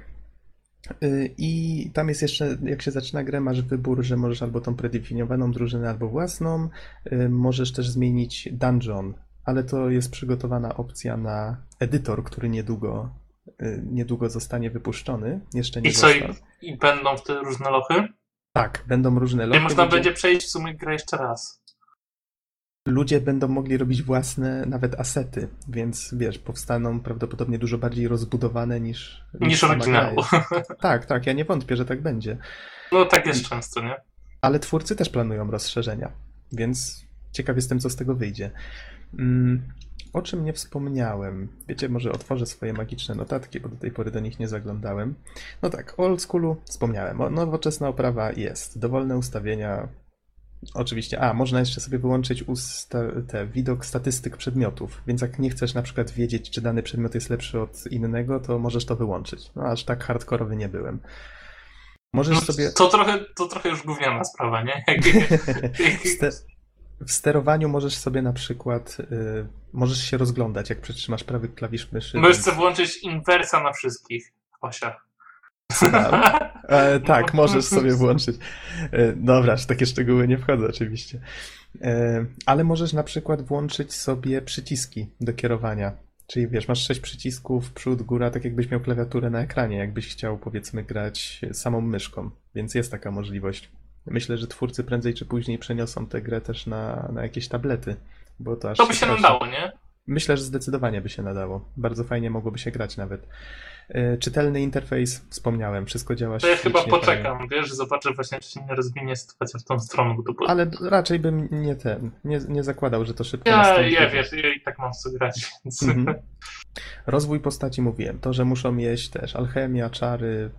[1.01, 4.75] Yy, I tam jest jeszcze, jak się zaczyna grę, masz wybór, że możesz albo tą
[4.75, 6.69] predefiniowaną drużynę, albo własną.
[7.11, 9.13] Yy, Możesz też zmienić dungeon,
[9.45, 13.09] ale to jest przygotowana opcja na edytor, który niedługo,
[13.59, 15.41] yy, niedługo zostanie wypuszczony.
[15.53, 16.23] Jeszcze nie I co, i,
[16.61, 17.93] i będą wtedy różne lochy?
[18.53, 19.59] Tak, będą różne I lochy.
[19.61, 21.56] można ludzie- będzie przejść w sumie grę jeszcze raz.
[22.87, 29.23] Ludzie będą mogli robić własne nawet asety, więc wiesz, powstaną prawdopodobnie dużo bardziej rozbudowane niż,
[29.39, 30.15] Niż sama oryginału.
[30.81, 32.37] Tak, tak, ja nie wątpię, że tak będzie.
[32.91, 33.95] No tak jest często, nie?
[34.41, 36.11] Ale twórcy też planują rozszerzenia,
[36.51, 38.51] więc ciekaw jestem, co z tego wyjdzie.
[39.19, 39.61] Mm,
[40.13, 41.47] O czym nie wspomniałem?
[41.67, 45.15] Wiecie, może otworzę swoje magiczne notatki, bo do tej pory do nich nie zaglądałem.
[45.61, 47.21] No tak, o old schoolu wspomniałem.
[47.21, 48.79] O, nowoczesna oprawa jest.
[48.79, 49.87] Dowolne ustawienia.
[50.73, 55.73] Oczywiście, a można jeszcze sobie wyłączyć usta- te widok statystyk przedmiotów, więc jak nie chcesz
[55.73, 59.51] na przykład wiedzieć, czy dany przedmiot jest lepszy od innego, to możesz to wyłączyć.
[59.55, 60.99] No aż tak hardkorowy nie byłem.
[62.13, 62.71] Możesz No, sobie.
[62.71, 64.83] to, trochę, to trochę już gówniana sprawa, nie?
[66.03, 66.41] W, ste-
[67.01, 72.17] w sterowaniu możesz sobie na przykład, y, możesz się rozglądać, jak przytrzymasz prawy klawisz myszy.
[72.17, 74.31] Możesz więc- sobie włączyć inwersa na wszystkich
[74.61, 75.06] osiach.
[76.67, 77.37] E, tak, No.
[77.37, 78.37] możesz sobie włączyć.
[78.91, 81.19] E, dobra, aż takie szczegóły nie wchodzę oczywiście.
[81.81, 85.91] E, ale możesz na przykład włączyć sobie przyciski do kierowania.
[86.27, 90.37] Czyli wiesz, masz sześć przycisków, przód, góra, tak jakbyś miał klawiaturę na ekranie, jakbyś chciał
[90.37, 93.69] powiedzmy grać samą myszką, więc jest taka możliwość.
[94.05, 97.95] Myślę, że twórcy prędzej czy później przeniosą tę grę też na, na jakieś tablety,
[98.39, 99.71] bo to aż To by się nadało, nie?
[100.07, 101.65] Myślę, że zdecydowanie by się nadało.
[101.77, 103.27] Bardzo fajnie mogłoby się grać nawet.
[103.89, 108.65] E, Czytelny interfejs, wspomniałem, wszystko działa To ja chyba poczekam, wiesz, zobaczę właśnie, czy się
[108.69, 110.49] nie rozwinie sytuacja w tą stronę, bo.
[110.49, 113.91] Ale raczej bym nie ten, nie, nie zakładał, że to szybko Ja, nastąpi.
[113.91, 115.83] ja wiesz, ja i tak mam co grać, więc...
[115.83, 116.17] Mhm.
[117.07, 118.19] Rozwój postaci mówiłem.
[118.19, 120.49] To, że muszą jeść też alchemia, czary,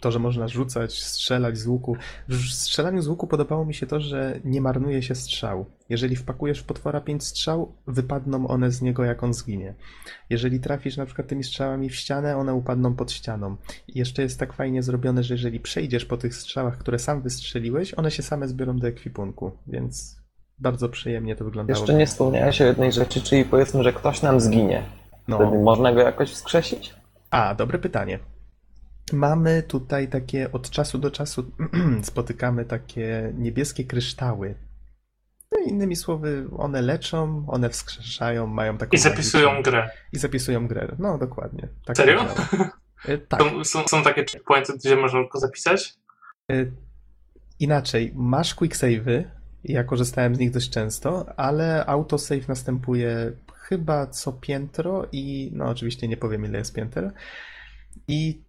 [0.00, 1.96] to, że można rzucać, strzelać z łuku.
[2.28, 5.66] W strzelaniu z łuku podobało mi się to, że nie marnuje się strzał.
[5.88, 9.74] Jeżeli wpakujesz w potwora pięć strzał, wypadną one z niego, jak on zginie.
[10.30, 13.56] Jeżeli trafisz na przykład tymi strzałami w ścianę, one upadną pod ścianą.
[13.88, 17.94] I jeszcze jest tak fajnie zrobione, że jeżeli przejdziesz po tych strzałach, które sam wystrzeliłeś,
[17.94, 20.16] one się same zbiorą do ekwipunku, więc
[20.58, 21.80] bardzo przyjemnie to wyglądało.
[21.80, 24.82] Jeszcze nie wspomniałeś o jednej rzeczy, czyli powiedzmy, że ktoś nam zginie.
[25.22, 25.62] Wtedy No.
[25.62, 26.94] można go jakoś wskrzesić?
[27.30, 28.18] A, dobre pytanie.
[29.12, 31.50] Mamy tutaj takie od czasu do czasu
[32.02, 34.54] spotykamy takie niebieskie kryształy.
[35.52, 39.90] No, innymi słowy, one leczą, one wskrzeszają, mają taką I zapisują magiczną- grę.
[40.12, 40.96] I zapisują grę.
[40.98, 41.68] No, dokładnie.
[41.84, 42.24] Tak Serio?
[43.08, 43.40] E, Tak.
[43.42, 45.94] Są, są, są takie checkpointy, gdzie można go zapisać?
[46.52, 46.66] E,
[47.60, 49.24] Inaczej, masz quicksave'y,
[49.64, 56.08] ja korzystałem z nich dość często, ale autosave następuje chyba co piętro i, no oczywiście
[56.08, 57.12] nie powiem ile jest pięter,
[58.08, 58.42] i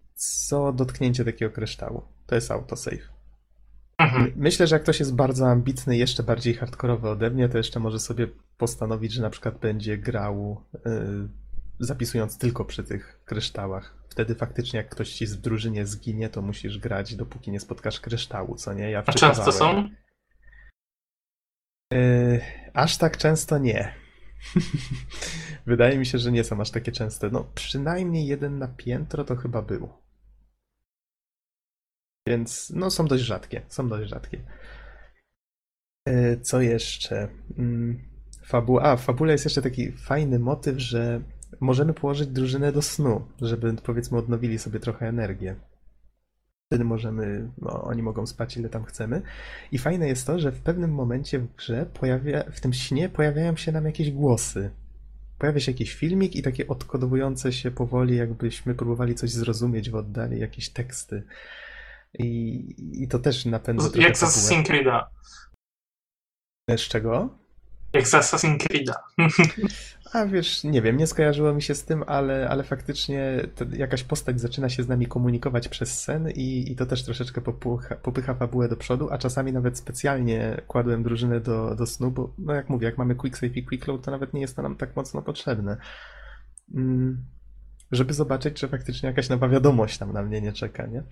[0.48, 2.02] co dotknięcie takiego kryształu.
[2.26, 2.98] To jest autosave.
[3.98, 4.22] Mhm.
[4.22, 7.80] My- Myślę, że jak ktoś jest bardzo ambitny, jeszcze bardziej hardkorowy ode mnie, to jeszcze
[7.80, 8.28] może sobie
[8.58, 10.80] postanowić, że na przykład będzie grał y,
[11.80, 13.94] zapisując tylko przy tych kryształach.
[14.08, 18.54] Wtedy faktycznie jak ktoś ci w drużynie zginie, to musisz grać, dopóki nie spotkasz kryształu,
[18.54, 18.90] co nie?
[18.90, 19.88] Ja A często są?
[21.92, 22.40] Yy,
[22.74, 23.94] aż tak często nie.
[25.66, 27.30] Wydaje mi się, że nie są aż takie częste.
[27.30, 29.88] No, przynajmniej jeden na piętro to chyba był.
[32.26, 33.62] Więc, no, są dość rzadkie.
[33.68, 34.40] Są dość rzadkie.
[36.06, 37.28] Yy, Co jeszcze?
[37.58, 38.14] Mm,
[38.44, 38.82] Fabuła.
[38.82, 41.20] A, w fabule jest jeszcze taki fajny motyw, że
[41.60, 45.56] możemy położyć drużynę do snu, żeby powiedzmy odnowili sobie trochę energię.
[46.66, 49.22] Wtedy możemy, no, oni mogą spać ile tam chcemy.
[49.72, 53.56] I fajne jest to, że w pewnym momencie w grze pojawia, w tym śnie pojawiają
[53.56, 54.70] się nam jakieś głosy.
[55.38, 60.40] Pojawia się jakiś filmik i takie odkodowujące się powoli, jakbyśmy próbowali coś zrozumieć w oddali,
[60.40, 61.22] jakieś teksty.
[62.18, 64.22] I, i to też napędza trochę Jak z.
[64.22, 65.04] Assassin's Creed'a.
[66.76, 67.38] Z czego?
[67.92, 68.94] Jak z Assassin's Creed'a.
[70.12, 74.40] A wiesz, nie wiem, nie skojarzyło mi się z tym, ale, ale faktycznie jakaś postać
[74.40, 78.68] zaczyna się z nami komunikować przez sen i, i to też troszeczkę popycha, popycha fabułę
[78.68, 82.86] do przodu, a czasami nawet specjalnie kładłem drużynę do, do snu, bo no jak mówię,
[82.86, 85.22] jak mamy quick save i quick load, to nawet nie jest to nam tak mocno
[85.22, 85.76] potrzebne.
[86.74, 87.24] Mm,
[87.92, 91.02] żeby zobaczyć, czy faktycznie jakaś nowa wiadomość tam na mnie nie czeka, nie?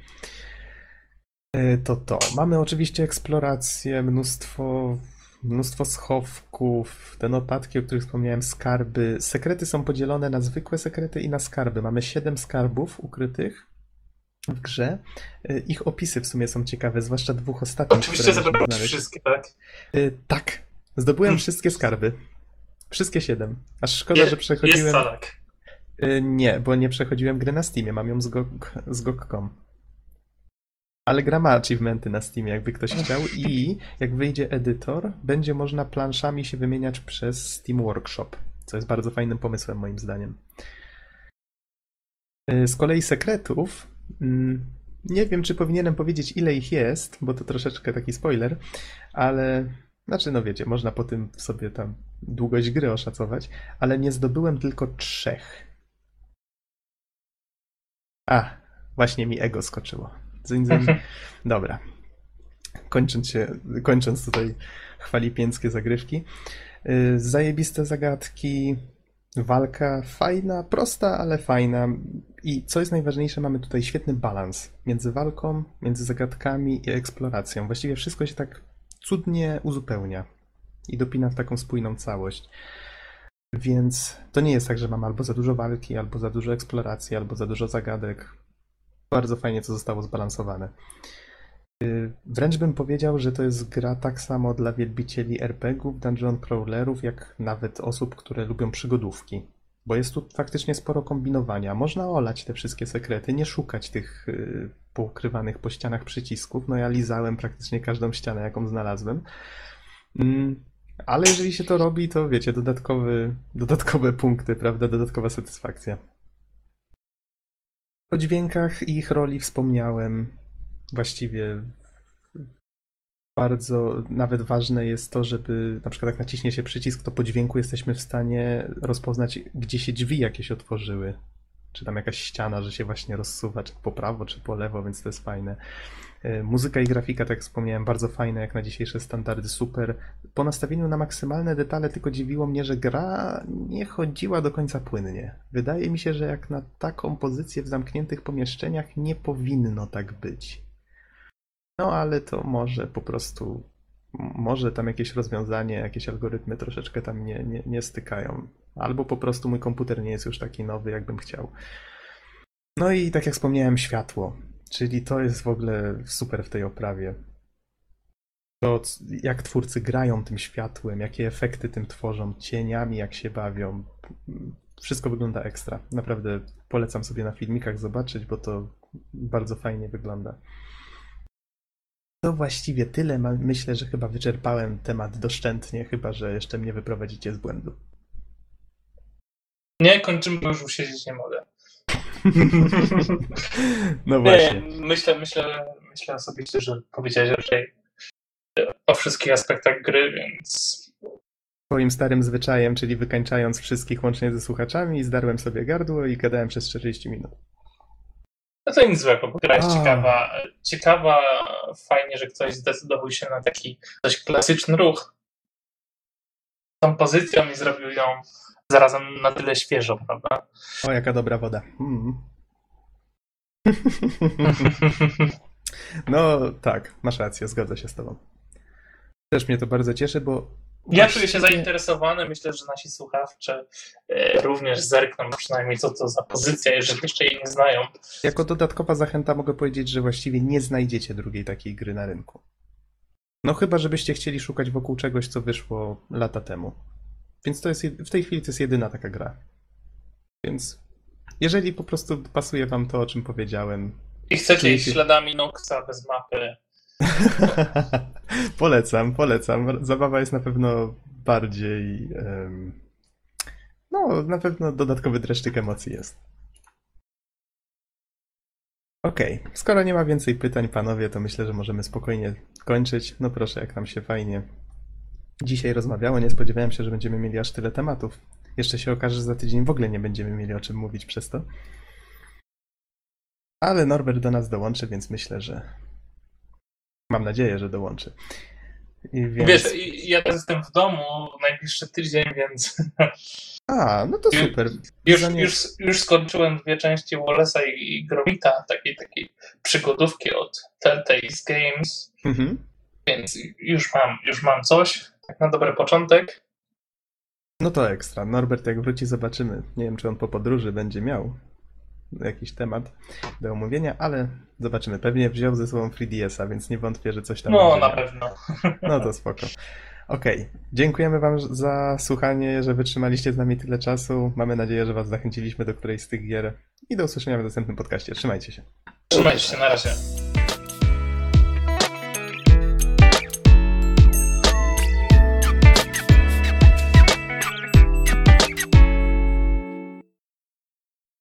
[1.52, 2.18] E, To to.
[2.36, 4.98] Mamy oczywiście eksplorację, mnóstwo,
[5.42, 9.16] mnóstwo schowków, te notatki, o których wspomniałem, skarby.
[9.20, 11.82] Sekrety są podzielone na zwykłe sekrety i na skarby.
[11.82, 13.66] Mamy siedem skarbów ukrytych
[14.48, 14.98] w grze.
[15.48, 18.00] E, Ich opisy w sumie są ciekawe, zwłaszcza dwóch ostatnich.
[18.00, 18.82] Oczywiście znaleźć.
[18.82, 19.44] wszystkie, tak?
[19.94, 19.98] E,
[20.28, 20.62] Tak,
[20.96, 21.38] zdobyłem Hmm.
[21.38, 22.12] wszystkie skarby.
[22.90, 23.56] Wszystkie siedem.
[23.80, 24.92] Aż szkoda, Je- że Jest przechodziłem.
[24.92, 25.36] Salak.
[26.04, 29.48] Y, Nie, bo nie przechodziłem gry na Steamie, mam ją z, GOG, z GOG.com.
[31.04, 35.84] Ale gra ma achievementy na Steamie, jakby ktoś chciał i jak wyjdzie edytor, będzie można
[35.84, 38.28] planszami się wymieniać przez Steam Workshop,
[38.66, 40.38] co jest bardzo fajnym pomysłem moim zdaniem.
[42.50, 43.86] Y, Z kolei sekretów,
[44.20, 44.66] mm,
[45.04, 48.58] nie wiem czy powinienem powiedzieć ile ich jest, bo to troszeczkę taki spoiler,
[49.12, 49.64] ale
[50.08, 53.48] znaczy no wiecie, można po tym sobie tam długość gry oszacować,
[53.78, 55.66] ale nie zdobyłem tylko trzech.
[58.28, 58.56] A,
[58.96, 60.22] właśnie mi ego skoczyło.
[60.44, 60.86] Dzyń, dzyń.
[61.44, 61.78] Dobra.
[62.89, 63.47] Kończąc, się,
[63.82, 64.55] kończąc tutaj
[64.98, 66.24] chwalipieńskie zagrywki.
[66.85, 68.77] Yy, Zajebiste zagadki,
[69.36, 71.89] walka fajna, prosta, ale fajna.
[72.43, 77.66] I co jest najważniejsze, mamy tutaj świetny balans między walką, między zagadkami i eksploracją.
[77.66, 78.60] Właściwie wszystko się tak
[79.01, 80.24] cudnie uzupełnia
[80.89, 82.48] i dopina w taką spójną całość.
[83.52, 87.16] Więc to nie jest tak, że mam albo za dużo walki, albo za dużo eksploracji,
[87.16, 88.28] albo za dużo zagadek.
[89.16, 90.68] Bardzo fajnie to zostało zbalansowane.
[91.82, 97.02] Yy, Wręcz bym powiedział, że to jest gra tak samo dla wielbicieli RPG-ów, dungeon crawlerów,
[97.02, 99.43] jak nawet osób, które lubią przygodówki.
[99.86, 101.74] Bo jest tu faktycznie sporo kombinowania.
[101.74, 106.68] Można olać te wszystkie sekrety, nie szukać tych yy, poukrywanych po ścianach przycisków.
[106.68, 109.22] No ja lizałem praktycznie każdą ścianę, jaką znalazłem.
[110.18, 110.64] Mm,
[111.06, 114.89] ale jeżeli się to robi, to wiecie, dodatkowy, dodatkowe punkty, prawda?
[114.89, 115.98] Dodatkowa satysfakcja.
[118.12, 120.26] O dźwiękach i ich roli wspomniałem.
[120.93, 121.62] Właściwie
[123.36, 127.59] bardzo nawet ważne jest to, żeby na przykład jak naciśnie się przycisk, to po dźwięku
[127.59, 131.14] jesteśmy w stanie rozpoznać, gdzie się drzwi jakieś otworzyły.
[131.72, 135.02] Czy tam jakaś ściana, że się właśnie rozsuwa, czy po prawo, czy po lewo, więc
[135.02, 135.56] to jest fajne.
[136.23, 139.94] E, Muzyka i grafika, tak jak wspomniałem, bardzo fajne, jak na dzisiejsze standardy, super.
[140.35, 145.35] Po nastawieniu na maksymalne detale, tylko dziwiło mnie, że gra nie chodziła do końca płynnie.
[145.53, 150.62] Wydaje mi się, że jak na taką pozycję w zamkniętych pomieszczeniach nie powinno tak być.
[151.78, 153.70] No ale to może po prostu,
[154.35, 158.49] może tam jakieś rozwiązanie, jakieś algorytmy troszeczkę tam nie, nie, nie stykają.
[158.77, 161.53] Albo po prostu mój komputer nie jest już taki nowy, jakbym chciał.
[162.77, 164.36] No i tak jak wspomniałem, światło.
[164.73, 167.15] Czyli to jest w ogóle super w tej oprawie.
[168.62, 168.82] To,
[169.23, 173.85] jak twórcy grają tym światłem, jakie efekty tym tworzą, cieniami, jak się bawią.
[174.81, 175.81] Wszystko wygląda ekstra.
[175.93, 178.69] Naprawdę polecam sobie na filmikach zobaczyć, bo to
[179.15, 180.39] bardzo fajnie wygląda.
[182.24, 183.19] To właściwie tyle.
[183.19, 187.77] Myślę, że chyba wyczerpałem temat doszczętnie, chyba że jeszcze mnie wyprowadzicie z błędu.
[189.81, 191.51] Nie, kończymy, bo już usiedzieć nie mogę.
[194.07, 194.62] No Nie, właśnie.
[194.81, 197.74] myślę, myślę, myślę osobiście, że powiedziałeś raczej
[198.86, 200.82] o wszystkich aspektach gry, więc
[201.73, 206.69] Swoim starym zwyczajem, czyli wykańczając wszystkich łącznie ze słuchaczami, zdarłem sobie gardło i gadałem przez
[206.69, 207.32] 40 minut.
[208.66, 209.78] no to nic złego, bo gra jest A.
[209.78, 210.31] ciekawa.
[210.62, 211.20] Ciekawa,
[211.89, 215.15] fajnie, że ktoś zdecydował się na taki dość klasyczny ruch.
[216.82, 218.03] tą pozycją i zrobił ją
[218.73, 220.47] zarazem na tyle świeżo, prawda?
[220.89, 221.62] O, jaka dobra woda.
[221.81, 222.15] Mm.
[226.09, 228.16] No tak, masz rację, zgodzę się z tobą.
[229.32, 230.51] Też mnie to bardzo cieszy, bo
[230.90, 233.66] Ja czuję się zainteresowany, myślę, że nasi słuchawcze
[234.09, 237.81] e, również zerkną przynajmniej co to za pozycja, jeżeli jeszcze jej nie znają.
[238.24, 242.43] Jako dodatkowa zachęta mogę powiedzieć, że właściwie nie znajdziecie drugiej takiej gry na rynku.
[243.44, 246.73] No chyba, żebyście chcieli szukać wokół czegoś, co wyszło lata temu.
[247.47, 249.36] Więc to jest, w tej chwili to jest jedyna taka gra.
[250.44, 250.82] Więc
[251.40, 253.93] jeżeli po prostu pasuje wam to, o czym powiedziałem,
[254.31, 256.56] I chcecie iść śladami Noxa bez mapy,
[258.59, 259.85] polecam, polecam.
[259.85, 262.09] Zabawa jest na pewno bardziej.
[262.16, 262.81] em,
[263.90, 266.16] no, na pewno dodatkowy dreszczyk emocji jest.
[269.05, 273.16] Okej, skoro nie ma więcej pytań, panowie, to myślę, że możemy spokojnie kończyć.
[273.20, 274.43] No proszę, jak nam się fajnie
[275.44, 276.19] dzisiaj rozmawiało.
[276.19, 278.20] Nie spodziewałem się, że będziemy mieli aż tyle tematów.
[278.56, 281.28] Jeszcze się okaże, że za tydzień w ogóle nie będziemy mieli o czym mówić przez
[281.28, 281.44] to.
[283.60, 285.62] Ale Norbert do nas dołączy, więc myślę, że.
[287.10, 288.12] Mam nadzieję, że dołączy.
[289.12, 289.48] I więc...
[289.48, 289.62] Wiesz,
[290.05, 291.02] ja jestem w domu
[291.43, 292.77] najbliższy tydzień, więc
[293.66, 294.70] A, no to super.
[295.06, 299.32] już, już, już skończyłem dwie części Wallace'a i, i Gromita, takiej, takiej
[299.62, 302.59] przygodówki od Telltale's Games, Mhm.
[303.06, 306.44] więc już mam, już mam coś, tak na dobry początek.
[307.61, 308.24] No to ekstra.
[308.24, 309.62] Norbert, jak wróci, zobaczymy.
[309.77, 311.35] Nie wiem, czy on po podróży będzie miał
[312.20, 312.93] jakiś temat
[313.40, 314.28] do omówienia, ale
[314.61, 314.99] zobaczymy.
[314.99, 317.97] Pewnie wziął ze sobą 3DS-a, więc nie wątpię, że coś tam No, na miał.
[317.97, 318.35] pewno.
[318.89, 319.47] No to spoko.
[320.09, 324.32] Okej, dziękujemy Wam za słuchanie, że wytrzymaliście z nami tyle czasu.
[324.36, 326.53] Mamy nadzieję, że Was zachęciliśmy do którejś z tych gier
[326.90, 328.15] i do usłyszenia w następnym podcaście.
[328.15, 328.62] Trzymajcie się.
[329.09, 329.90] Trzymajcie się, na razie.